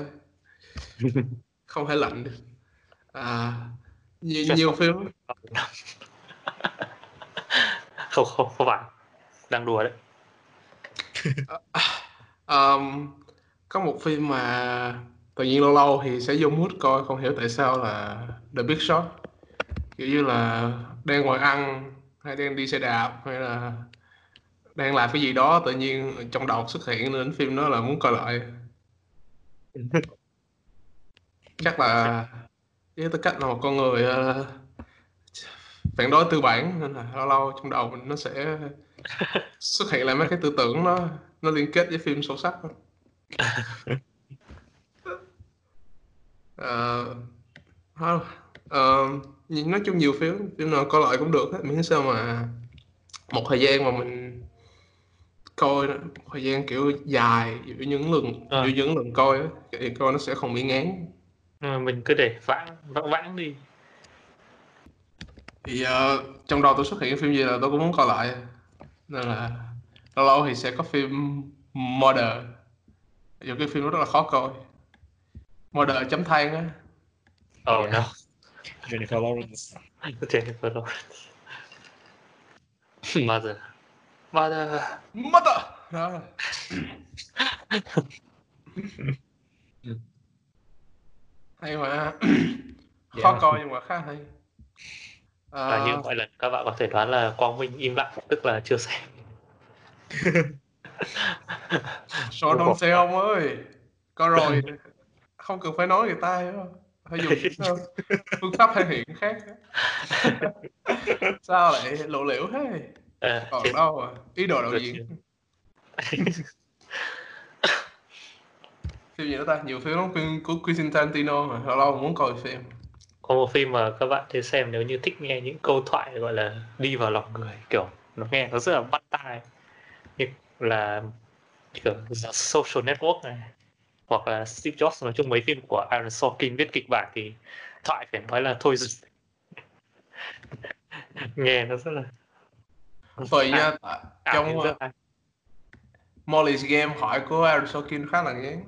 không 1.66 1.88
thể 1.88 1.96
lạnh 1.96 2.24
được. 2.24 2.36
À, 3.12 3.52
nhiều, 4.20 4.54
nhiều 4.56 4.72
phim. 4.72 4.94
Không 8.10 8.24
không 8.24 8.48
không 8.56 8.66
phải. 8.66 8.82
Đang 9.50 9.64
đùa 9.64 9.82
đấy. 9.82 9.92
Um, 12.46 13.10
có 13.68 13.80
một 13.80 13.98
phim 14.02 14.28
mà 14.28 14.98
tự 15.34 15.44
nhiên 15.44 15.60
lâu 15.60 15.72
lâu 15.72 16.00
thì 16.04 16.20
sẽ 16.20 16.34
vô 16.38 16.50
mood 16.50 16.72
coi 16.80 17.04
không 17.04 17.20
hiểu 17.20 17.32
tại 17.36 17.48
sao 17.48 17.78
là 17.78 18.18
The 18.56 18.62
Big 18.62 18.78
Short. 18.80 19.04
Kiểu 19.96 20.08
như 20.08 20.22
là 20.22 20.72
đang 21.04 21.22
ngồi 21.22 21.38
ăn 21.38 21.90
hay 22.24 22.36
đang 22.36 22.56
đi 22.56 22.66
xe 22.66 22.78
đạp 22.78 23.20
hay 23.24 23.40
là 23.40 23.72
đang 24.74 24.94
làm 24.94 25.10
cái 25.12 25.22
gì 25.22 25.32
đó 25.32 25.62
tự 25.66 25.72
nhiên 25.72 26.28
trong 26.30 26.46
đầu 26.46 26.68
xuất 26.68 26.86
hiện 26.86 27.12
nên 27.12 27.32
phim 27.32 27.56
đó 27.56 27.68
là 27.68 27.80
muốn 27.80 27.98
coi 27.98 28.12
lại. 28.12 28.40
Chắc 31.58 31.80
là 31.80 32.26
với 32.96 33.08
tư 33.08 33.18
cách 33.18 33.40
là 33.40 33.46
một 33.46 33.58
con 33.62 33.76
người 33.76 34.04
ờ, 34.04 34.46
phản 35.96 36.10
đối 36.10 36.24
tư 36.30 36.40
bản 36.40 36.80
nên 36.80 36.92
là 36.92 37.06
lâu 37.16 37.26
lâu 37.26 37.52
trong 37.56 37.70
đầu 37.70 37.90
mình 37.90 38.08
nó 38.08 38.16
sẽ 38.16 38.58
xuất 39.60 39.90
hiện 39.92 40.06
lại 40.06 40.14
mấy 40.16 40.28
cái 40.28 40.38
tư 40.42 40.54
tưởng 40.56 40.84
nó 40.84 41.08
nó 41.42 41.50
liên 41.50 41.72
kết 41.72 41.88
với 41.88 41.98
phim 41.98 42.22
sâu 42.22 42.36
sắc. 42.36 42.54
Thôi, 47.96 48.20
ờ, 48.68 49.08
nhìn- 49.48 49.70
nói 49.70 49.80
chung 49.84 49.98
nhiều 49.98 50.12
phim 50.20 50.50
phim 50.58 50.70
nào 50.70 50.84
coi 50.88 51.00
lại 51.00 51.16
cũng 51.18 51.32
được 51.32 51.48
hết 51.52 51.58
miễn 51.62 51.82
sao 51.82 52.02
mà 52.02 52.48
một 53.32 53.44
thời 53.48 53.60
gian 53.60 53.84
mà 53.84 53.90
mình 53.90 54.42
coi 55.56 55.88
đó, 55.88 55.94
thời 56.32 56.42
gian 56.44 56.66
kiểu 56.66 56.92
dài 57.04 57.58
giữa 57.66 57.84
những 57.84 58.12
lần 58.12 58.46
Ờ. 58.50 58.66
giữa 58.66 58.72
những 58.72 58.96
lần 58.96 59.12
coi 59.12 59.38
á 59.38 59.44
thì 59.80 59.90
coi 59.90 60.12
nó 60.12 60.18
sẽ 60.18 60.34
không 60.34 60.54
bị 60.54 60.62
ngán. 60.62 61.06
Mà 61.60 61.78
mình 61.78 62.02
cứ 62.04 62.14
để 62.14 62.38
vãng 62.46 62.76
vãng 62.86 63.10
vãng 63.10 63.36
đi. 63.36 63.54
Thì 65.64 65.82
ờ, 65.82 66.24
trong 66.46 66.62
đầu 66.62 66.74
tôi 66.76 66.84
xuất 66.84 67.02
hiện 67.02 67.16
phim 67.16 67.32
gì 67.32 67.42
là 67.44 67.58
tôi 67.60 67.70
cũng 67.70 67.78
muốn 67.80 67.92
coi 67.92 68.06
lại 68.06 68.34
nên 69.08 69.22
là 69.28 69.50
lâu 70.16 70.26
lâu 70.26 70.46
thì 70.46 70.54
sẽ 70.54 70.70
có 70.70 70.82
phim 70.82 71.42
Murder. 71.74 72.44
Dù 73.40 73.54
cái 73.58 73.68
phim 73.68 73.82
đó 73.82 73.90
rất 73.90 73.98
là 73.98 74.04
khó 74.04 74.22
coi. 74.22 74.50
Murder 75.72 75.96
chấm 76.10 76.24
than 76.24 76.54
á. 76.54 76.64
Oh 77.72 77.90
no. 77.92 78.04
Jennifer 78.88 79.20
Lawrence. 79.22 79.76
Jennifer 80.20 80.72
Lawrence. 80.72 81.28
Mother 83.26 83.56
Mother 84.34 84.80
Mother! 85.14 85.58
Đó 85.90 86.20
hay 91.60 91.76
mà. 91.76 92.12
Khó 93.22 93.32
Dạ. 93.32 93.38
coi 93.40 93.58
nhưng 93.58 93.70
mà 93.70 93.80
khá 93.80 93.98
hay. 93.98 94.16
Và 95.50 95.76
à, 95.76 95.86
như 95.86 95.96
mọi 95.96 96.14
lần 96.14 96.30
các 96.38 96.50
bạn 96.50 96.64
có 96.64 96.74
thể 96.78 96.86
đoán 96.86 97.10
là 97.10 97.34
Quang 97.36 97.58
Minh 97.58 97.78
im 97.78 97.94
lặng 97.94 98.12
tức 98.28 98.46
là 98.46 98.60
chưa 98.64 98.76
xem. 98.76 99.02
Số 102.30 102.54
đông 102.54 102.78
xe 102.78 102.90
ông 102.90 103.18
ơi. 103.18 103.58
Coi 104.14 104.28
rồi. 104.28 104.62
Không 105.36 105.60
cần 105.60 105.72
phải 105.76 105.86
nói 105.86 106.06
người 106.06 106.16
ta 106.22 106.52
không? 106.56 106.72
Phải 107.10 107.18
dùng 107.20 107.34
phương 108.40 108.52
pháp 108.58 108.74
thể 108.74 108.84
hiện 108.84 109.04
khác. 109.20 109.36
Sao 111.42 111.72
lại 111.72 111.96
lộ 112.08 112.24
liễu 112.24 112.46
thế 112.52 112.88
à, 113.28 113.46
còn 113.50 113.62
thế 113.64 113.72
đâu 113.72 114.00
à 114.00 114.08
ý 114.34 114.46
đồ 114.46 114.62
đạo 114.62 114.78
diễn 114.78 115.06
phim 119.16 119.28
gì 119.28 119.36
nữa 119.36 119.44
ta? 119.46 119.62
Nhiều 119.66 119.80
phim 119.80 119.96
lắm 119.96 120.12
phim 120.14 120.42
của 120.42 120.54
Quentin 120.62 120.90
Tarantino 120.90 121.46
mà. 121.46 121.60
Lâu 121.66 121.76
lâu 121.76 121.96
muốn 121.96 122.14
coi 122.14 122.32
phim. 122.42 122.60
Có 123.22 123.34
một 123.34 123.52
phim 123.52 123.72
mà 123.72 123.90
các 124.00 124.06
bạn 124.06 124.24
nên 124.32 124.42
xem 124.42 124.72
nếu 124.72 124.82
như 124.82 124.98
thích 124.98 125.20
nghe 125.20 125.40
những 125.40 125.58
câu 125.62 125.82
thoại 125.82 126.18
gọi 126.18 126.32
là 126.32 126.56
đi 126.78 126.96
vào 126.96 127.10
lòng 127.10 127.32
người 127.32 127.54
kiểu 127.70 127.88
nó 128.16 128.26
nghe 128.30 128.48
nó 128.48 128.58
rất 128.58 128.72
là 128.72 128.80
bắt 128.80 129.02
tai. 129.10 129.40
Như 130.18 130.26
là 130.58 131.02
kiểu 131.74 131.94
The 131.94 132.30
Social 132.32 132.84
Network 132.84 133.20
này 133.22 133.38
hoặc 134.06 134.28
là 134.28 134.44
Steve 134.44 134.76
Jobs. 134.76 135.04
Nói 135.04 135.12
chung 135.16 135.28
mấy 135.28 135.40
phim 135.40 135.60
của 135.68 135.86
Aaron 135.90 136.10
Sorkin 136.10 136.56
viết 136.56 136.72
kịch 136.72 136.88
bản 136.88 137.10
thì 137.14 137.32
thoại 137.84 138.06
phải 138.12 138.22
nói 138.28 138.42
là 138.42 138.56
thôi 138.60 138.74
nghe 141.36 141.64
nó 141.64 141.76
rất 141.76 141.90
là 141.90 142.02
Tùy 143.30 143.50
nha 143.50 143.76
trong 144.24 144.46
nhưng 144.48 144.58
ờ, 144.58 144.64
rất 144.64 144.76
hay. 144.80 144.90
Molly's 146.26 146.66
Game 146.68 147.00
hỏi 147.00 147.22
của 147.28 147.44
Aaron 147.44 147.68
Sorkin 147.68 148.08
khá 148.08 148.22
là 148.22 148.32
ngán. 148.32 148.64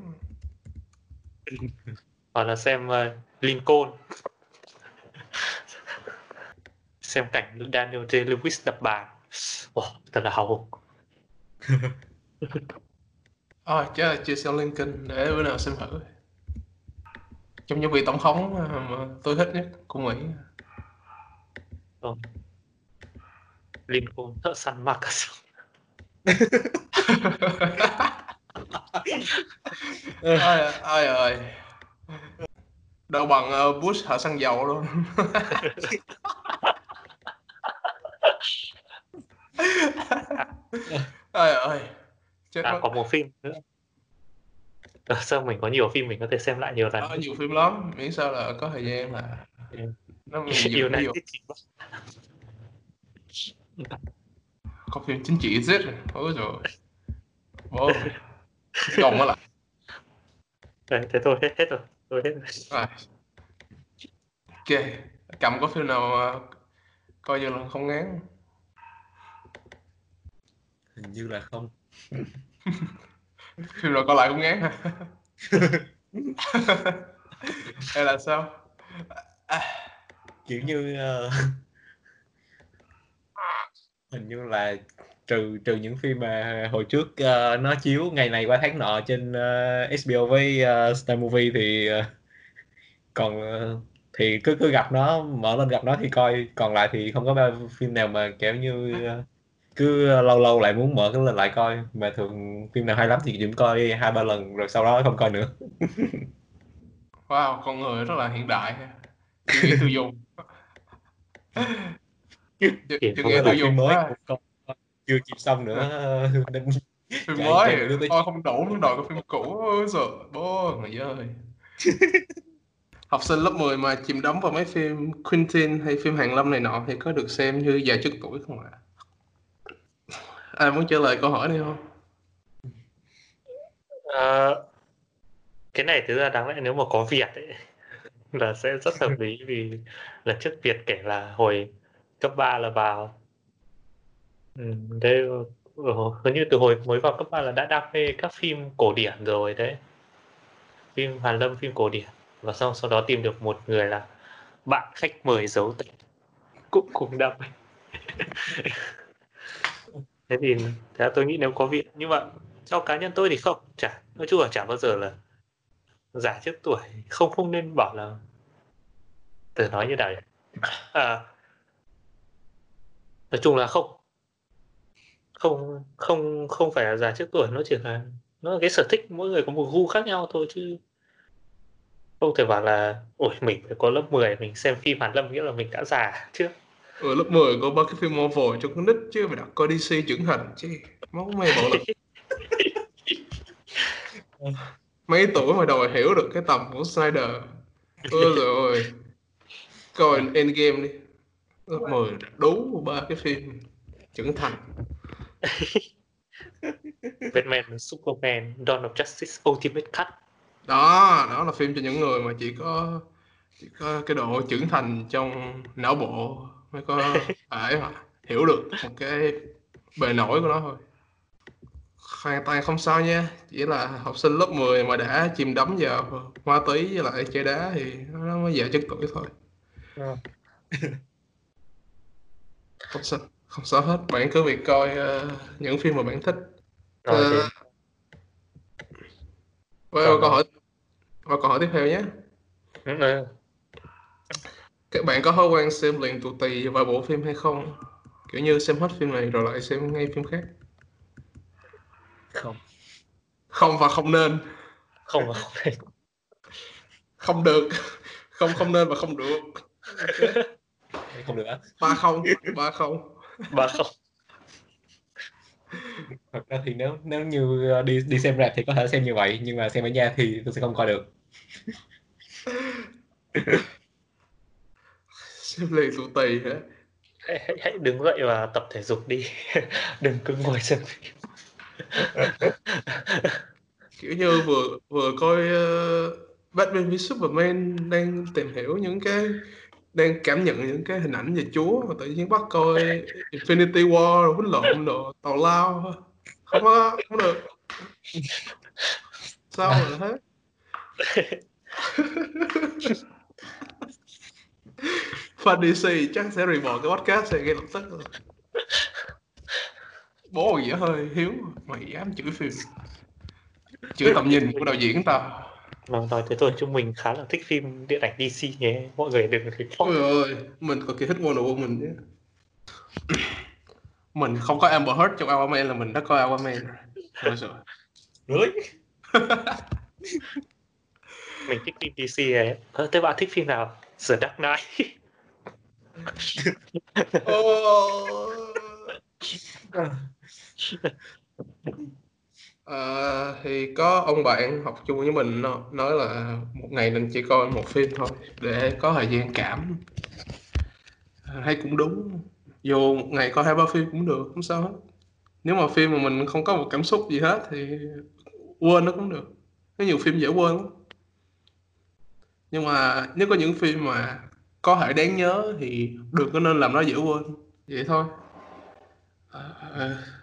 Hoặc 2.35 2.45
là 2.45 2.57
xem 2.57 2.89
uh, 2.89 2.95
Lincoln. 3.41 3.91
Xem 7.01 7.27
cảnh 7.33 7.59
Daniel 7.73 8.05
Day-Lewis 8.05 8.63
đập 8.65 8.83
bàn. 8.83 9.09
Wow, 9.75 9.91
thật 10.13 10.21
là 10.25 10.31
hào 10.31 10.47
hùng. 10.47 10.69
À, 13.65 13.89
chắc 13.95 14.09
là 14.09 14.17
chưa 14.25 14.35
xem 14.35 14.59
Lincoln 14.59 15.09
để 15.09 15.27
bữa 15.27 15.43
nào 15.43 15.59
xem 15.59 15.75
thử. 15.79 16.01
Trong 17.67 17.81
những 17.81 17.93
vị 17.93 18.03
tổng 18.07 18.19
thống 18.19 18.55
mà 18.55 18.69
mà 18.69 19.07
tôi 19.23 19.37
thích 19.37 19.49
nhất 19.55 19.67
của 19.89 19.99
Mỹ 19.99 20.15
Lincoln 23.87 24.35
thợ 24.43 24.55
săn 24.55 24.85
Marcus 24.85 25.31
ai 30.23 30.73
ai 30.83 31.07
ơi 31.07 31.39
đâu 33.09 33.27
bằng 33.27 33.51
ờ, 33.51 33.73
Bush 33.81 34.07
hạ 34.07 34.19
xăng 34.19 34.41
dầu 34.41 34.67
luôn. 34.67 34.87
Ai 41.33 41.53
ơi 41.53 41.81
chết 42.51 42.65
à 42.65 42.73
mất. 42.73 42.79
có 42.83 42.89
một 42.89 43.11
phim 43.11 43.31
nữa. 43.43 43.53
Ờ, 45.07 45.17
sao 45.21 45.43
mình 45.43 45.59
có 45.63 45.69
nhiều 45.69 45.89
phim 45.95 46.09
mình 46.09 46.21
có 46.21 46.27
thể 46.31 46.39
xem 46.39 46.59
lại 46.59 46.75
nhiều 46.75 46.89
lần. 46.93 47.05
Có 47.09 47.15
nhiều 47.15 47.35
phim 47.39 47.51
lắm. 47.51 47.91
Miễn 47.97 48.13
sao 48.13 48.33
là 48.33 48.53
có 48.61 48.71
thời 48.73 48.85
gian 48.85 49.13
là 49.13 49.23
Ừ. 49.71 49.79
nó 50.27 50.43
nhiều 50.43 50.89
ví 50.93 51.01
yêu 51.01 51.13
có 54.91 55.01
phim 55.07 55.23
chính 55.25 55.39
trị 55.39 55.63
giết 55.63 55.79
rồi 55.85 55.95
ôi 56.15 56.33
rồi 56.37 56.63
bố 57.71 57.93
gồng 58.97 59.19
nó 59.19 59.25
lại 59.25 59.37
Đấy, 60.91 61.01
thế 61.11 61.21
thôi 61.25 61.39
hết 61.43 61.55
hết 61.59 61.65
rồi 61.71 61.81
tôi 62.09 62.23
hết 62.25 62.31
rồi. 62.31 62.43
À. 62.71 62.89
ok 64.49 64.81
cầm 65.41 65.59
có 65.61 65.67
phim 65.67 65.87
nào 65.87 66.01
mà 66.01 66.41
coi 67.23 67.41
như 67.41 67.49
là 67.49 67.69
không 67.69 67.87
ngán. 67.87 68.21
Hình 70.97 71.13
như 71.13 71.29
là 71.29 71.41
không. 71.41 71.69
Phim 73.57 73.93
nào 73.93 74.05
coi 74.07 74.17
lại 74.17 74.29
cũng 74.29 74.41
ngán 74.41 74.61
hả? 74.61 74.73
Hay 77.95 78.05
là 78.05 78.19
sao? 78.19 78.51
À, 79.47 79.61
kiểu 80.47 80.61
như 80.63 80.97
ờ, 80.97 81.31
hình 84.17 84.29
như 84.29 84.45
là 84.45 84.77
trừ 85.27 85.59
trừ 85.65 85.77
những 85.77 85.97
phim 85.97 86.21
mà 86.21 86.69
hồi 86.73 86.85
trước 86.85 87.17
ờ, 87.17 87.57
nó 87.57 87.75
chiếu 87.75 88.11
ngày 88.13 88.29
này 88.29 88.45
qua 88.45 88.59
tháng 88.63 88.79
nọ 88.79 89.01
trên 89.01 89.33
ờ, 89.33 89.87
HBO 89.87 90.27
với 90.27 90.63
ờ, 90.63 90.95
Star 90.95 91.19
Movie 91.19 91.51
thì 91.55 91.87
ờ, 91.87 92.05
còn 93.15 93.41
ờ, 93.41 93.77
thì 94.19 94.41
cứ 94.45 94.57
cứ 94.61 94.71
gặp 94.71 94.93
nó 94.93 95.23
mở 95.23 95.57
lên 95.57 95.69
gặp 95.69 95.85
nó 95.85 95.97
thì 96.01 96.09
coi 96.09 96.49
còn 96.55 96.75
lại 96.75 96.89
thì 96.93 97.13
không 97.13 97.25
có 97.25 97.35
bao 97.35 97.69
phim 97.79 97.95
nào 97.95 98.09
mà 98.09 98.31
kiểu 98.39 98.55
như 98.55 98.95
cứ 99.77 100.07
lâu 100.23 100.41
lâu 100.41 100.61
lại 100.61 100.73
muốn 100.73 100.95
mở 100.95 101.11
cái 101.13 101.23
lên 101.23 101.35
lại 101.35 101.53
coi 101.55 101.79
mà 101.95 102.13
thường 102.17 102.67
phim 102.75 102.87
nào 102.87 102.97
hay 102.97 103.09
lắm 103.09 103.21
thì 103.25 103.37
chỉ 103.39 103.53
coi 103.57 103.93
hai 103.93 104.13
ba 104.13 104.23
lần 104.23 104.57
rồi 104.57 104.69
sau 104.69 104.85
đó 104.85 105.01
không 105.05 105.17
coi 105.17 105.31
nữa. 105.31 105.49
Wow 107.29 107.63
con 107.65 107.81
người 107.81 108.05
rất 108.05 108.15
là 108.15 108.29
hiện 108.29 108.47
đại 108.47 108.75
nghĩ 109.63 109.75
tiêu 109.81 109.89
dùng 109.89 110.23
Nghe 112.61 113.13
có 113.23 113.43
tiêu 113.45 113.55
dùng 113.55 113.77
mới. 113.77 113.97
Chưa 115.07 115.19
kịp 115.27 115.35
xong 115.39 115.65
nữa. 115.65 115.89
Nên 116.53 116.69
phim 117.11 117.39
mới 117.45 117.77
tới 118.01 118.09
coi 118.09 118.23
không 118.25 118.43
đủ 118.43 118.65
muốn 118.69 118.81
đòi 118.81 118.97
cái 118.97 119.07
phim 119.09 119.19
cũ. 119.27 119.63
Rồi 119.89 120.11
bố 120.33 120.77
người 120.81 120.99
ơi. 120.99 121.27
Học 123.09 123.23
sinh 123.23 123.39
lớp 123.39 123.51
10 123.51 123.77
mà 123.77 123.95
chìm 123.95 124.21
đắm 124.23 124.41
vào 124.41 124.53
mấy 124.53 124.65
phim 124.65 125.23
Quentin 125.23 125.81
hay 125.81 125.97
phim 126.05 126.17
Hàn 126.17 126.35
Lâm 126.35 126.51
này 126.51 126.61
nọ 126.61 126.85
thì 126.87 126.95
có 126.99 127.13
được 127.13 127.31
xem 127.31 127.59
như 127.59 127.81
già 127.85 127.97
trước 128.03 128.11
tuổi 128.23 128.41
không 128.47 128.61
ạ? 128.61 128.71
Ai 130.53 130.71
muốn 130.71 130.87
trả 130.87 130.99
lời 130.99 131.19
câu 131.21 131.31
hỏi 131.31 131.49
này 131.49 131.59
không? 131.59 131.77
Ờ, 134.05 134.65
cái 135.75 135.85
này 135.85 136.03
thực 136.09 136.19
ra 136.19 136.29
đáng 136.29 136.49
lẽ 136.49 136.55
nếu 136.63 136.75
mà 136.75 136.85
có 136.91 137.05
Việt 137.11 137.29
ấy 137.35 137.55
là 138.33 138.55
sẽ 138.55 138.71
rất 138.83 138.99
hợp 139.01 139.11
lý 139.19 139.39
vì 139.47 139.79
lần 140.25 140.37
trước 140.41 140.59
Việt 140.63 140.77
kể 140.87 141.03
là 141.05 141.33
hồi 141.37 141.69
cấp 142.21 142.33
3 142.37 142.59
là 142.59 142.71
vào. 142.71 143.15
Ừ, 144.59 144.75
thế 145.01 145.23
ừ, 145.77 145.93
hình 146.25 146.35
như 146.35 146.45
từ 146.51 146.59
hồi 146.59 146.77
mới 146.85 147.01
vào 147.01 147.17
cấp 147.19 147.27
3 147.31 147.41
là 147.41 147.53
đã 147.53 147.67
đam 147.67 147.83
mê 147.93 148.13
các 148.19 148.35
phim 148.35 148.71
cổ 148.77 148.93
điển 148.93 149.25
rồi 149.25 149.55
đấy. 149.55 149.77
Phim 150.95 151.19
Hàn 151.19 151.39
Lâm 151.39 151.57
phim 151.57 151.73
cổ 151.75 151.89
điển. 151.89 152.07
Và 152.43 152.53
sau 152.53 152.75
sau 152.75 152.91
đó 152.91 153.05
tìm 153.07 153.23
được 153.23 153.43
một 153.43 153.61
người 153.67 153.85
là 153.87 154.07
bạn 154.65 154.93
khách 154.95 155.27
mời 155.27 155.47
giấu 155.47 155.75
tình 155.79 155.93
cũng 156.71 156.91
cùng 156.93 157.19
đam 157.19 157.33
mê. 157.39 157.47
Thế 160.29 160.37
thì 160.43 160.55
thế 160.95 161.05
là 161.05 161.11
tôi 161.15 161.27
nghĩ 161.27 161.37
nếu 161.37 161.53
có 161.53 161.67
viện 161.67 161.87
nhưng 161.95 162.09
mà 162.09 162.27
cho 162.65 162.81
cá 162.81 162.97
nhân 162.97 163.13
tôi 163.15 163.29
thì 163.29 163.37
không 163.37 163.59
chả 163.77 164.01
nói 164.15 164.27
chung 164.27 164.41
là 164.41 164.49
chả 164.49 164.65
bao 164.65 164.77
giờ 164.77 164.97
là 164.97 165.13
già 166.13 166.41
trước 166.45 166.59
tuổi 166.63 166.81
không 167.09 167.31
không 167.31 167.51
nên 167.51 167.73
bảo 167.77 167.95
là 167.95 168.17
từ 169.55 169.69
nói 169.69 169.87
như 169.87 169.97
nào 169.97 170.11
nhỉ? 170.11 170.19
À, 170.93 171.25
nói 173.31 173.41
chung 173.43 173.57
là 173.57 173.67
không. 173.67 173.91
Không 175.33 175.85
không 175.97 176.49
không 176.49 176.73
phải 176.73 176.85
là 176.85 176.97
già 176.97 177.13
trước 177.13 177.29
tuổi 177.33 177.49
nó 177.51 177.63
chỉ 177.65 177.77
là 177.85 178.01
nó 178.43 178.53
là 178.53 178.59
cái 178.61 178.71
sở 178.71 178.87
thích 178.91 179.11
mỗi 179.11 179.29
người 179.29 179.43
có 179.43 179.53
một 179.53 179.71
gu 179.73 179.87
khác 179.87 180.07
nhau 180.07 180.29
thôi 180.33 180.47
chứ. 180.55 180.77
Không 182.21 182.35
thể 182.37 182.45
bảo 182.45 182.63
là 182.63 183.03
ôi 183.17 183.35
mình 183.41 183.63
phải 183.67 183.77
có 183.79 183.91
lớp 183.91 184.03
10 184.11 184.37
mình 184.37 184.55
xem 184.55 184.77
phim 184.83 185.01
Hàn 185.01 185.13
Lâm 185.15 185.33
nghĩa 185.33 185.43
là 185.43 185.53
mình 185.53 185.71
đã 185.71 185.85
già 185.85 186.29
chứ 186.33 186.49
ở 187.01 187.15
lớp 187.15 187.31
10 187.31 187.59
có 187.63 187.71
ba 187.71 187.83
cái 187.85 187.95
phim 188.01 188.17
Marvel 188.17 188.61
cho 188.63 188.69
con 188.75 188.87
nít 188.87 188.97
chứ 189.13 189.27
phải 189.27 189.37
đặt 189.37 189.49
coi 189.55 189.69
DC 189.69 189.95
trưởng 190.09 190.25
thành 190.25 190.49
chứ. 190.57 190.69
Máu 191.13 191.31
mê 191.37 191.47
bộ 191.57 191.69
lực. 191.69 191.83
Mấy 195.07 195.27
tuổi 195.35 195.55
mà 195.55 195.65
đòi 195.65 195.91
hiểu 195.91 196.15
được 196.15 196.29
cái 196.35 196.43
tầm 196.47 196.61
của 196.73 196.85
Snyder. 196.85 197.31
Ôi 198.11 198.33
rồi 198.37 198.85
coi 199.95 200.19
Endgame 200.35 200.83
đi 200.83 200.89
lớp 201.67 201.79
10 201.91 202.11
đủ 202.37 202.83
ba 202.87 203.01
cái 203.09 203.17
phim 203.17 203.61
trưởng 204.15 204.37
thành. 204.37 204.55
Batman 207.35 207.79
Superman 207.79 208.55
Dawn 208.59 208.83
of 208.83 208.93
Justice 208.95 209.51
Ultimate 209.51 209.87
Cut. 209.87 210.07
Đó 210.67 211.27
đó 211.31 211.45
là 211.45 211.53
phim 211.53 211.75
cho 211.75 211.81
những 211.81 212.01
người 212.01 212.21
mà 212.21 212.33
chỉ 212.39 212.55
có 212.59 213.01
chỉ 213.61 213.69
có 213.79 214.03
cái 214.07 214.15
độ 214.15 214.43
trưởng 214.43 214.69
thành 214.69 215.05
trong 215.11 215.63
não 215.77 215.95
bộ 215.95 216.47
mới 216.73 216.83
có 216.83 217.17
phải 217.51 217.77
mà 217.77 217.91
hiểu 218.29 218.47
được 218.47 218.63
một 218.85 218.91
cái 218.97 219.33
bề 220.01 220.13
nổi 220.13 220.41
của 220.41 220.49
nó 220.49 220.61
thôi. 220.61 220.77
Hoàn 222.25 222.45
toàn 222.45 222.63
không 222.63 222.79
sao 222.79 223.01
nha 223.01 223.31
chỉ 223.51 223.67
là 223.67 223.87
học 223.87 224.19
sinh 224.19 224.39
lớp 224.39 224.49
10 224.51 224.85
mà 224.85 224.97
đã 224.97 225.33
chìm 225.37 225.55
đắm 225.55 225.77
vào 225.79 226.33
ma 226.45 226.61
túy 226.67 226.89
với 226.95 227.13
lại 227.13 227.25
chơi 227.33 227.45
đá 227.45 227.71
thì 227.75 227.93
nó 228.13 228.39
mới 228.39 228.55
già 228.55 228.67
chất 228.73 228.83
tuổi 228.89 229.07
thôi 229.15 229.27
không 232.89 233.05
sao 233.05 233.19
không 233.47 233.65
sao 233.65 233.81
hết. 233.83 233.99
Bạn 234.13 234.29
cứ 234.33 234.43
việc 234.43 234.59
coi 234.67 234.91
ờ, 234.91 235.31
những 235.59 235.79
phim 235.79 235.97
mà 235.97 236.03
bạn 236.03 236.23
thích. 236.23 236.35
Rồi 237.05 237.43
Qua 239.91 240.05
Còn- 240.07 240.21
câu 240.21 240.31
hỏi 240.31 240.45
qua 241.25 241.37
câu 241.43 241.49
hỏi 241.51 241.59
tiếp 241.61 241.69
theo 241.73 241.87
nhé. 241.87 242.03
Ừ, 242.85 243.25
các 244.91 245.05
bạn 245.05 245.23
có 245.23 245.33
thói 245.33 245.49
quen 245.49 245.71
xem 245.71 246.01
liền 246.01 246.21
tù 246.21 246.37
tì 246.41 246.69
vài 246.69 246.85
bộ 246.85 247.03
phim 247.03 247.23
hay 247.23 247.35
không? 247.35 247.77
Kiểu 248.33 248.41
như 248.43 248.59
xem 248.59 248.79
hết 248.81 248.89
phim 249.01 249.13
này 249.13 249.31
rồi 249.31 249.45
lại 249.53 249.61
xem 249.61 249.93
ngay 249.93 250.07
phim 250.15 250.25
khác. 250.25 250.43
Không. 252.33 252.57
Không 253.49 253.79
và 253.79 253.89
không 253.89 254.13
nên. 254.13 254.39
Không 255.05 255.33
không 255.33 255.53
thể 255.55 255.73
không 257.17 257.45
được. 257.45 257.69
Không 258.31 258.51
không 258.55 258.73
nên 258.73 258.89
và 258.89 258.95
không 258.95 259.17
được 259.17 259.41
không 261.27 261.37
được 261.37 261.47
á 261.47 261.59
ba 261.81 261.95
không 261.95 262.23
ba 262.55 262.71
không. 262.71 263.17
Ba 263.51 263.67
không. 263.69 263.87
Thật 266.33 266.49
ra 266.49 266.63
thì 266.65 266.75
nếu 266.75 266.99
nếu 267.05 267.25
như 267.25 267.71
ờ, 267.71 267.83
đi 267.83 268.01
đi 268.09 268.19
xem 268.19 268.39
rạp 268.39 268.53
thì 268.57 268.63
có 268.67 268.75
thể 268.75 268.87
xem 268.89 269.05
như 269.05 269.15
vậy 269.15 269.41
nhưng 269.43 269.57
mà 269.57 269.69
xem 269.69 269.85
ở 269.85 269.89
nhà 269.89 270.13
thì 270.17 270.41
tôi 270.45 270.55
sẽ 270.55 270.61
không 270.61 270.75
coi 270.75 270.87
được. 270.87 271.13
Xem 275.43 275.73
liền 275.73 275.91
tụi 275.97 276.07
tì 276.15 276.51
hả? 276.51 276.57
Hãy, 277.19 277.57
hãy, 277.61 277.79
đứng 277.81 278.03
dậy 278.03 278.19
và 278.25 278.47
tập 278.47 278.67
thể 278.71 278.83
dục 278.83 279.09
đi. 279.09 279.27
Đừng 280.01 280.19
cứ 280.25 280.35
ngồi 280.45 280.61
xem 280.61 280.79
phim. 280.85 281.15
Kiểu 284.01 284.13
như 284.13 284.41
vừa 284.47 284.79
vừa 284.89 285.13
coi 285.21 285.39
uh, 285.39 286.27
Batman 286.53 286.91
v 286.91 286.95
Superman 286.99 287.77
đang 287.91 288.27
tìm 288.35 288.55
hiểu 288.55 288.77
những 288.77 289.01
cái 289.01 289.27
đang 289.97 290.21
cảm 290.25 290.45
nhận 290.45 290.67
những 290.67 290.85
cái 290.85 291.01
hình 291.01 291.13
ảnh 291.13 291.35
về 291.35 291.45
Chúa 291.53 291.87
mà 291.87 291.95
tự 291.99 292.07
nhiên 292.07 292.29
bắt 292.29 292.43
coi 292.51 292.83
Infinity 293.33 293.89
War 293.91 294.23
rồi 294.23 294.35
huấn 294.35 294.47
lộn 294.47 294.85
rồi 294.85 295.15
tào 295.23 295.37
lao 295.37 295.95
không 296.45 296.65
có, 296.65 296.97
không 297.09 297.19
được. 297.19 297.47
Sao 299.51 299.75
rồi 299.89 299.99
hết 299.99 300.17
fan 305.39 305.75
DC 305.75 305.89
chắc 306.15 306.33
sẽ 306.33 306.47
report 306.47 306.83
cái 306.83 306.91
podcast 306.91 307.33
này 307.33 307.43
ngay 307.43 307.55
lập 307.55 307.65
tức 307.73 307.91
rồi 307.91 308.03
bố 310.31 310.61
gì 310.65 310.71
hơi 310.71 311.09
hiếu 311.15 311.33
mày 311.67 311.81
dám 311.93 312.15
chửi 312.15 312.31
phim. 312.31 312.51
Chửi 313.97 314.15
tầm 314.15 314.29
nhìn 314.29 314.53
của 314.53 314.65
đạo 314.65 314.75
diễn 314.75 315.03
tao 315.05 315.56
mà 315.89 315.99
nói 316.11 316.23
thế 316.29 316.37
thôi 316.39 316.53
chúng 316.59 316.73
mình 316.73 316.93
khá 316.97 317.13
là 317.13 317.25
thích 317.29 317.43
phim 317.47 317.87
điện 317.87 318.01
ảnh 318.01 318.15
DC 318.19 318.49
nhé 318.59 318.89
mọi 318.97 319.11
người 319.11 319.27
đừng 319.27 319.45
report 319.45 319.79
ôi 319.79 319.97
ơi 319.97 320.37
mình 320.61 320.87
cực 320.87 320.99
kỳ 320.99 321.07
thích 321.07 321.17
Wonder 321.21 321.57
Woman 321.57 321.81
chứ 321.81 321.89
mình 324.15 324.37
không 324.41 324.59
có 324.59 324.69
Amber 324.69 324.97
Heard 324.97 325.15
trong 325.19 325.29
Aquaman 325.29 325.69
là 325.69 325.75
mình 325.75 325.93
đã 325.93 326.01
coi 326.01 326.19
Aquaman 326.19 326.67
rồi. 326.67 326.77
Rồi 327.23 327.37
rồi 327.37 327.51
really 328.29 328.61
mình 331.49 331.59
thích 331.67 331.75
phim 331.81 331.93
DC 331.97 332.19
ấy. 332.35 332.57
Ờ, 332.73 332.89
thế 332.93 333.01
bạn 333.01 333.15
thích 333.19 333.29
phim 333.33 333.47
nào? 333.47 333.77
The 334.09 334.17
Dark 334.21 334.37
Knight 334.37 334.97
À, 342.67 343.35
thì 343.43 343.75
có 343.75 344.01
ông 344.07 344.23
bạn 344.23 344.65
học 344.65 344.83
chung 344.87 344.99
với 344.99 345.13
mình 345.13 345.43
nó 345.43 345.63
nói 345.73 345.93
là 345.95 346.39
một 346.55 346.69
ngày 346.71 346.91
mình 346.91 347.09
chỉ 347.13 347.23
coi 347.23 347.51
một 347.51 347.69
phim 347.69 347.91
thôi 347.97 348.11
để 348.41 348.77
có 348.81 348.93
thời 348.95 349.07
gian 349.07 349.35
cảm. 349.35 349.77
À, 351.23 351.41
hay 351.45 351.57
cũng 351.63 351.77
đúng 351.77 352.21
dù 352.63 352.95
một 352.95 353.07
ngày 353.11 353.31
coi 353.31 353.45
hai 353.45 353.55
ba 353.55 353.65
phim 353.73 353.91
cũng 353.91 354.07
được 354.07 354.25
không 354.35 354.43
sao 354.43 354.63
hết. 354.63 354.71
Nếu 355.45 355.55
mà 355.55 355.69
phim 355.69 355.93
mà 355.93 355.99
mình 355.99 356.27
không 356.27 356.45
có 356.45 356.57
một 356.57 356.69
cảm 356.71 356.85
xúc 356.85 357.07
gì 357.11 357.21
hết 357.21 357.43
thì 357.51 357.79
quên 358.61 358.85
nó 358.85 358.93
cũng 358.93 359.11
được. 359.11 359.25
Có 359.79 359.85
nhiều 359.85 359.99
phim 359.99 360.19
dễ 360.19 360.29
quên 360.29 360.57
lắm. 360.57 360.67
Nhưng 362.51 362.65
mà 362.65 363.07
nếu 363.15 363.29
có 363.29 363.35
những 363.35 363.55
phim 363.55 363.85
mà 363.85 364.19
có 364.63 364.77
thể 364.81 364.93
đáng 364.93 365.17
nhớ 365.17 365.55
thì 365.61 365.97
được 366.13 366.31
có 366.33 366.41
nên 366.41 366.61
làm 366.61 366.73
nó 366.73 366.81
dễ 366.81 366.95
quên. 366.95 367.23
Vậy 367.69 367.85
thôi. 367.87 368.05
À, 369.31 369.41
à, 369.73 370.16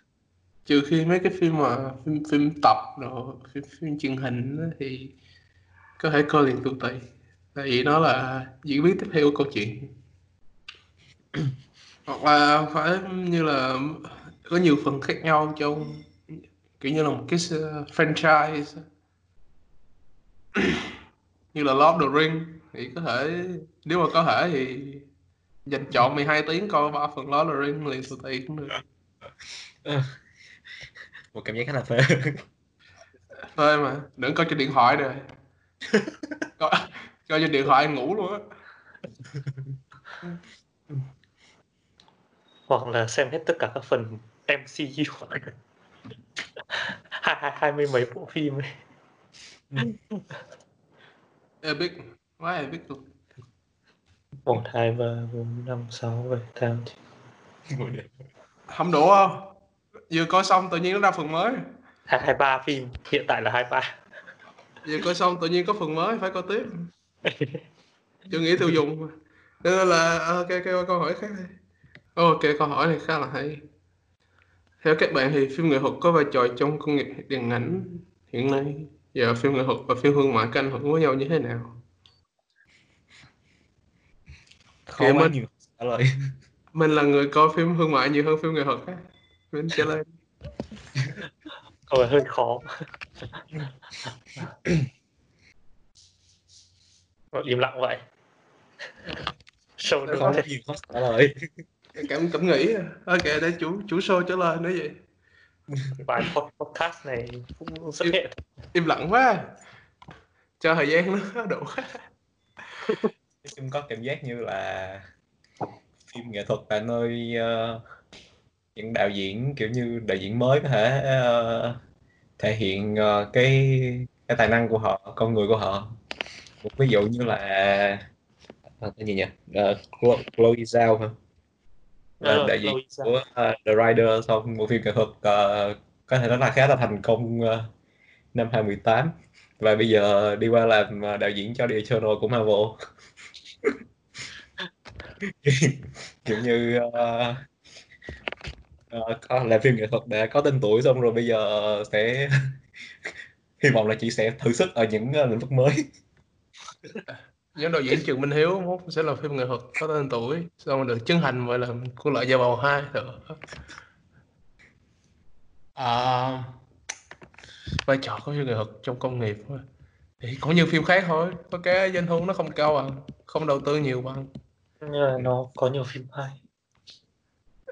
trừ 0.65 0.83
khi 0.87 1.05
mấy 1.05 1.19
cái 1.19 1.31
phim 1.39 1.57
mà 1.57 1.77
phim 2.05 2.23
phim 2.31 2.51
tập 2.61 2.77
rồi 3.01 3.35
phim 3.53 3.63
phim 3.79 3.99
truyền 3.99 4.17
hình 4.17 4.57
á 4.61 4.67
thì 4.79 5.09
có 5.97 6.09
thể 6.09 6.23
coi 6.29 6.47
liền 6.47 6.63
tụi 6.63 6.73
tì 6.81 6.89
tại 7.53 7.65
vì 7.65 7.83
nó 7.83 7.99
là 7.99 8.45
diễn 8.63 8.83
biến 8.83 8.97
tiếp 8.99 9.07
theo 9.13 9.31
của 9.31 9.43
câu 9.43 9.47
chuyện. 9.53 9.87
Hoặc 12.05 12.23
là 12.23 12.69
phải 12.73 12.99
như 13.13 13.43
là 13.43 13.79
có 14.49 14.57
nhiều 14.57 14.77
phần 14.85 15.01
khác 15.01 15.17
nhau 15.23 15.53
trong 15.59 16.03
kiểu 16.79 16.91
như 16.91 17.03
là 17.03 17.09
một 17.09 17.25
cái 17.27 17.39
s- 17.39 17.85
franchise 17.85 18.81
như 21.53 21.63
là 21.63 21.73
Lord 21.73 21.83
of 21.83 21.99
the 21.99 22.19
Ring 22.19 22.59
thì 22.73 22.89
có 22.95 23.01
thể 23.01 23.43
nếu 23.85 23.99
mà 23.99 24.05
có 24.13 24.23
thể 24.23 24.49
thì 24.53 24.93
dành 25.65 25.85
chọn 25.91 26.15
12 26.15 26.43
tiếng 26.47 26.67
coi 26.67 26.91
ba 26.91 27.07
phần 27.15 27.25
Lord 27.29 27.49
of 27.49 27.53
the 27.61 27.65
Ring 27.67 27.87
liền 27.87 28.01
tụi 28.09 28.19
tì 28.23 28.45
cũng 28.47 28.57
được 28.57 28.67
một 31.33 31.41
cảm 31.45 31.55
giác 31.55 31.63
khá 31.67 31.73
là 31.73 31.81
phê. 31.81 31.97
Thôi 33.55 33.77
mà 33.77 34.01
đừng 34.17 34.35
coi 34.35 34.45
trên 34.49 34.57
điện 34.57 34.71
thoại 34.73 34.95
rồi 34.95 35.13
coi, 36.59 36.71
coi 37.29 37.39
trên 37.41 37.51
điện 37.51 37.65
thoại 37.65 37.87
ngủ 37.87 38.15
luôn 38.15 38.33
á. 38.33 38.39
Hoặc 42.67 42.87
là 42.87 43.07
xem 43.07 43.29
hết 43.31 43.43
tất 43.45 43.53
cả 43.59 43.71
các 43.75 43.83
phần 43.83 44.17
MCU 44.45 45.27
hai 47.09 47.35
hai 47.39 47.51
hai 47.55 47.71
mươi 47.71 47.87
mấy 47.93 48.05
bộ 48.15 48.25
phim 48.31 48.57
ấy. 48.57 48.71
Epic 51.61 51.91
quá 52.37 52.55
epic 52.55 52.81
luôn. 52.89 53.09
Một 54.45 54.63
hai 54.73 54.91
ba 54.91 55.05
bốn 55.33 55.65
năm 55.65 55.85
sáu 55.89 56.25
bảy 56.29 56.39
tám 56.53 56.81
chín. 56.85 56.97
Không 58.67 58.91
đủ 58.91 59.07
không 59.07 59.52
vừa 60.13 60.25
coi 60.25 60.43
xong 60.43 60.69
tự 60.71 60.77
nhiên 60.77 60.93
nó 60.93 60.99
ra 60.99 61.11
phần 61.11 61.31
mới. 61.31 61.53
Hai 62.05 62.21
hai 62.23 62.33
ba 62.33 62.61
phim 62.65 62.87
hiện 63.11 63.25
tại 63.27 63.41
là 63.41 63.51
hai 63.51 63.65
ba. 63.71 63.95
Vừa 64.87 64.99
coi 65.05 65.15
xong 65.15 65.37
tự 65.41 65.47
nhiên 65.47 65.65
có 65.65 65.73
phần 65.79 65.95
mới 65.95 66.17
phải 66.19 66.31
coi 66.31 66.43
tiếp. 66.49 66.63
Chưa 68.31 68.39
nghĩ 68.39 68.57
tiêu 68.57 68.69
dùng. 68.69 69.09
Nên 69.63 69.87
là 69.87 70.19
à, 70.19 70.27
ok 70.27 70.49
ok 70.49 70.87
câu 70.87 70.99
hỏi 70.99 71.13
khác 71.21 71.27
đi. 71.37 71.43
Ok 72.13 72.41
câu 72.59 72.67
hỏi 72.67 72.87
này 72.87 72.99
khá 73.05 73.19
là 73.19 73.27
hay. 73.33 73.57
Theo 74.83 74.95
các 74.99 75.13
bạn 75.13 75.31
thì 75.33 75.47
phim 75.57 75.69
nghệ 75.69 75.79
thuật 75.79 75.93
có 76.01 76.11
vai 76.11 76.25
trò 76.31 76.47
trong 76.57 76.79
công 76.79 76.95
nghiệp 76.95 77.07
điện 77.27 77.49
ảnh 77.49 77.97
hiện 78.33 78.51
nay? 78.51 78.75
Giờ 79.13 79.33
phim 79.33 79.53
nghệ 79.53 79.63
thuật 79.65 79.77
và 79.87 79.95
phim 79.95 80.13
thương 80.13 80.33
mại 80.33 80.47
có 80.53 80.59
ảnh 80.59 80.71
hưởng 80.71 80.91
với 80.91 81.01
nhau 81.01 81.13
như 81.13 81.27
thế 81.29 81.39
nào? 81.39 81.81
Khó 84.85 85.13
mình- 85.13 85.31
nhiều 85.31 85.45
trả 85.79 85.85
lời. 85.85 86.03
Mình 86.73 86.91
là 86.91 87.01
người 87.01 87.27
coi 87.27 87.49
phim 87.55 87.77
thương 87.77 87.91
mại 87.91 88.09
nhiều 88.09 88.23
hơn 88.25 88.37
phim 88.41 88.53
nghệ 88.53 88.63
thuật 88.63 88.79
á 88.87 88.93
mình 89.53 89.67
trả 89.69 89.83
lời 89.85 90.03
câu 91.89 91.99
này 92.01 92.09
hơi 92.09 92.21
khó. 92.27 92.59
Im 97.45 97.59
lặng 97.59 97.77
vậy. 97.81 97.97
Show 99.77 100.19
khó 100.19 100.33
thế 100.33 100.43
nhiều 100.47 100.59
khó 100.67 100.73
trả 100.93 100.99
lời. 100.99 101.35
Cảm 102.09 102.29
cảm 102.33 102.47
nghĩ. 102.47 102.73
Ok 103.05 103.23
để 103.23 103.51
chủ 103.59 103.81
chủ 103.87 103.99
show 103.99 104.23
trả 104.23 104.35
lời 104.35 104.57
nói 104.59 104.79
vậy. 104.79 104.91
Bài 106.07 106.23
pod- 106.33 106.49
podcast 106.59 107.05
này 107.05 107.27
cũng 107.59 107.91
xuất 107.91 108.05
hiện 108.13 108.31
im 108.73 108.85
lặng 108.85 109.07
quá. 109.09 109.43
Cho 110.59 110.75
thời 110.75 110.89
gian 110.89 111.19
nó 111.35 111.45
đủ. 111.49 111.59
Nói 112.87 113.51
chung 113.55 113.69
có 113.69 113.81
cảm 113.89 114.01
giác 114.01 114.23
như 114.23 114.35
là 114.35 115.01
phim 116.13 116.31
nghệ 116.31 116.43
thuật 116.45 116.59
là 116.69 116.79
nơi 116.79 117.35
ờ, 117.35 117.81
những 118.75 118.93
đạo 118.93 119.09
diễn 119.09 119.53
kiểu 119.57 119.69
như 119.69 119.99
đạo 120.05 120.17
diễn 120.17 120.39
mới 120.39 120.59
có 120.59 120.69
thể 120.69 121.01
ờ, 121.03 121.75
thể 122.39 122.55
hiện 122.55 122.95
ờ, 122.95 123.29
cái 123.33 123.79
cái 124.27 124.37
tài 124.37 124.47
năng 124.47 124.69
của 124.69 124.77
họ 124.77 125.13
con 125.15 125.33
người 125.33 125.47
của 125.47 125.57
họ. 125.57 125.87
Một 126.63 126.69
ví 126.77 126.89
dụ 126.89 127.01
như 127.01 127.23
là 127.23 127.35
ờ, 128.79 128.91
cái 128.97 129.05
gì 129.07 129.13
nhỉ? 129.13 129.23
Uh, 129.23 129.77
Chloe, 130.01 130.17
Chloe 130.37 130.53
Zhao 130.55 130.97
hả? 130.97 131.07
Diễn 132.57 132.71
Chloe 132.71 132.83
Zhao. 132.89 133.03
của 133.03 133.23
ờ, 133.33 133.55
The 133.65 133.71
Rider 133.75 134.25
sau 134.27 134.41
một 134.41 134.69
phim 134.69 134.81
nghệ 134.85 134.91
thuật 134.91 135.07
ờ, 135.21 135.75
có 136.05 136.17
thể 136.19 136.27
nói 136.27 136.37
là 136.37 136.51
khá 136.51 136.67
là 136.67 136.75
thành 136.75 137.01
công 137.01 137.41
ờ, 137.41 137.63
năm 138.33 138.49
2018 138.51 139.11
và 139.59 139.75
bây 139.75 139.89
giờ 139.89 140.35
đi 140.35 140.47
qua 140.47 140.65
làm 140.65 141.01
đạo 141.19 141.29
diễn 141.29 141.53
cho 141.53 141.67
The 141.67 141.75
Eternal 141.75 142.11
của 142.21 142.27
Marvel. 142.27 142.87
Kiểu 146.25 146.37
như 146.43 146.79
ờ, 146.93 147.35
ờ, 148.93 149.19
có 149.29 149.43
làm 149.43 149.61
phim 149.61 149.75
nghệ 149.75 149.87
thuật 149.87 150.07
đã 150.07 150.25
có 150.27 150.41
tên 150.41 150.59
tuổi 150.61 150.81
xong 150.81 151.01
rồi 151.01 151.13
bây 151.13 151.25
giờ 151.25 151.83
sẽ 151.91 152.29
hy 153.63 153.69
vọng 153.69 153.87
là 153.87 153.95
chị 153.95 154.11
sẽ 154.11 154.31
thử 154.39 154.53
sức 154.53 154.75
ở 154.75 154.85
những 154.91 155.13
ờ, 155.13 155.25
lĩnh 155.25 155.39
vực 155.39 155.51
mới. 155.51 155.71
Những 157.55 157.71
đạo 157.71 157.81
diễn 157.81 157.99
Trần 158.05 158.21
Minh 158.21 158.31
Hiếu 158.31 158.61
mốt 158.61 158.79
sẽ 158.89 159.03
là 159.03 159.15
phim 159.15 159.35
nghệ 159.35 159.45
thuật 159.45 159.61
có 159.79 159.87
tên 159.87 160.09
tuổi 160.09 160.47
xong 160.57 160.77
rồi 160.77 160.95
được 160.95 161.05
chân 161.05 161.21
thành 161.21 161.47
gọi 161.47 161.59
là 161.59 161.67
quân 162.03 162.13
lợi 162.13 162.27
gia 162.27 162.37
bầu 162.37 162.55
hai 162.55 162.83
nữa 162.93 163.19
à, 165.73 166.43
vai 167.85 167.97
trò 168.01 168.19
của 168.25 168.31
phim 168.31 168.45
nghệ 168.45 168.53
thuật 168.53 168.67
trong 168.83 168.99
công 168.99 169.19
nghiệp 169.19 169.37
á. 169.49 169.55
thì 170.21 170.37
có 170.41 170.51
nhiều 170.51 170.65
phim 170.69 170.83
khác 170.83 171.03
thôi 171.07 171.31
có 171.51 171.57
cái 171.57 171.91
doanh 171.91 172.07
thu 172.07 172.25
nó 172.25 172.33
không 172.33 172.51
cao 172.51 172.73
bằng 172.75 173.01
không 173.25 173.47
đầu 173.47 173.59
tư 173.59 173.79
nhiều 173.79 174.01
bằng. 174.01 174.27
Nhưng 174.81 175.01
mà 175.01 175.17
nó 175.19 175.47
có 175.55 175.69
nhiều 175.69 175.83
phim 175.83 176.07
hay 176.11 176.42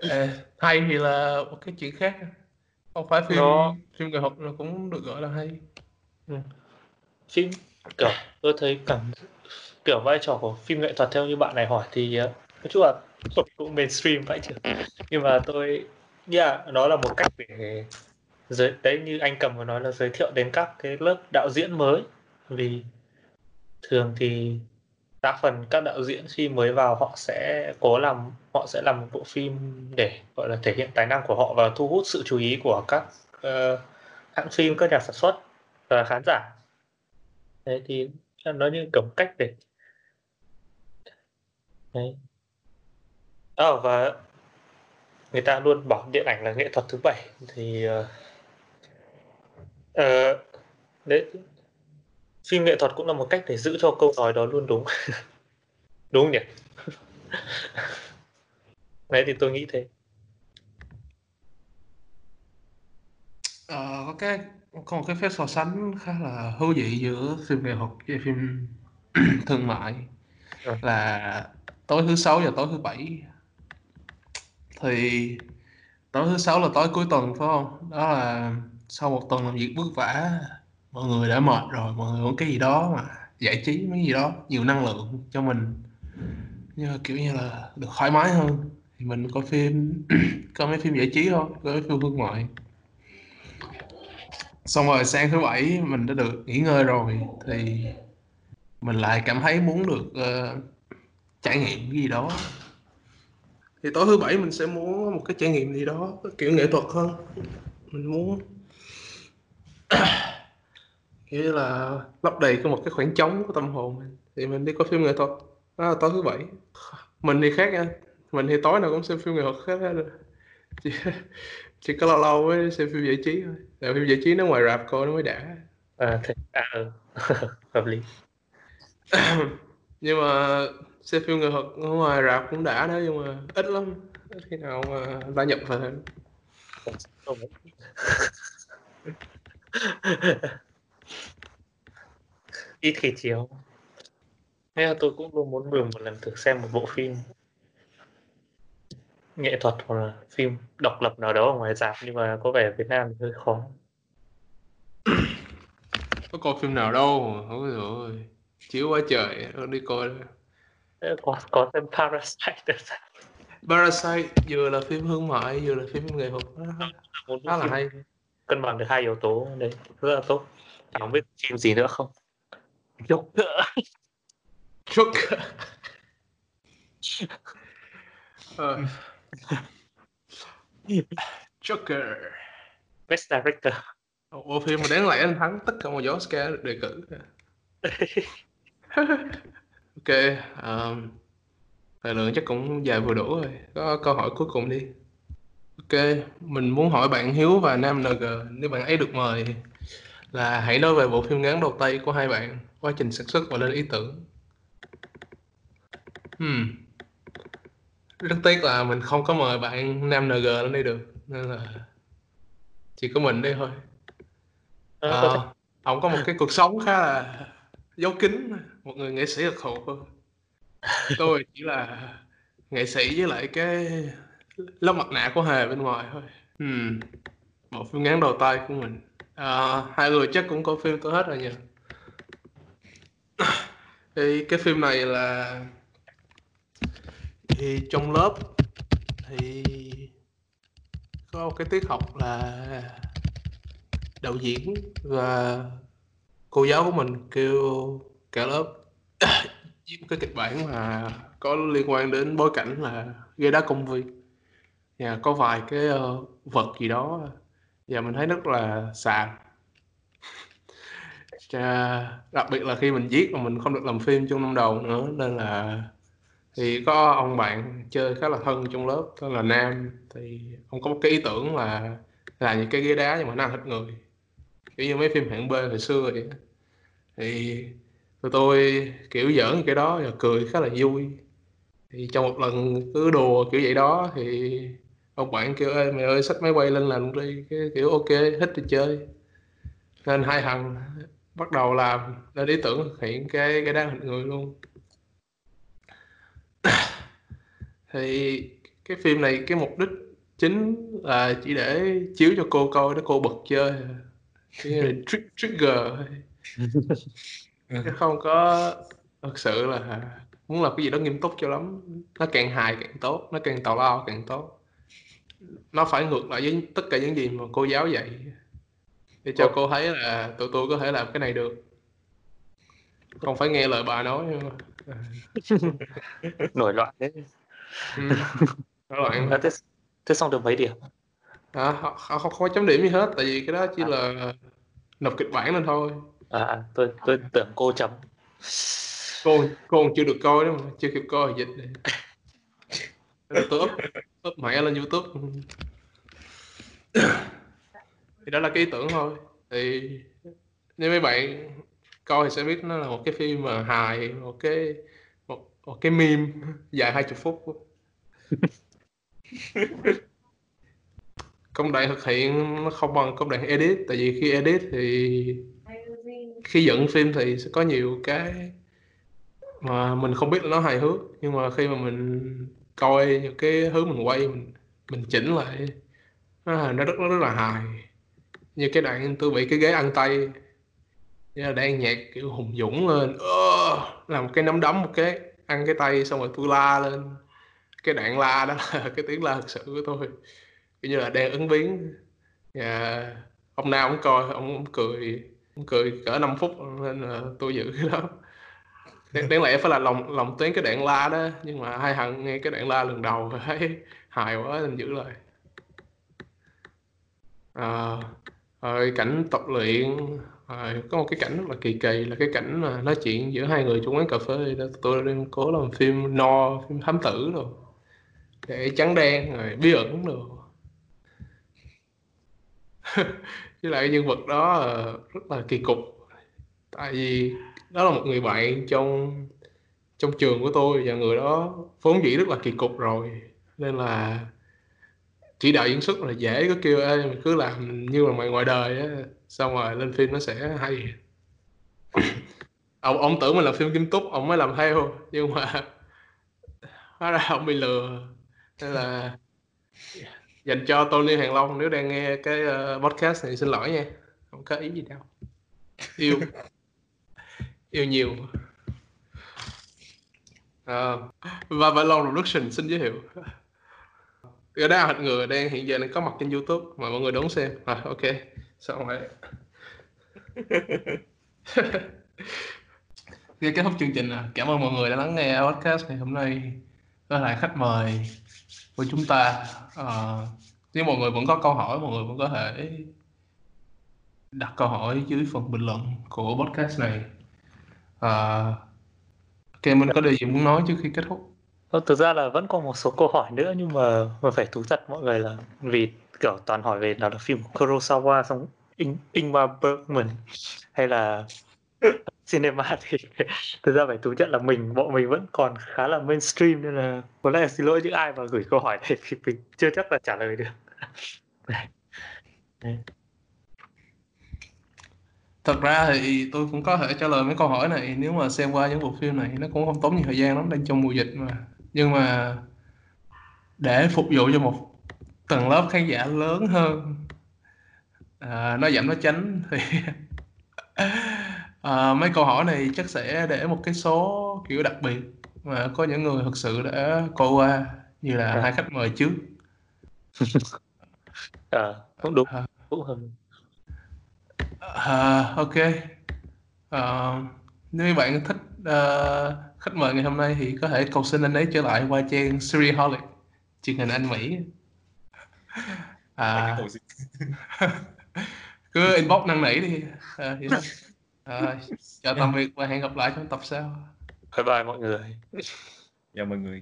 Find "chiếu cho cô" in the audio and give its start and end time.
302.16-302.72